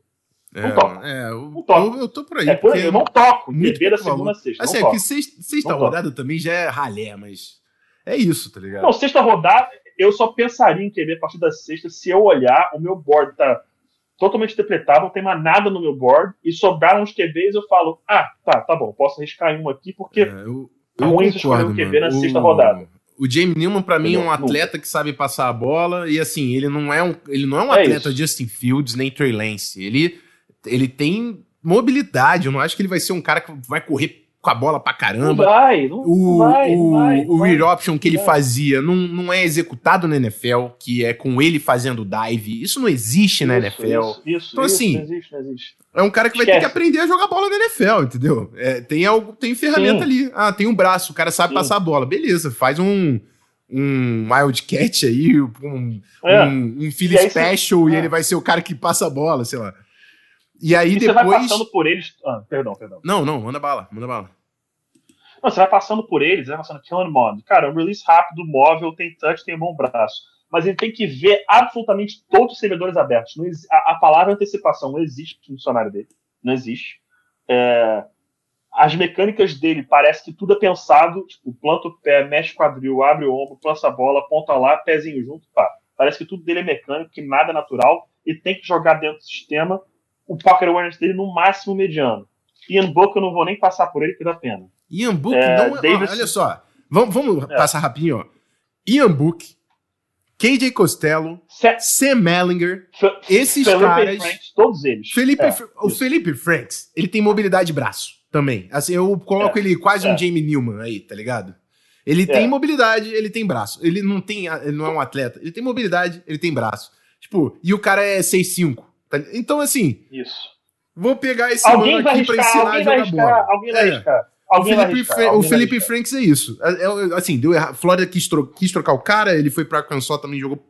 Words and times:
É, 0.54 0.62
não 0.62 0.74
toca. 0.74 1.06
é, 1.06 1.28
eu, 1.28 1.50
Não 1.50 1.62
toca. 1.62 1.80
eu, 1.80 2.00
eu 2.00 2.08
tô 2.08 2.24
por 2.24 2.38
aí. 2.38 2.48
É 2.48 2.54
por 2.54 2.74
eu 2.74 2.92
não 2.92 3.04
toco 3.04 3.52
em 3.52 3.72
QB 3.72 3.90
da 3.90 3.98
segunda 3.98 4.30
a 4.30 4.34
sexta. 4.34 4.64
Assim, 4.64 4.72
não 4.74 4.78
é 4.78 4.82
toco. 4.84 4.94
que 4.94 5.00
sexta, 5.00 5.42
sexta 5.42 5.74
rodada 5.74 6.10
também 6.10 6.38
já 6.38 6.52
é 6.52 6.68
ralé, 6.68 7.14
mas 7.16 7.60
é 8.06 8.16
isso, 8.16 8.50
tá 8.50 8.60
ligado? 8.60 8.82
Não, 8.82 8.92
sexta 8.92 9.20
rodada, 9.20 9.68
eu 9.98 10.12
só 10.12 10.28
pensaria 10.28 10.84
em 10.86 10.90
QB 10.90 11.14
a 11.14 11.18
partir 11.20 11.38
da 11.38 11.50
sexta 11.50 11.88
se 11.88 12.10
eu 12.10 12.22
olhar, 12.22 12.70
o 12.74 12.80
meu 12.80 12.96
board 12.96 13.36
tá 13.36 13.60
totalmente 14.18 14.56
depletável, 14.56 15.02
não 15.04 15.10
tem 15.10 15.22
mais 15.22 15.42
nada 15.42 15.68
no 15.70 15.80
meu 15.80 15.94
board, 15.94 16.32
e 16.44 16.50
sobraram 16.52 17.02
uns 17.02 17.12
QBs, 17.12 17.54
eu 17.54 17.66
falo, 17.68 18.00
ah, 18.08 18.26
tá, 18.44 18.60
tá 18.62 18.74
bom, 18.76 18.92
posso 18.92 19.20
arriscar 19.20 19.54
um 19.60 19.68
aqui, 19.68 19.92
porque 19.92 20.20
É, 20.22 20.28
eu, 20.28 20.70
é 21.00 21.04
eu 21.04 21.10
ruim 21.10 21.30
concordo, 21.32 21.70
um 21.72 21.74
QB 21.76 22.00
na 22.00 22.10
sexta 22.10 22.38
O- 22.38 22.42
rodada. 22.42 22.88
O 23.18 23.26
Jamie 23.30 23.54
Newman, 23.56 23.80
pra 23.82 23.98
mim, 23.98 24.14
é 24.14 24.18
um 24.18 24.22
Entendeu? 24.30 24.32
atleta 24.46 24.78
que 24.78 24.86
sabe 24.86 25.10
passar 25.10 25.48
a 25.48 25.52
bola. 25.52 26.06
E 26.06 26.20
assim, 26.20 26.54
ele 26.54 26.68
não 26.68 26.92
é 26.92 27.02
um, 27.02 27.14
ele 27.28 27.46
não 27.46 27.58
é 27.58 27.62
um 27.62 27.74
É 27.74 27.80
atleta 27.80 28.10
isso. 28.10 28.18
Justin 28.18 28.46
Fields 28.46 28.94
nem 28.94 29.10
Trey 29.10 29.32
Lance. 29.32 29.82
Ele, 29.82 30.20
ele 30.66 30.86
tem 30.86 31.42
mobilidade. 31.62 32.44
Eu 32.44 32.52
não 32.52 32.60
acho 32.60 32.76
que 32.76 32.82
ele 32.82 32.90
vai 32.90 33.00
ser 33.00 33.14
um 33.14 33.22
cara 33.22 33.40
que 33.40 33.50
vai 33.66 33.80
correr 33.80 34.25
com 34.46 34.50
a 34.50 34.54
bola 34.54 34.78
pra 34.78 34.92
não 34.92 34.98
caramba. 34.98 35.44
vai, 35.44 35.88
não, 35.88 35.98
O, 36.06 36.38
vai, 36.38 36.70
não 36.76 36.80
o, 36.80 36.90
vai. 36.92 37.26
o 37.26 37.38
vai. 37.38 37.60
option 37.62 37.98
que 37.98 38.06
ele 38.06 38.18
fazia 38.18 38.80
não, 38.80 38.94
não 38.94 39.32
é 39.32 39.42
executado 39.44 40.06
na 40.06 40.14
NFL, 40.16 40.68
que 40.78 41.04
é 41.04 41.12
com 41.12 41.42
ele 41.42 41.58
fazendo 41.58 42.04
dive. 42.04 42.62
Isso 42.62 42.78
não 42.78 42.88
existe 42.88 43.44
na 43.44 43.58
Isso, 43.58 43.66
NFL. 43.66 43.86
Isso, 43.86 44.22
isso, 44.24 44.50
Então, 44.52 44.64
isso, 44.64 44.74
assim, 44.74 44.94
não 44.94 45.02
existe, 45.02 45.32
não 45.32 45.40
existe. 45.40 45.74
É 45.96 46.02
um 46.02 46.10
cara 46.10 46.30
que 46.30 46.36
vai 46.36 46.46
ter 46.46 46.52
que 46.52 46.58
Esquece. 46.58 46.72
aprender 46.72 46.98
a 47.00 47.06
jogar 47.08 47.26
bola 47.26 47.48
na 47.48 47.56
NFL, 47.56 48.02
entendeu? 48.04 48.52
É, 48.56 48.80
tem 48.80 49.04
algo, 49.04 49.32
tem 49.32 49.54
ferramenta 49.56 49.98
Sim. 49.98 50.02
ali. 50.04 50.30
Ah, 50.34 50.52
tem 50.52 50.66
um 50.68 50.74
braço, 50.74 51.10
o 51.10 51.14
cara 51.14 51.30
sabe 51.32 51.48
Sim. 51.48 51.54
passar 51.54 51.76
a 51.76 51.80
bola. 51.80 52.06
Beleza, 52.06 52.50
faz 52.50 52.78
um 52.78 53.18
um 53.68 54.28
Wildcat 54.32 55.06
aí, 55.06 55.40
um, 55.42 56.00
É. 56.24 56.44
um, 56.44 56.76
um 56.82 56.92
Philly 56.92 57.16
E 57.16 57.28
Special 57.30 57.80
você- 57.82 57.90
e 57.90 57.94
é. 57.96 57.98
ele 57.98 58.08
vai 58.08 58.22
ser 58.22 58.36
o 58.36 58.40
cara 58.40 58.62
que 58.62 58.76
passa 58.76 59.08
a 59.08 59.10
bola, 59.10 59.44
sei 59.44 59.58
lá. 59.58 59.74
E 60.62 60.74
aí 60.74 60.96
E 60.96 61.00
você 61.00 61.12
vai 61.12 61.24
depois. 61.24 61.42
passando 61.48 61.66
por 61.66 61.86
eles. 61.86 62.14
Ah, 62.24 62.42
perdão, 62.48 62.74
perdão. 62.74 63.00
Não, 63.04 63.24
não, 63.26 63.40
manda 63.40 63.58
bala, 63.58 63.88
manda 63.92 64.06
bala. 64.06 64.30
Não, 65.46 65.52
você 65.52 65.60
vai 65.60 65.70
passando 65.70 66.02
por 66.02 66.22
eles, 66.22 66.48
vai 66.48 66.56
passando 66.56 66.82
Killing 66.82 67.08
Mond. 67.08 67.44
Cara, 67.44 67.70
um 67.70 67.74
release 67.74 68.02
rápido, 68.04 68.44
móvel, 68.44 68.92
tem 68.96 69.14
touch, 69.14 69.44
tem 69.44 69.54
um 69.54 69.60
bom 69.60 69.76
braço. 69.76 70.22
Mas 70.50 70.66
ele 70.66 70.76
tem 70.76 70.90
que 70.90 71.06
ver 71.06 71.44
absolutamente 71.46 72.26
todos 72.28 72.54
os 72.54 72.58
servidores 72.58 72.96
abertos. 72.96 73.36
A, 73.70 73.92
a 73.92 73.94
palavra 74.00 74.34
antecipação 74.34 74.90
não 74.90 74.98
existe 74.98 75.38
no 75.48 75.56
dicionário 75.56 75.92
dele. 75.92 76.08
Não 76.42 76.52
existe. 76.52 77.00
É, 77.48 78.04
as 78.72 78.96
mecânicas 78.96 79.54
dele 79.54 79.84
parece 79.84 80.24
que 80.24 80.32
tudo 80.32 80.54
é 80.54 80.58
pensado, 80.58 81.24
tipo, 81.28 81.54
planta 81.54 81.86
o 81.86 81.96
pé, 82.00 82.24
mexe 82.24 82.52
o 82.52 82.56
quadril, 82.56 83.04
abre 83.04 83.26
o 83.26 83.32
ombro, 83.32 83.56
lança 83.64 83.86
a 83.86 83.90
bola, 83.92 84.26
ponta 84.28 84.52
lá, 84.54 84.76
pezinho 84.78 85.24
junto, 85.24 85.46
pá. 85.54 85.70
Parece 85.96 86.18
que 86.18 86.26
tudo 86.26 86.42
dele 86.42 86.58
é 86.58 86.64
mecânico, 86.64 87.12
que 87.12 87.22
nada 87.22 87.50
é 87.50 87.54
natural, 87.54 88.08
e 88.26 88.34
tem 88.34 88.56
que 88.56 88.66
jogar 88.66 88.94
dentro 88.94 89.18
do 89.18 89.24
sistema. 89.24 89.80
O 90.26 90.36
pocket 90.36 90.68
awareness 90.68 90.98
dele 90.98 91.14
no 91.14 91.32
máximo 91.32 91.72
mediano. 91.72 92.28
Ian 92.68 92.90
Book 92.90 93.14
eu 93.14 93.22
não 93.22 93.32
vou 93.32 93.44
nem 93.44 93.56
passar 93.56 93.86
por 93.86 94.02
ele, 94.02 94.14
que 94.14 94.24
dá 94.24 94.34
pena. 94.34 94.68
Ian 94.90 95.14
Book 95.14 95.36
É, 95.36 95.56
não 95.68 95.76
é. 95.78 95.80
Davis- 95.82 96.10
olha 96.10 96.26
só. 96.26 96.62
Vamos, 96.90 97.12
vamos 97.14 97.44
É. 97.50 97.56
passar 97.56 97.78
rapidinho, 97.80 98.18
ó. 98.18 98.24
Ian 98.86 99.10
Book, 99.10 99.56
KJ 100.38 100.70
Costello, 100.72 101.40
Sam 101.78 102.16
Mellinger, 102.16 102.88
Fe- 102.98 103.16
esses 103.28 103.64
Felipe 103.66 103.80
caras. 103.84 104.16
Franks, 104.22 104.52
todos 104.54 104.84
eles. 104.84 105.10
Felipe, 105.10 105.42
É, 105.42 105.48
o 105.82 105.88
isso. 105.88 105.98
Felipe 105.98 106.34
Franks, 106.34 106.90
ele 106.94 107.08
tem 107.08 107.20
mobilidade 107.22 107.66
de 107.68 107.72
braço 107.72 108.10
também. 108.30 108.68
Assim, 108.70 108.94
eu 108.94 109.18
coloco 109.18 109.58
É, 109.58 109.60
ele 109.62 109.76
quase 109.76 110.06
um 110.06 110.12
é. 110.12 110.18
Jamie 110.18 110.42
Newman 110.42 110.80
aí, 110.82 111.00
tá 111.00 111.14
ligado? 111.14 111.54
Ele 112.04 112.24
tem 112.24 112.46
mobilidade, 112.46 113.08
ele 113.12 113.28
tem 113.30 113.44
braço. 113.44 113.80
Ele 113.84 114.00
não 114.02 114.20
tem, 114.20 114.46
ele 114.46 114.72
não 114.76 114.86
é 114.86 114.90
um 114.90 115.00
atleta. 115.00 115.40
Ele 115.40 115.50
tem 115.50 115.62
mobilidade, 115.64 116.22
ele 116.26 116.38
tem 116.38 116.52
braço. 116.54 116.92
Tipo, 117.20 117.58
e 117.64 117.74
o 117.74 117.78
cara 117.80 118.04
é 118.04 118.20
6'5". 118.22 118.84
tá 119.08 119.18
então, 119.32 119.58
assim, 119.58 120.04
Isso. 120.12 120.36
vou 120.94 121.16
pegar 121.16 121.50
esse 121.50 121.66
Alguém 121.66 121.92
mano 121.94 122.04
vai 122.04 122.14
aqui 122.20 122.26
pra 122.26 122.34
arriscar, 122.36 122.78
ensinar 122.78 122.92
a 122.92 122.98
jogar 122.98 123.10
bola. 123.10 123.46
alguém 123.48 123.72
vai 123.72 123.88
É. 123.88 123.92
arriscar. 123.92 124.26
O 124.50 124.54
Alguém 124.56 124.76
vai 124.76 124.86
Felipe, 124.86 125.10
arriscar, 125.12 125.34
o 125.36 125.42
Felipe. 125.42 125.80
Franks 125.80 126.12
é 126.12 126.20
isso. 126.20 126.56
É- 126.62 126.84
é- 126.84 127.14
assim, 127.16 127.36
deu 127.38 127.52
errado. 127.52 127.74
Florida 127.76 128.06
quis, 128.06 128.28
tro- 128.28 128.46
quis 128.46 128.70
trocar 128.70 128.92
o 128.92 129.00
cara, 129.00 129.36
ele 129.36 129.50
foi 129.50 129.64
pra 129.64 129.78
Arkansas 129.78 130.20
também 130.20 130.38
jogou 130.38 130.64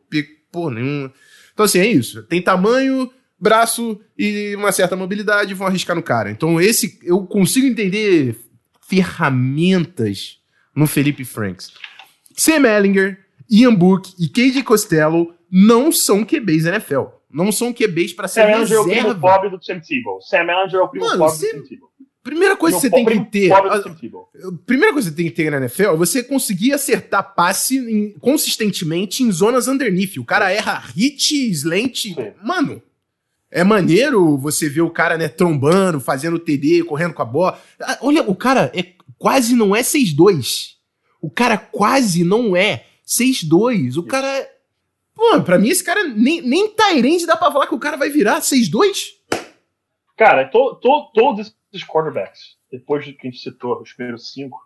porra 0.51 0.75
nenhuma. 0.75 1.13
Então, 1.53 1.63
assim, 1.65 1.79
é 1.79 1.85
isso. 1.87 2.23
Tem 2.23 2.41
tamanho, 2.41 3.11
braço 3.39 3.99
e 4.17 4.55
uma 4.55 4.71
certa 4.71 4.95
mobilidade, 4.95 5.53
vão 5.53 5.67
arriscar 5.67 5.95
no 5.95 6.01
cara. 6.01 6.31
Então, 6.31 6.59
esse 6.59 6.97
eu 7.03 7.21
consigo 7.27 7.67
entender 7.67 8.35
ferramentas 9.17 10.39
no 10.75 10.87
Felipe 10.87 11.23
Franks. 11.25 11.71
Sam 12.35 12.67
Ellinger, 12.67 13.19
Ian 13.49 13.73
Book 13.75 14.13
e 14.19 14.27
KJ 14.27 14.63
Costello 14.63 15.33
não 15.51 15.91
são 15.91 16.23
QBs 16.23 16.65
NFL. 16.65 17.03
Não 17.31 17.51
são 17.51 17.73
QBs 17.73 18.13
pra 18.13 18.27
ser 18.27 18.41
Sam 18.41 18.49
Ellinger 18.51 18.77
é 18.77 18.79
o 18.79 18.83
primo 18.83 18.95
reserva. 19.01 19.19
pobre 19.19 19.49
do 19.49 19.59
Tim 19.59 19.79
Tebow. 19.79 20.21
Sam 20.21 20.37
Ellinger 20.43 20.79
é 20.79 20.83
o 20.83 20.87
primo 20.87 21.05
Mano, 21.05 21.17
pobre 21.19 21.35
você- 21.37 21.53
do 21.53 21.63
Tim 21.63 21.69
Tebow. 21.69 21.89
Primeira 22.27 22.55
coisa 22.57 22.75
que 22.77 22.81
você 22.81 22.89
Primo 22.89 23.05
tem 23.09 23.23
que 23.25 23.31
ter. 23.31 23.49
pobre 23.49 23.69
a- 23.71 24.51
primeira 24.65 24.93
coisa 24.93 25.09
que 25.09 25.15
você 25.15 25.23
tem 25.23 25.29
que 25.31 25.35
ter 25.35 25.49
na 25.49 25.57
NFL 25.57 25.83
é 25.93 25.95
você 25.95 26.21
conseguir 26.23 26.73
acertar 26.73 27.33
passe 27.35 27.77
em- 27.77 28.11
consistentemente 28.19 29.23
em 29.23 29.31
zonas 29.31 29.67
underneath. 29.67 30.17
O 30.17 30.25
cara 30.25 30.51
erra 30.51 30.83
hit, 30.95 31.33
slant. 31.51 31.95
Sim. 32.13 32.15
Mano, 32.43 32.81
é 33.49 33.63
maneiro 33.63 34.37
você 34.37 34.67
ver 34.69 34.81
o 34.81 34.89
cara, 34.89 35.17
né, 35.17 35.27
trombando, 35.27 35.99
fazendo 35.99 36.37
TD, 36.37 36.83
correndo 36.83 37.13
com 37.13 37.21
a 37.21 37.25
bola. 37.25 37.59
Ah, 37.79 37.97
Olha, 38.01 38.21
o 38.29 38.35
cara 38.35 38.71
é, 38.75 38.83
quase 39.17 39.55
não 39.55 39.75
é 39.75 39.81
6'2". 39.81 40.75
O 41.21 41.29
cara 41.29 41.57
quase 41.57 42.23
não 42.23 42.55
é 42.55 42.83
6'2". 43.05 43.97
O 43.97 44.03
cara 44.03 44.27
é... 44.27 44.51
Pô, 45.15 45.41
pra 45.41 45.57
mim 45.57 45.69
esse 45.69 45.83
cara 45.83 46.03
nem, 46.03 46.41
nem 46.41 46.67
Tyrande 46.69 47.25
dá 47.25 47.35
pra 47.35 47.51
falar 47.51 47.65
que 47.67 47.73
o 47.73 47.79
cara 47.79 47.97
vai 47.97 48.09
virar 48.09 48.39
6'2". 48.41 49.13
Cara, 50.15 50.45
to, 50.49 50.75
to, 50.81 51.11
todos 51.13 51.55
esses 51.77 51.87
quarterbacks, 51.87 52.57
depois 52.71 53.05
do 53.05 53.13
que 53.13 53.27
a 53.27 53.31
gente 53.31 53.41
citou, 53.41 53.81
os 53.81 53.93
primeiros 53.93 54.31
cinco, 54.33 54.57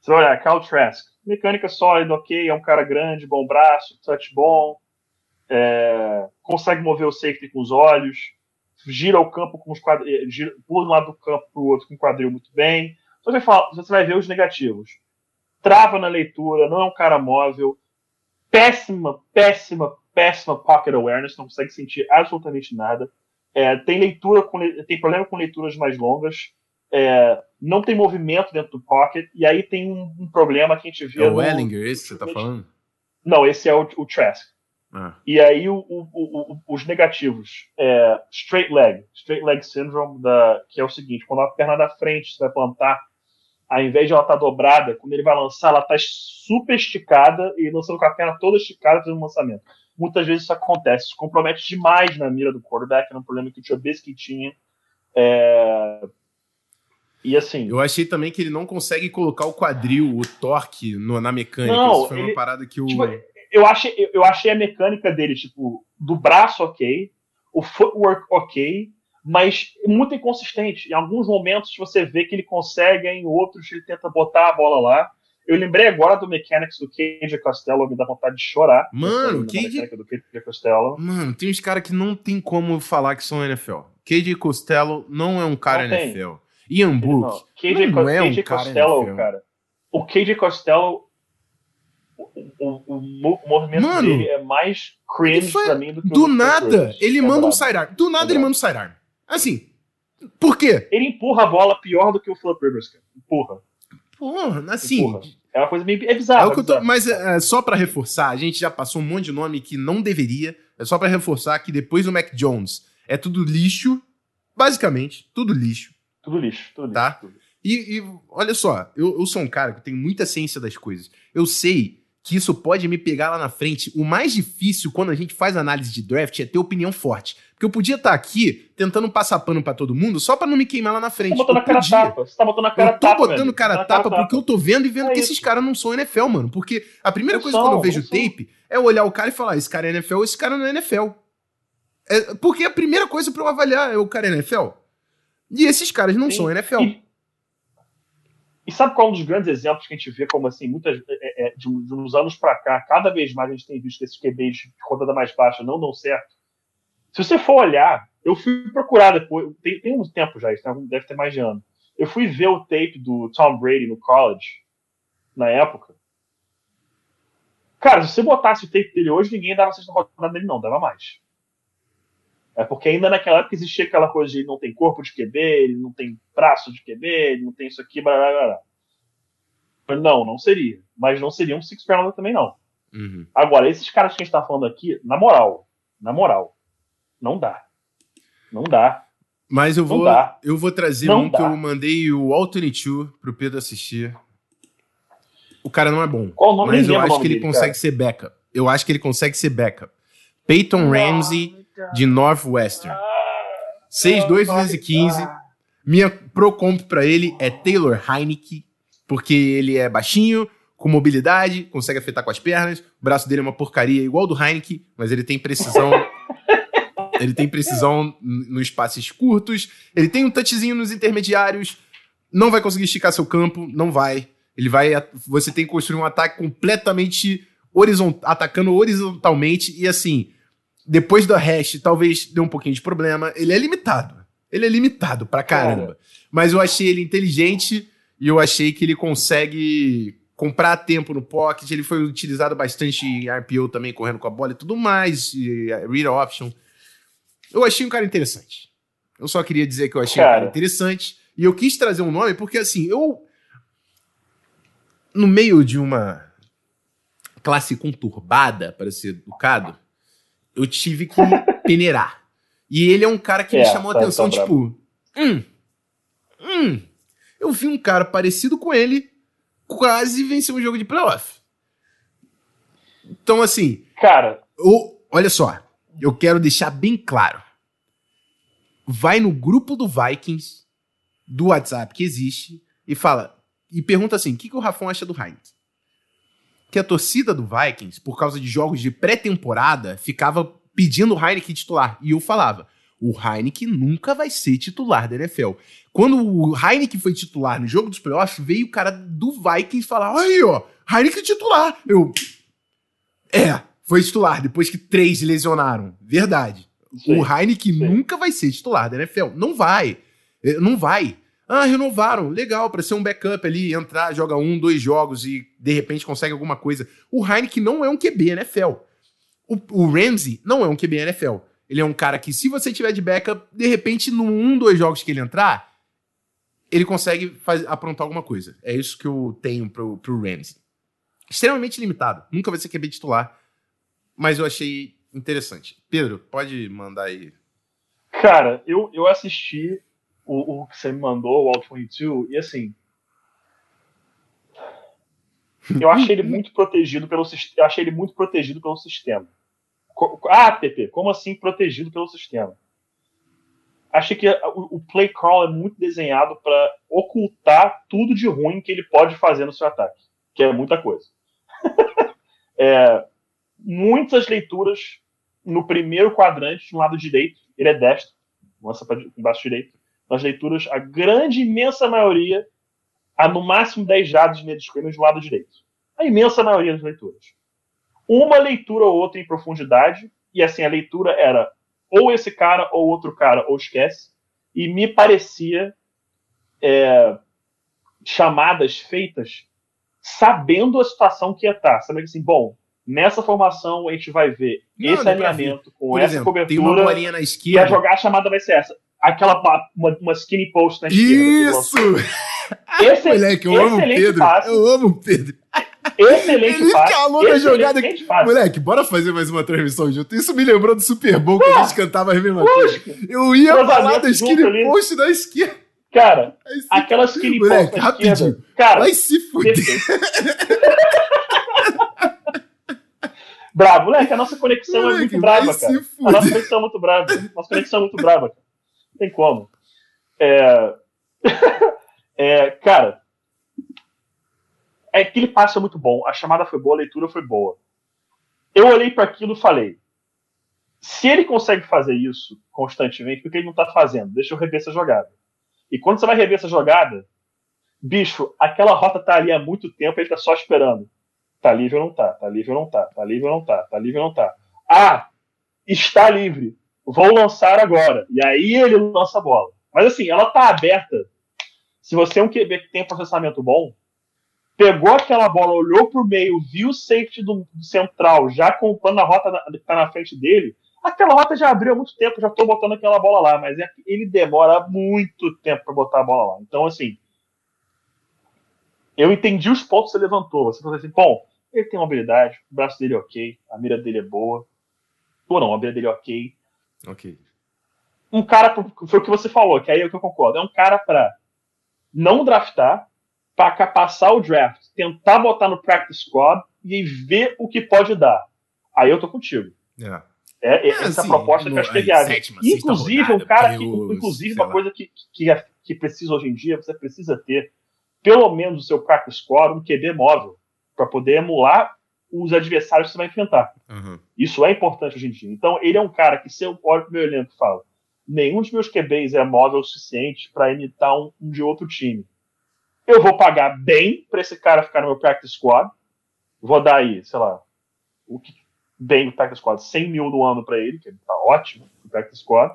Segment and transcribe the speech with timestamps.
[0.00, 4.34] você vai olhar, Kyle Trask, mecânica sólida, ok, é um cara grande, bom braço, touch
[4.34, 4.78] bom,
[5.48, 8.18] é, consegue mover o safety com os olhos,
[8.86, 11.88] gira o campo com os quadrilhos, gira, pula de um lado do campo pro outro
[11.88, 12.96] com o quadril muito bem.
[13.22, 14.98] Você vai, falar, você vai ver os negativos.
[15.60, 17.76] Trava na leitura, não é um cara móvel,
[18.50, 23.10] péssima, péssima, péssima pocket awareness, não consegue sentir absolutamente nada.
[23.54, 26.52] É, tem leitura com, tem problema com leituras mais longas,
[26.92, 30.90] é, não tem movimento dentro do pocket, e aí tem um, um problema que a
[30.90, 31.24] gente vê.
[31.24, 32.66] É o no- Ellinger esse que você tá falando?
[33.24, 34.46] Não, esse é o, o Trask.
[34.92, 35.14] Ah.
[35.26, 40.84] E aí o- o- os negativos, é, straight leg, straight leg syndrome, da, que é
[40.84, 43.00] o seguinte, quando a perna da frente você vai plantar,
[43.68, 47.70] ao invés de ela estar dobrada, quando ele vai lançar, ela está super esticada e
[47.70, 49.62] lançando com a perna toda esticada fazendo um lançamento.
[50.00, 51.06] Muitas vezes isso acontece.
[51.06, 54.52] Isso compromete demais na mira do quarterback, era um problema que o Trubisky tinha.
[55.14, 56.08] É...
[57.22, 57.68] E assim.
[57.68, 61.76] Eu achei também que ele não consegue colocar o quadril, o torque no, na mecânica.
[61.76, 62.86] Não, Isso foi ele, uma parada que o.
[62.86, 63.04] Tipo,
[63.52, 67.10] eu, achei, eu achei a mecânica dele, tipo, do braço ok,
[67.52, 68.88] o footwork ok,
[69.22, 70.88] mas muito inconsistente.
[70.88, 74.80] Em alguns momentos você vê que ele consegue, em outros ele tenta botar a bola
[74.80, 75.10] lá.
[75.50, 78.88] Eu lembrei agora do Mechanics do Cage Costello, me dá vontade de chorar.
[78.92, 79.84] Mano, Cage...
[79.96, 80.96] do Cage Costello.
[80.96, 83.80] Mano, tem uns caras que não tem como falar que são NFL.
[84.04, 86.34] Cage Costello não é um cara não NFL.
[86.68, 86.78] Tem.
[86.78, 89.42] Ian Book não, não é KJ um Costello, cara, cara.
[89.90, 91.00] O KJ Costello,
[92.16, 92.28] o,
[92.60, 95.64] o, o movimento Mano, dele é mais cringe foi...
[95.64, 97.92] pra mim do que Do o nada, ele é manda um sidearm.
[97.96, 98.92] Do nada, é ele manda um sidearm.
[99.26, 99.68] Assim,
[100.38, 100.86] por quê?
[100.92, 103.02] Ele empurra a bola pior do que o Philip Rivers, cara.
[103.16, 103.60] Empurra.
[104.20, 105.00] Porra, assim.
[105.00, 105.20] Empurra.
[105.52, 106.04] É uma coisa meio.
[106.08, 106.52] É bizarro.
[106.52, 109.32] É é tô, mas é, só para reforçar, a gente já passou um monte de
[109.32, 110.54] nome que não deveria.
[110.78, 114.00] É só para reforçar que depois do Mac Jones é tudo lixo.
[114.54, 115.94] Basicamente, tudo lixo.
[116.22, 117.08] Tudo lixo, tudo tá?
[117.08, 117.20] lixo.
[117.20, 117.50] Tudo lixo.
[117.64, 121.10] E, e, olha só, eu, eu sou um cara que tem muita ciência das coisas.
[121.34, 121.99] Eu sei
[122.30, 123.90] que isso pode me pegar lá na frente.
[123.92, 127.36] O mais difícil quando a gente faz análise de draft é ter opinião forte.
[127.54, 130.56] Porque eu podia estar tá aqui tentando passar pano para todo mundo só para não
[130.56, 131.36] me queimar lá na frente.
[131.36, 132.24] Você tá botando a cara tapa.
[132.24, 134.56] Você tá botando a cara eu tô tapa, botando cara tá tapa porque eu tô
[134.56, 135.32] vendo e vendo é que isso.
[135.32, 136.48] esses caras não são NFL, mano.
[136.48, 139.32] Porque a primeira não coisa são, quando eu vejo tape é olhar o cara e
[139.32, 141.08] falar: esse cara é NFL, esse cara não é NFL.
[142.08, 144.68] É, porque a primeira coisa para eu avaliar é o cara é NFL.
[145.50, 146.36] E esses caras não Sim.
[146.36, 146.80] são NFL.
[146.82, 146.99] E,
[148.70, 151.02] e, sabe qual é um dos grandes exemplos que a gente vê como assim, muitas,
[151.08, 154.02] é, é, de, de, uns anos para cá, cada vez mais a gente tem visto
[154.02, 156.34] esses QBs de rodada mais baixa não dão certo.
[157.12, 161.06] Se você for olhar, eu fui procurar depois, tem, tem um tempo já, isso deve
[161.06, 161.62] ter mais de ano.
[161.98, 164.46] Eu fui ver o tape do Tom Brady no college,
[165.36, 165.94] na época.
[167.80, 170.78] Cara, se você botasse o tape dele hoje, ninguém dava sexta rodada dele, não, dava
[170.78, 171.20] mais.
[172.60, 175.38] É porque ainda naquela época existia aquela coisa de ele não tem corpo de QB,
[175.38, 178.58] ele não tem braço de QB, ele não tem isso aqui, blá blá
[179.86, 179.96] blá.
[179.96, 180.78] Não, não seria.
[180.94, 182.54] Mas não seria um six rounder também, não.
[182.92, 183.26] Uhum.
[183.34, 185.66] Agora, esses caras que a gente tá falando aqui, na moral,
[185.98, 186.54] na moral,
[187.18, 187.64] não dá.
[188.52, 189.06] Não dá.
[189.48, 190.04] Mas eu vou,
[190.44, 191.38] eu vou trazer não um dá.
[191.38, 194.14] que eu mandei o Alternate para pro Pedro assistir.
[195.64, 196.30] O cara não é bom.
[196.32, 197.74] Qual o nome Mas eu acho que ele dele, consegue cara?
[197.74, 198.36] ser backup.
[198.52, 199.90] Eu acho que ele consegue ser backup.
[200.46, 201.59] Peyton Ramsey
[201.94, 202.96] de Northwestern.
[203.90, 205.28] 6'2", 215.
[205.84, 208.64] Minha pro comp pra ele é Taylor Heineke,
[209.06, 212.78] porque ele é baixinho, com mobilidade, consegue afetar com as pernas.
[212.78, 215.90] O braço dele é uma porcaria igual do Heineke, mas ele tem precisão.
[217.20, 219.70] ele tem precisão nos passes curtos.
[219.94, 221.76] Ele tem um touchzinho nos intermediários.
[222.32, 224.28] Não vai conseguir esticar seu campo, não vai.
[224.56, 224.92] Ele vai.
[225.26, 230.32] Você tem que construir um ataque completamente horizont, atacando horizontalmente e assim
[230.90, 233.32] depois do hash, talvez dê um pouquinho de problema.
[233.36, 234.26] Ele é limitado.
[234.50, 235.86] Ele é limitado pra caramba.
[235.86, 235.98] Cara.
[236.32, 237.88] Mas eu achei ele inteligente
[238.18, 241.70] e eu achei que ele consegue comprar tempo no pocket.
[241.70, 245.32] Ele foi utilizado bastante em RPO também, correndo com a bola e tudo mais.
[245.32, 246.50] E read option.
[247.52, 248.68] Eu achei um cara interessante.
[249.16, 250.30] Eu só queria dizer que eu achei cara.
[250.30, 251.18] um cara interessante.
[251.38, 253.24] E eu quis trazer um nome porque, assim, eu.
[255.14, 256.24] No meio de uma
[257.44, 259.78] classe conturbada, para ser educado,
[260.60, 261.20] eu tive que
[261.64, 262.22] peneirar.
[262.70, 264.78] E ele é um cara que é, me chamou a tá, atenção, tá tipo,
[265.16, 265.42] hum,
[266.40, 266.82] hum,
[267.40, 269.10] eu vi um cara parecido com ele
[269.66, 271.40] quase vencer um jogo de playoff.
[273.04, 274.42] Então, assim, cara,
[275.10, 275.58] olha só,
[276.00, 277.42] eu quero deixar bem claro.
[278.86, 280.64] Vai no grupo do Vikings
[281.26, 283.36] do WhatsApp que existe e fala
[283.70, 285.54] e pergunta assim: o que, que o Rafão acha do Heinz?
[286.70, 290.44] Que a torcida do Vikings, por causa de jogos de pré-temporada, ficava
[290.74, 291.98] pedindo o Heineken titular.
[292.00, 292.66] E eu falava:
[293.00, 295.52] o Heineken nunca vai ser titular da NFL.
[295.92, 300.18] Quando o Heineken foi titular no jogo dos playoffs, veio o cara do Vikings falar:
[300.18, 301.76] aí, ó, Heineken titular.
[301.86, 302.12] Eu.
[303.32, 305.96] É, foi titular, depois que três lesionaram.
[306.00, 306.68] Verdade.
[306.96, 307.88] Sim, o Heineken sim.
[307.88, 309.30] nunca vai ser titular da NFL.
[309.34, 309.98] Não vai.
[310.42, 311.16] É, não vai.
[311.52, 312.28] Ah, renovaram.
[312.28, 316.32] Legal, para ser um backup ali, entrar, joga um, dois jogos e de repente consegue
[316.32, 316.88] alguma coisa.
[317.10, 318.74] O Heineken não é um QB NFL.
[319.48, 321.38] O, o Ramsey não é um QB NFL.
[321.68, 324.78] Ele é um cara que, se você tiver de backup, de repente, num um, dois
[324.78, 325.74] jogos que ele entrar,
[326.70, 328.56] ele consegue faz, aprontar alguma coisa.
[328.62, 330.54] É isso que eu tenho pro, pro Ramsey.
[331.28, 332.22] Extremamente limitado.
[332.30, 333.36] Nunca vai ser QB titular.
[334.16, 335.82] Mas eu achei interessante.
[335.90, 337.32] Pedro, pode mandar aí.
[338.12, 339.82] Cara, eu, eu assisti
[340.30, 342.74] o, o que você me mandou, o All 22, e assim.
[345.80, 347.24] Eu achei ele muito protegido pelo
[347.56, 349.28] eu achei ele muito protegido pelo sistema.
[350.28, 352.56] Ah, PP, como assim protegido pelo sistema?
[353.92, 358.84] Achei que o play crawl é muito desenhado para ocultar tudo de ruim que ele
[358.84, 360.00] pode fazer no seu ataque,
[360.32, 361.06] que é muita coisa.
[362.56, 363.04] é,
[363.58, 365.00] muitas leituras
[365.44, 368.14] no primeiro quadrante, no lado direito, ele é destro,
[368.62, 369.79] lança para embaixo direito.
[370.10, 372.44] Nas leituras, a grande, imensa maioria,
[373.16, 375.60] há no máximo 10 jardas de de do lado direito.
[375.96, 377.34] A imensa maioria das leituras.
[378.08, 381.50] Uma leitura ou outra em profundidade, e assim, a leitura era
[381.90, 384.10] ou esse cara ou outro cara, ou esquece.
[384.54, 385.74] E me parecia
[386.62, 387.18] é,
[388.04, 389.46] chamadas feitas
[390.00, 391.82] sabendo a situação que ia estar.
[391.82, 392.56] Sabendo assim, bom,
[392.86, 396.48] nessa formação a gente vai ver não, esse alinhamento com Por essa exemplo, cobertura.
[396.48, 397.60] Tem uma bolinha na esquerda.
[397.60, 398.76] E a jogar a chamada vai ser essa.
[399.00, 399.40] Aquela
[399.76, 401.58] uma, uma skinny post na esquerda.
[401.58, 401.76] Isso!
[402.80, 404.18] Esse, Moleque, eu amo o Pedro.
[404.18, 404.48] Passe.
[404.48, 405.34] Eu amo o Pedro.
[405.96, 406.92] Excelente Ele passe.
[406.92, 407.80] calou na jogada.
[408.24, 410.14] Moleque, bora fazer mais uma transmissão junto.
[410.14, 412.80] Isso me lembrou do Super Bowl que a gente cantava a mesma coisa.
[413.08, 415.54] Eu ia falar da skinny post da esquerda.
[415.92, 416.36] Cara,
[416.70, 418.12] aquela skinny moleque, post rapidinho.
[418.12, 419.54] Esquerda, cara, vai se fuder.
[423.54, 425.80] bravo, moleque, a nossa conexão moleque, é muito brava, cara.
[426.06, 427.06] A nossa conexão é muito brava.
[427.34, 428.26] Nossa conexão é muito brava.
[428.26, 428.49] Não
[429.00, 429.50] tem como.
[430.18, 430.74] É...
[432.16, 433.00] é, cara,
[434.92, 437.56] é, aquele passe é muito bom, a chamada foi boa, a leitura foi boa.
[438.54, 439.78] Eu olhei para aquilo e falei:
[440.80, 444.12] se ele consegue fazer isso constantemente, por que ele não tá fazendo?
[444.12, 445.10] Deixa eu rever essa jogada.
[445.72, 447.06] E quando você vai rever essa jogada,
[447.80, 450.90] bicho, aquela rota tá ali há muito tempo, ele tá só esperando.
[451.40, 452.12] Tá livre ou não tá?
[452.14, 452.84] Tá livre ou não tá?
[452.86, 453.62] Tá livre ou não tá?
[453.62, 454.34] Tá livre ou não tá?
[454.68, 455.08] Ah,
[455.66, 456.59] está livre.
[456.84, 458.06] Vou lançar agora.
[458.10, 459.50] E aí ele lança a bola.
[459.72, 460.96] Mas assim, ela tá aberta.
[461.80, 463.72] Se você é um QB que tem processamento bom,
[464.56, 469.04] pegou aquela bola, olhou para o meio, viu o safety do, central já comprando a
[469.04, 472.46] rota que está na frente dele, aquela rota já abriu há muito tempo, já estou
[472.46, 476.42] botando aquela bola lá, mas é, ele demora muito tempo para botar a bola lá.
[476.42, 476.98] Então, assim,
[478.96, 480.52] eu entendi os pontos que você levantou.
[480.52, 483.78] Você falou assim, bom, ele tem uma habilidade, o braço dele é ok, a mira
[483.78, 484.46] dele é boa.
[485.26, 486.34] Ou não, a mira dele é ok.
[486.86, 487.18] Ok.
[488.12, 490.42] Um cara, foi o que você falou, que aí é o que eu concordo, é
[490.42, 491.14] um cara para
[491.92, 492.88] não draftar,
[493.36, 498.26] para passar o draft, tentar botar no practice squad e ver o que pode dar.
[498.76, 499.50] Aí eu tô contigo.
[499.80, 500.02] É.
[500.42, 502.16] É, é essa assim, proposta que eu acho que é viável.
[502.42, 504.52] Inclusive, um cara que, inclusive, uma lá.
[504.52, 507.52] coisa que, que, é, que precisa hoje em dia, você precisa ter
[508.02, 510.36] pelo menos o seu practice squad, um QB móvel,
[510.74, 511.76] para poder emular
[512.12, 513.52] os adversários que você vai enfrentar.
[513.68, 513.98] Uhum.
[514.16, 515.30] Isso é importante hoje em dia.
[515.30, 517.64] Então, ele é um cara que, se eu olho pro meu elenco e falo,
[518.06, 522.04] nenhum dos meus QBs é móvel o suficiente para imitar um, um de outro time
[522.90, 525.70] eu vou pagar bem para esse cara ficar no meu practice squad.
[526.40, 527.40] Vou dar aí, sei lá,
[528.06, 528.32] o que
[528.78, 532.22] bem no practice squad, 100 mil no ano para ele, que tá ótimo no practice
[532.22, 532.54] squad.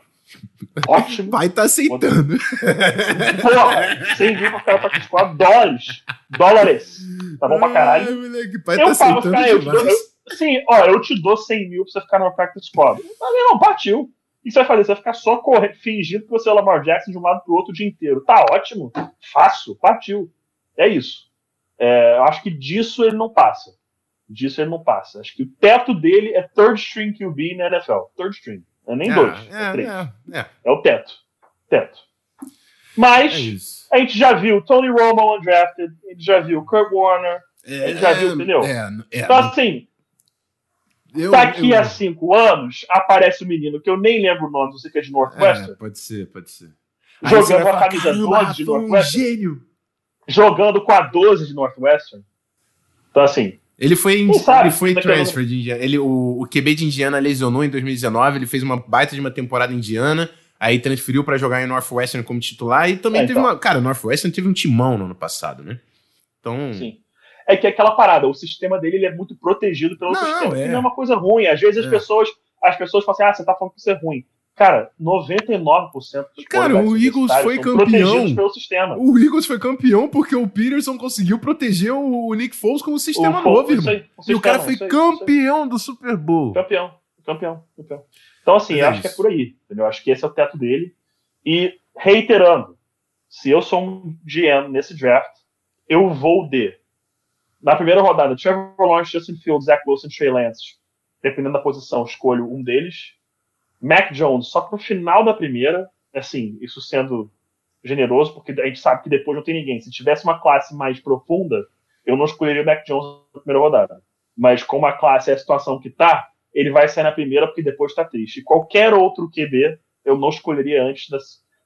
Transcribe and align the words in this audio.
Ótimo. 0.87 1.31
Vai 1.31 1.49
tá 1.49 1.63
aceitando. 1.63 2.37
100 4.17 4.37
mil 4.37 4.49
pra 4.51 4.59
ficar 4.59 4.73
no 4.73 4.79
practice 4.79 5.05
squad, 5.05 5.37
dólares. 5.37 6.03
Dólares. 6.29 6.99
Tá 7.39 7.47
bom 7.47 7.59
pra 7.59 7.71
caralho. 7.71 8.07
Ai, 8.07 8.13
moleque, 8.15 8.59
pai 8.59 8.81
eu 8.81 8.85
tá 8.87 8.95
pago, 8.95 9.31
cara, 9.31 9.49
eu, 9.49 9.61
eu, 9.61 9.95
Sim, 10.29 10.63
ó, 10.67 10.85
eu 10.85 10.99
te 11.01 11.21
dou 11.21 11.37
100 11.37 11.69
mil 11.69 11.83
pra 11.83 11.91
você 11.91 12.01
ficar 12.01 12.19
no 12.19 12.35
practice 12.35 12.67
squad. 12.67 13.01
Mas 13.01 13.33
não, 13.33 13.59
partiu. 13.59 14.09
Que 14.43 14.51
você 14.51 14.59
vai 14.59 14.67
fazer? 14.67 14.83
Você 14.83 14.87
vai 14.89 14.97
ficar 14.97 15.13
só 15.13 15.37
correndo, 15.37 15.75
fingindo 15.75 16.23
que 16.23 16.29
você 16.29 16.49
é 16.49 16.51
o 16.51 16.55
Lamar 16.55 16.83
Jackson 16.83 17.11
de 17.11 17.17
um 17.17 17.21
lado 17.21 17.43
pro 17.43 17.55
outro 17.55 17.71
o 17.71 17.75
dia 17.75 17.87
inteiro. 17.87 18.21
Tá 18.21 18.45
ótimo, 18.51 18.91
fácil, 19.31 19.75
partiu. 19.75 20.31
É 20.77 20.87
isso. 20.87 21.29
É, 21.79 22.17
eu 22.17 22.23
acho 22.23 22.43
que 22.43 22.51
disso 22.51 23.03
ele 23.03 23.17
não 23.17 23.29
passa. 23.29 23.71
Disso 24.29 24.61
ele 24.61 24.69
não 24.69 24.83
passa. 24.83 25.19
Acho 25.19 25.35
que 25.35 25.43
o 25.43 25.51
teto 25.59 25.93
dele 25.93 26.35
é 26.35 26.43
third 26.43 26.79
string 26.79 27.13
QB 27.13 27.57
na 27.57 27.67
NFL. 27.67 27.99
Third 28.15 28.35
string. 28.35 28.63
Não 28.87 28.93
é 28.93 28.97
nem 28.97 29.11
é, 29.11 29.15
dois, 29.15 29.39
é, 29.51 29.63
é 29.63 29.71
três. 29.71 29.89
É, 29.89 30.11
é, 30.33 30.45
é. 30.63 30.71
o 30.71 30.81
teto. 30.81 31.13
Teto. 31.69 31.99
Mas 32.95 33.87
é 33.91 33.95
a 33.95 33.99
gente 33.99 34.17
já 34.17 34.33
viu 34.33 34.61
Tony 34.61 34.89
Romo 34.89 35.35
undrafted, 35.35 35.93
a 36.05 36.11
gente 36.11 36.23
já 36.23 36.39
viu 36.39 36.63
Kurt 36.63 36.91
Warner, 36.91 37.41
a 37.65 37.69
gente 37.69 37.99
já 37.99 38.13
viu, 38.13 38.35
entendeu? 38.35 38.61
então, 39.11 39.37
assim, 39.37 39.87
eu, 41.15 41.31
Daqui 41.31 41.71
eu... 41.71 41.79
a 41.79 41.83
cinco 41.85 42.35
anos, 42.35 42.85
aparece 42.89 43.43
um 43.43 43.47
menino 43.47 43.79
que 43.79 43.89
eu 43.89 43.97
nem 43.97 44.21
lembro 44.21 44.47
o 44.47 44.51
nome, 44.51 44.73
você 44.73 44.89
que 44.89 44.99
é 44.99 45.01
de 45.01 45.11
Northwestern. 45.11 45.71
É, 45.71 45.75
pode 45.75 45.97
ser, 45.97 46.27
pode 46.27 46.51
ser. 46.51 46.71
Jogando 47.23 47.67
a 47.67 47.79
camisa 47.79 48.13
12 48.13 48.53
de 48.55 48.65
Northwestern. 48.65 49.23
Um 49.23 49.29
gênio. 49.29 49.61
Jogando 50.27 50.83
com 50.83 50.91
a 50.91 51.01
12 51.01 51.47
de 51.47 51.53
Northwestern. 51.53 52.25
Então, 53.09 53.23
assim. 53.23 53.59
Ele 53.77 53.95
foi, 53.95 54.21
em, 54.21 54.33
sabe, 54.33 54.69
ele 54.69 54.75
foi 54.75 54.95
transfer 54.95 55.45
de 55.45 55.59
Indiana. 55.59 55.83
Ele, 55.83 55.99
o, 55.99 56.41
o 56.41 56.47
QB 56.47 56.75
de 56.75 56.85
Indiana 56.85 57.19
lesionou 57.19 57.63
em 57.63 57.69
2019. 57.69 58.37
Ele 58.37 58.47
fez 58.47 58.63
uma 58.63 58.77
baita 58.77 59.13
de 59.13 59.19
uma 59.19 59.31
temporada 59.31 59.73
indiana. 59.73 60.29
Aí 60.59 60.79
transferiu 60.79 61.23
para 61.23 61.37
jogar 61.37 61.61
em 61.61 61.67
Northwestern 61.67 62.25
como 62.25 62.39
titular. 62.39 62.89
E 62.89 62.97
também 62.97 63.21
é, 63.21 63.25
teve 63.25 63.39
então. 63.39 63.51
uma. 63.51 63.59
Cara, 63.59 63.81
Northwestern 63.81 64.33
teve 64.33 64.47
um 64.47 64.53
timão 64.53 64.97
no 64.97 65.05
ano 65.05 65.15
passado, 65.15 65.63
né? 65.63 65.79
Então. 66.39 66.73
Sim 66.73 66.99
é 67.47 67.55
que 67.55 67.67
é 67.67 67.69
aquela 67.69 67.91
parada, 67.91 68.27
o 68.27 68.33
sistema 68.33 68.79
dele 68.79 68.97
ele 68.97 69.05
é 69.05 69.13
muito 69.13 69.35
protegido 69.35 69.97
pelo 69.97 70.11
não, 70.11 70.19
sistema. 70.19 70.59
É. 70.59 70.67
Não 70.67 70.75
é 70.75 70.79
uma 70.79 70.95
coisa 70.95 71.15
ruim. 71.15 71.45
Às 71.45 71.61
vezes 71.61 71.77
as 71.77 71.85
é. 71.85 71.89
pessoas 71.89 72.29
as 72.63 72.75
pessoas 72.77 73.05
falam 73.05 73.13
assim, 73.13 73.23
ah, 73.23 73.33
você 73.33 73.45
tá 73.45 73.53
falando 73.53 73.73
que 73.73 73.79
isso 73.79 73.89
é 73.91 73.93
ruim. 73.93 74.25
Cara, 74.55 74.89
99% 74.99 75.91
dos 76.33 76.45
Cara, 76.49 76.75
o 76.81 76.97
Eagles 76.97 77.31
foi 77.41 77.59
campeão. 77.59 78.33
Pelo 78.33 78.49
sistema. 78.49 78.95
O 78.97 79.17
Eagles 79.19 79.45
foi 79.45 79.59
campeão 79.59 80.07
porque 80.07 80.33
o 80.33 80.47
Peterson 80.47 80.97
conseguiu 80.97 81.37
proteger 81.37 81.91
o 81.91 82.33
Nick 82.33 82.55
Foles 82.55 82.81
com 82.81 82.91
um 82.91 82.97
sistema 82.97 83.41
o 83.41 83.43
novo, 83.43 83.71
irmão. 83.71 83.93
Aí, 83.93 84.05
o 84.17 84.31
e 84.31 84.35
o 84.35 84.39
cara 84.39 84.59
foi 84.59 84.77
aí, 84.79 84.87
campeão 84.87 85.67
do 85.67 85.77
Super 85.77 86.15
Bowl. 86.15 86.53
Campeão, 86.53 86.93
campeão, 87.25 87.63
campeão. 87.75 88.03
Então, 88.41 88.55
assim, 88.55 88.75
é 88.75 88.83
eu 88.83 88.87
acho 88.87 89.01
que 89.01 89.07
é 89.07 89.11
por 89.11 89.27
aí. 89.27 89.55
Entendeu? 89.65 89.83
Eu 89.83 89.89
acho 89.89 90.01
que 90.01 90.09
esse 90.09 90.23
é 90.23 90.27
o 90.27 90.31
teto 90.33 90.57
dele. 90.57 90.95
E, 91.45 91.73
reiterando, 91.97 92.77
se 93.27 93.49
eu 93.49 93.61
sou 93.61 93.83
um 93.83 94.17
GM 94.23 94.69
nesse 94.69 94.97
draft, 94.97 95.35
eu 95.89 96.13
vou 96.13 96.47
de 96.47 96.73
na 97.61 97.75
primeira 97.75 97.99
rodada, 97.99 98.35
Trevor 98.35 98.75
Lawrence, 98.79 99.11
Justin 99.11 99.35
Fields, 99.37 99.65
Zach 99.65 99.81
Wilson, 99.87 100.07
Trey 100.15 100.29
Lance, 100.29 100.75
dependendo 101.21 101.53
da 101.53 101.59
posição, 101.59 102.03
escolho 102.03 102.45
um 102.45 102.61
deles. 102.61 103.15
Mac 103.85 104.11
Jones, 104.11 104.47
só 104.47 104.61
para 104.61 104.75
o 104.75 104.79
final 104.79 105.23
da 105.23 105.33
primeira, 105.33 105.87
assim, 106.13 106.57
isso 106.59 106.81
sendo 106.81 107.31
generoso, 107.83 108.33
porque 108.33 108.51
a 108.59 108.65
gente 108.65 108.79
sabe 108.79 109.03
que 109.03 109.09
depois 109.09 109.37
não 109.37 109.43
tem 109.43 109.53
ninguém. 109.53 109.79
Se 109.79 109.91
tivesse 109.91 110.23
uma 110.23 110.39
classe 110.39 110.75
mais 110.75 110.99
profunda, 110.99 111.63
eu 112.03 112.17
não 112.17 112.25
escolheria 112.25 112.63
o 112.63 112.65
Mac 112.65 112.83
Jones 112.83 113.05
na 113.33 113.41
primeira 113.41 113.59
rodada. 113.63 114.01
Mas 114.35 114.63
como 114.63 114.87
a 114.87 114.93
classe 114.93 115.29
é 115.29 115.35
a 115.35 115.37
situação 115.37 115.79
que 115.79 115.91
tá, 115.91 116.27
ele 116.51 116.71
vai 116.71 116.87
sair 116.87 117.03
na 117.03 117.11
primeira 117.11 117.45
porque 117.45 117.61
depois 117.61 117.93
tá 117.93 118.03
triste. 118.03 118.39
E 118.39 118.43
qualquer 118.43 118.91
outro 118.91 119.29
QB 119.29 119.77
eu 120.03 120.17
não 120.17 120.29
escolheria 120.29 120.83
antes 120.83 121.09
da. 121.09 121.19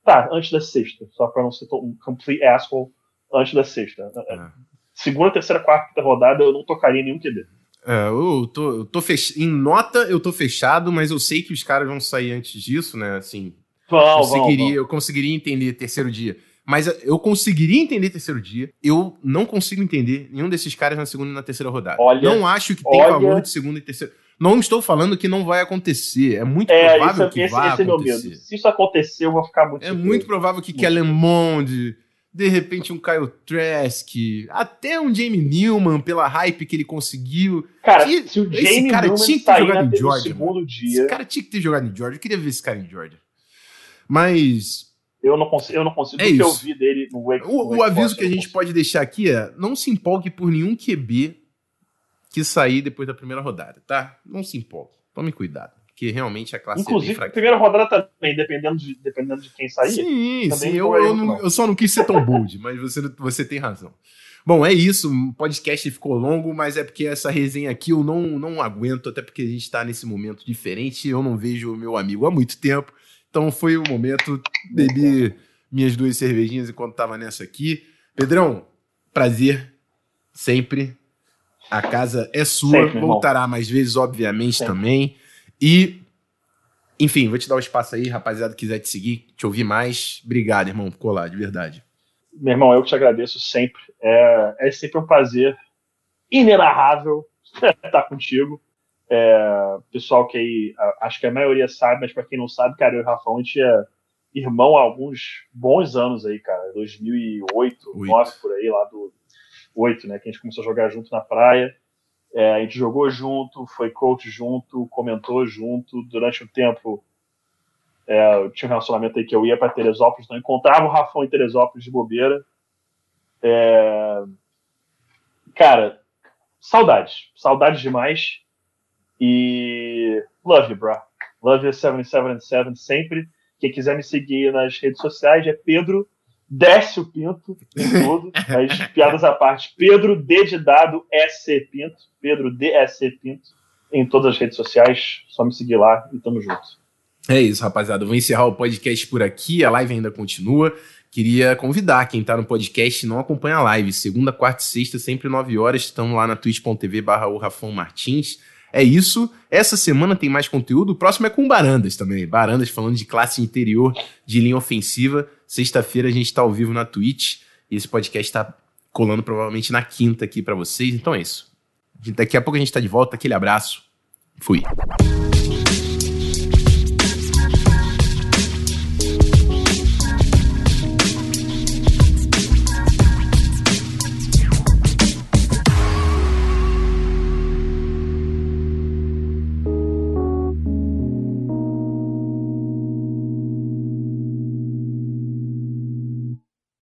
Tá, 0.04 0.30
antes 0.32 0.52
da 0.52 0.60
sexta, 0.60 1.06
só 1.12 1.28
para 1.28 1.44
não 1.44 1.52
ser 1.52 1.68
um 1.74 1.96
complete 2.04 2.44
asshole 2.44 2.90
antes 3.34 3.54
da 3.54 3.64
sexta. 3.64 4.12
É. 4.28 4.52
Segunda, 4.94 5.32
terceira, 5.32 5.64
quarta 5.64 6.02
rodada 6.02 6.44
eu 6.44 6.52
não 6.52 6.66
tocaria 6.66 7.02
em 7.02 7.06
nenhum 7.06 7.20
QB. 7.20 7.46
É, 7.86 8.08
eu 8.08 8.48
tô, 8.48 8.72
eu 8.72 8.86
tô 8.86 9.02
fech... 9.02 9.42
Em 9.42 9.48
nota 9.48 10.00
eu 10.00 10.20
tô 10.20 10.32
fechado, 10.32 10.92
mas 10.92 11.12
eu 11.12 11.20
sei 11.20 11.42
que 11.42 11.54
os 11.54 11.64
caras 11.64 11.88
vão 11.88 12.00
sair 12.00 12.32
antes 12.32 12.62
disso, 12.62 12.98
né? 12.98 13.18
Assim. 13.18 13.54
Vão, 13.90 14.18
conseguiria, 14.18 14.58
vão, 14.58 14.68
vão. 14.68 14.76
Eu 14.76 14.88
conseguiria 14.88 15.36
entender 15.36 15.74
terceiro 15.74 16.12
dia. 16.12 16.38
Mas 16.66 16.86
eu 17.04 17.18
conseguiria 17.18 17.82
entender 17.82 18.12
terceiro 18.12 18.40
dia. 18.40 18.70
Eu 18.84 19.18
não 19.24 19.44
consigo 19.44 19.82
entender 19.82 20.30
nenhum 20.32 20.48
desses 20.50 20.76
caras 20.76 21.00
na 21.00 21.06
segunda 21.06 21.32
e 21.32 21.34
na 21.34 21.42
terceira 21.42 21.70
rodada. 21.72 21.98
Olha, 22.00 22.22
não 22.22 22.46
acho 22.46 22.76
que 22.76 22.84
tem 22.84 23.02
olha... 23.02 23.14
valor 23.14 23.42
de 23.42 23.50
segunda 23.50 23.80
e 23.80 23.82
terceira. 23.82 24.14
Não 24.40 24.60
estou 24.60 24.82
falando 24.82 25.18
que 25.18 25.28
não 25.28 25.44
vai 25.44 25.62
acontecer. 25.62 26.36
É 26.36 26.44
muito 26.44 26.72
é, 26.72 26.96
provável 26.96 27.26
isso, 27.26 27.34
que 27.34 27.42
esse, 27.42 27.52
vá 27.52 27.74
esse 27.74 27.82
acontecer. 27.82 28.10
É 28.10 28.14
meu 28.14 28.24
medo. 28.30 28.36
Se 28.36 28.56
isso 28.56 28.68
acontecer, 28.68 29.26
eu 29.26 29.32
vou 29.32 29.44
ficar 29.44 29.68
muito. 29.68 29.84
É 29.84 29.92
muito 29.92 30.26
provável 30.28 30.62
que 30.62 30.72
Kellen 30.72 31.04
de 32.32 32.48
repente 32.48 32.94
um 32.94 33.00
Kyle 33.00 33.28
Trask, 33.46 34.10
até 34.50 35.00
um 35.00 35.14
Jamie 35.14 35.42
Newman 35.42 36.00
pela 36.00 36.28
hype 36.28 36.66
que 36.66 36.76
ele 36.76 36.86
conseguiu. 36.86 37.68
Cara, 37.84 38.06
que, 38.06 38.28
se 38.28 38.40
o 38.40 38.52
Jamie 38.52 38.90
cara 38.90 39.08
Newman 39.08 39.26
tinha 39.26 39.40
que 39.40 39.46
ter 39.46 39.60
jogado 39.60 39.96
em 39.96 39.98
Georgia. 39.98 40.36
Esse 40.84 41.08
cara 41.08 41.26
tinha 41.26 41.44
que 41.44 41.50
ter 41.50 41.62
jogado 41.62 41.88
em 41.88 41.96
Georgia. 41.96 42.18
Eu 42.18 42.22
queria 42.22 42.38
ver 42.38 42.50
esse 42.50 42.62
cara 42.62 42.78
em 42.78 42.88
Georgia. 42.88 43.20
Mas 44.08 44.90
eu 45.22 45.36
não 45.38 45.50
consigo, 45.50 45.78
eu 45.78 45.84
não 45.84 45.94
consigo 45.94 46.22
é 46.22 46.28
que 46.28 46.40
eu 46.40 46.54
vi 46.54 46.74
dele 46.74 47.10
no 47.12 47.24
Wake. 47.24 47.46
O, 47.46 47.78
o 47.78 47.84
aviso 47.84 48.16
que 48.16 48.26
a 48.26 48.30
gente 48.30 48.50
pode 48.50 48.72
deixar 48.74 49.02
aqui 49.02 49.30
é: 49.30 49.54
não 49.58 49.76
se 49.76 49.92
empolgue 49.92 50.30
por 50.30 50.50
nenhum 50.50 50.76
QB 50.76 51.38
que 52.32 52.44
sair 52.44 52.82
depois 52.82 53.08
da 53.08 53.14
primeira 53.14 53.42
rodada, 53.42 53.82
tá? 53.86 54.20
Não 54.26 54.44
se 54.44 54.58
empolgue. 54.58 54.94
Tome 55.14 55.32
cuidado. 55.32 55.79
Porque 56.00 56.12
realmente 56.12 56.56
a 56.56 56.60
classe 56.60 56.82
Inclusive, 56.82 57.12
é 57.12 57.16
fraca. 57.16 57.34
primeira 57.34 57.58
rodada 57.58 57.86
também, 57.86 58.34
dependendo 58.34 58.78
de, 58.78 58.96
dependendo 59.04 59.42
de 59.42 59.50
quem 59.50 59.68
sair. 59.68 59.92
Sim, 59.92 60.50
sim. 60.52 60.70
Eu, 60.70 60.96
eu, 60.96 61.14
não, 61.14 61.40
eu, 61.40 61.50
só 61.50 61.68
não 61.68 61.76
quis 61.76 61.92
ser 61.92 62.06
tão 62.06 62.24
bold, 62.24 62.58
mas 62.58 62.80
você, 62.80 63.02
você 63.18 63.44
tem 63.44 63.60
razão. 63.60 63.94
Bom, 64.46 64.66
é 64.66 64.72
isso. 64.72 65.12
O 65.12 65.34
podcast 65.34 65.92
ficou 65.92 66.14
longo, 66.14 66.54
mas 66.54 66.78
é 66.78 66.86
porque 66.86 67.06
essa 67.06 67.30
resenha 67.30 67.70
aqui 67.70 67.92
eu 67.92 68.02
não, 68.02 68.22
não 68.40 68.62
aguento, 68.62 69.10
até 69.10 69.22
porque 69.22 69.42
a 69.42 69.46
gente 69.46 69.64
está 69.64 69.84
nesse 69.84 70.06
momento 70.06 70.46
diferente. 70.46 71.10
Eu 71.10 71.22
não 71.22 71.36
vejo 71.36 71.74
o 71.74 71.76
meu 71.76 71.98
amigo 71.98 72.26
há 72.26 72.32
muito 72.32 72.58
tempo. 72.58 72.94
Então 73.30 73.52
foi 73.52 73.76
o 73.76 73.84
momento, 73.90 74.42
bebi 74.72 75.36
minhas 75.70 75.98
duas 75.98 76.16
cervejinhas 76.16 76.70
enquanto 76.70 76.96
tava 76.96 77.18
nessa 77.18 77.44
aqui. 77.44 77.84
Pedrão, 78.16 78.66
prazer 79.14 79.74
sempre. 80.32 80.96
A 81.70 81.82
casa 81.82 82.32
é 82.34 82.46
sua, 82.46 82.86
sempre, 82.86 83.02
voltará 83.02 83.46
mais 83.46 83.70
vezes, 83.70 83.98
obviamente, 83.98 84.60
sempre. 84.60 84.74
também. 84.74 85.18
E, 85.62 86.02
enfim, 87.00 87.28
vou 87.28 87.38
te 87.38 87.48
dar 87.48 87.56
o 87.56 87.58
um 87.58 87.62
espaço 87.62 87.96
aí, 87.96 88.08
rapaziada, 88.08 88.56
quiser 88.56 88.80
te 88.80 88.90
seguir, 88.90 89.28
te 89.36 89.46
ouvir 89.46 89.64
mais. 89.64 90.22
Obrigado, 90.26 90.70
irmão, 90.70 90.90
por 90.90 90.98
colar, 90.98 91.30
de 91.30 91.38
verdade. 91.38 91.84
Meu 92.34 92.54
irmão, 92.54 92.74
eu 92.74 92.82
que 92.82 92.90
te 92.90 92.96
agradeço 92.96 93.40
sempre. 93.40 93.82
É, 94.02 94.56
é 94.60 94.72
sempre 94.72 95.00
um 95.00 95.06
prazer 95.06 95.58
inenarrável 96.32 97.26
estar 97.84 98.04
contigo. 98.04 98.62
É, 99.10 99.78
pessoal 99.92 100.28
que 100.28 100.38
aí, 100.38 100.76
acho 101.02 101.20
que 101.20 101.26
a 101.26 101.32
maioria 101.32 101.68
sabe, 101.68 102.02
mas 102.02 102.14
para 102.14 102.24
quem 102.24 102.38
não 102.38 102.48
sabe, 102.48 102.78
cara, 102.78 102.96
eu 102.96 103.02
e 103.02 103.04
o 103.04 103.10
a 103.10 103.38
gente 103.38 103.60
é 103.60 103.84
irmão 104.34 104.78
há 104.78 104.82
alguns 104.82 105.48
bons 105.52 105.96
anos 105.96 106.26
aí, 106.26 106.40
cara. 106.40 106.72
2008, 106.74 107.86
2009 107.86 108.32
por 108.42 108.52
aí, 108.54 108.70
lá 108.70 108.86
do 108.86 109.14
8, 109.76 110.08
né? 110.08 110.20
Que 110.20 110.30
a 110.30 110.32
gente 110.32 110.42
começou 110.42 110.62
a 110.64 110.66
jogar 110.66 110.90
junto 110.90 111.12
na 111.12 111.22
praia. 111.22 111.76
É, 112.34 112.54
a 112.54 112.60
gente 112.62 112.78
jogou 112.78 113.10
junto, 113.10 113.66
foi 113.68 113.90
coach 113.90 114.30
junto, 114.30 114.88
comentou 114.88 115.46
junto. 115.46 116.04
Durante 116.04 116.44
o 116.44 116.48
tempo, 116.48 117.04
é, 118.08 118.36
eu 118.36 118.52
tinha 118.52 118.68
um 118.68 118.70
relacionamento 118.70 119.18
aí 119.18 119.26
que 119.26 119.36
eu 119.36 119.46
ia 119.46 119.58
para 119.58 119.70
Teresópolis, 119.70 120.30
não 120.30 120.38
encontrava 120.38 120.86
o 120.86 120.92
Rafão 120.92 121.24
em 121.24 121.30
Teresópolis 121.30 121.84
de 121.84 121.92
bobeira. 121.92 122.44
É... 123.42 124.24
Cara, 125.56 126.02
saudades, 126.60 127.32
saudades 127.36 127.82
demais. 127.82 128.42
E 129.20 130.24
love 130.46 130.72
you, 130.72 130.78
bro. 130.78 130.96
Love 131.42 131.66
you 131.66 131.74
777 131.74 132.76
sempre. 132.78 133.28
Quem 133.60 133.72
quiser 133.72 133.96
me 133.96 134.04
seguir 134.04 134.54
nas 134.54 134.80
redes 134.80 135.02
sociais 135.02 135.46
é 135.46 135.54
Pedro 135.54 136.08
Desce 136.50 137.00
o 137.00 137.06
Pinto 137.06 137.58
em 137.78 138.04
tudo. 138.04 138.32
As 138.34 138.88
piadas 138.88 139.24
à 139.24 139.32
parte. 139.32 139.74
Pedro 139.78 140.22
D 140.22 140.46
de 140.46 140.58
dado 140.58 141.06
Pinto. 141.72 141.98
Pedro 142.22 142.52
DSC 142.52 143.12
Pinto. 143.22 143.50
Em 143.92 144.06
todas 144.06 144.34
as 144.34 144.40
redes 144.40 144.56
sociais. 144.56 145.22
Só 145.28 145.44
me 145.44 145.54
seguir 145.54 145.78
lá 145.78 146.10
e 146.14 146.20
tamo 146.20 146.42
junto. 146.42 146.80
É 147.28 147.40
isso, 147.40 147.62
rapaziada. 147.62 148.06
Vou 148.06 148.16
encerrar 148.16 148.46
o 148.46 148.56
podcast 148.56 149.06
por 149.08 149.22
aqui. 149.22 149.64
A 149.64 149.70
live 149.70 149.94
ainda 149.94 150.10
continua. 150.10 150.76
Queria 151.12 151.56
convidar 151.56 152.08
quem 152.08 152.24
tá 152.24 152.36
no 152.36 152.44
podcast 152.44 153.06
e 153.06 153.10
não 153.10 153.20
acompanha 153.20 153.58
a 153.58 153.64
live. 153.64 153.94
Segunda, 153.94 154.32
quarta 154.32 154.62
e 154.62 154.66
sexta, 154.66 154.98
sempre 154.98 155.30
9 155.30 155.58
horas. 155.58 155.84
Estamos 155.84 156.16
lá 156.16 156.26
na 156.26 156.36
twitch.tv 156.36 157.02
barra 157.02 157.28
o 157.28 157.38
Rafão 157.38 157.72
Martins. 157.72 158.40
É 158.72 158.84
isso. 158.84 159.32
Essa 159.50 159.76
semana 159.76 160.16
tem 160.16 160.30
mais 160.30 160.48
conteúdo. 160.48 160.92
O 160.92 160.96
próximo 160.96 161.28
é 161.28 161.30
com 161.30 161.48
Barandas 161.48 161.96
também. 161.96 162.28
Barandas 162.28 162.70
falando 162.70 162.96
de 162.96 163.06
classe 163.06 163.42
interior, 163.42 163.94
de 164.26 164.40
linha 164.40 164.58
ofensiva. 164.58 165.28
Sexta-feira 165.50 166.08
a 166.08 166.12
gente 166.12 166.28
está 166.28 166.44
ao 166.44 166.54
vivo 166.54 166.72
na 166.72 166.86
Twitch. 166.86 167.40
E 167.72 167.76
esse 167.76 167.88
podcast 167.88 168.30
está 168.30 168.56
colando 168.92 169.24
provavelmente 169.24 169.72
na 169.72 169.82
quinta 169.82 170.24
aqui 170.24 170.44
para 170.44 170.54
vocês. 170.54 170.94
Então 170.94 171.16
é 171.16 171.22
isso. 171.22 171.52
Daqui 172.16 172.38
a 172.38 172.42
pouco 172.42 172.56
a 172.56 172.60
gente 172.60 172.68
está 172.68 172.80
de 172.80 172.88
volta. 172.88 173.16
Aquele 173.16 173.34
abraço. 173.34 173.84
Fui. 174.40 174.62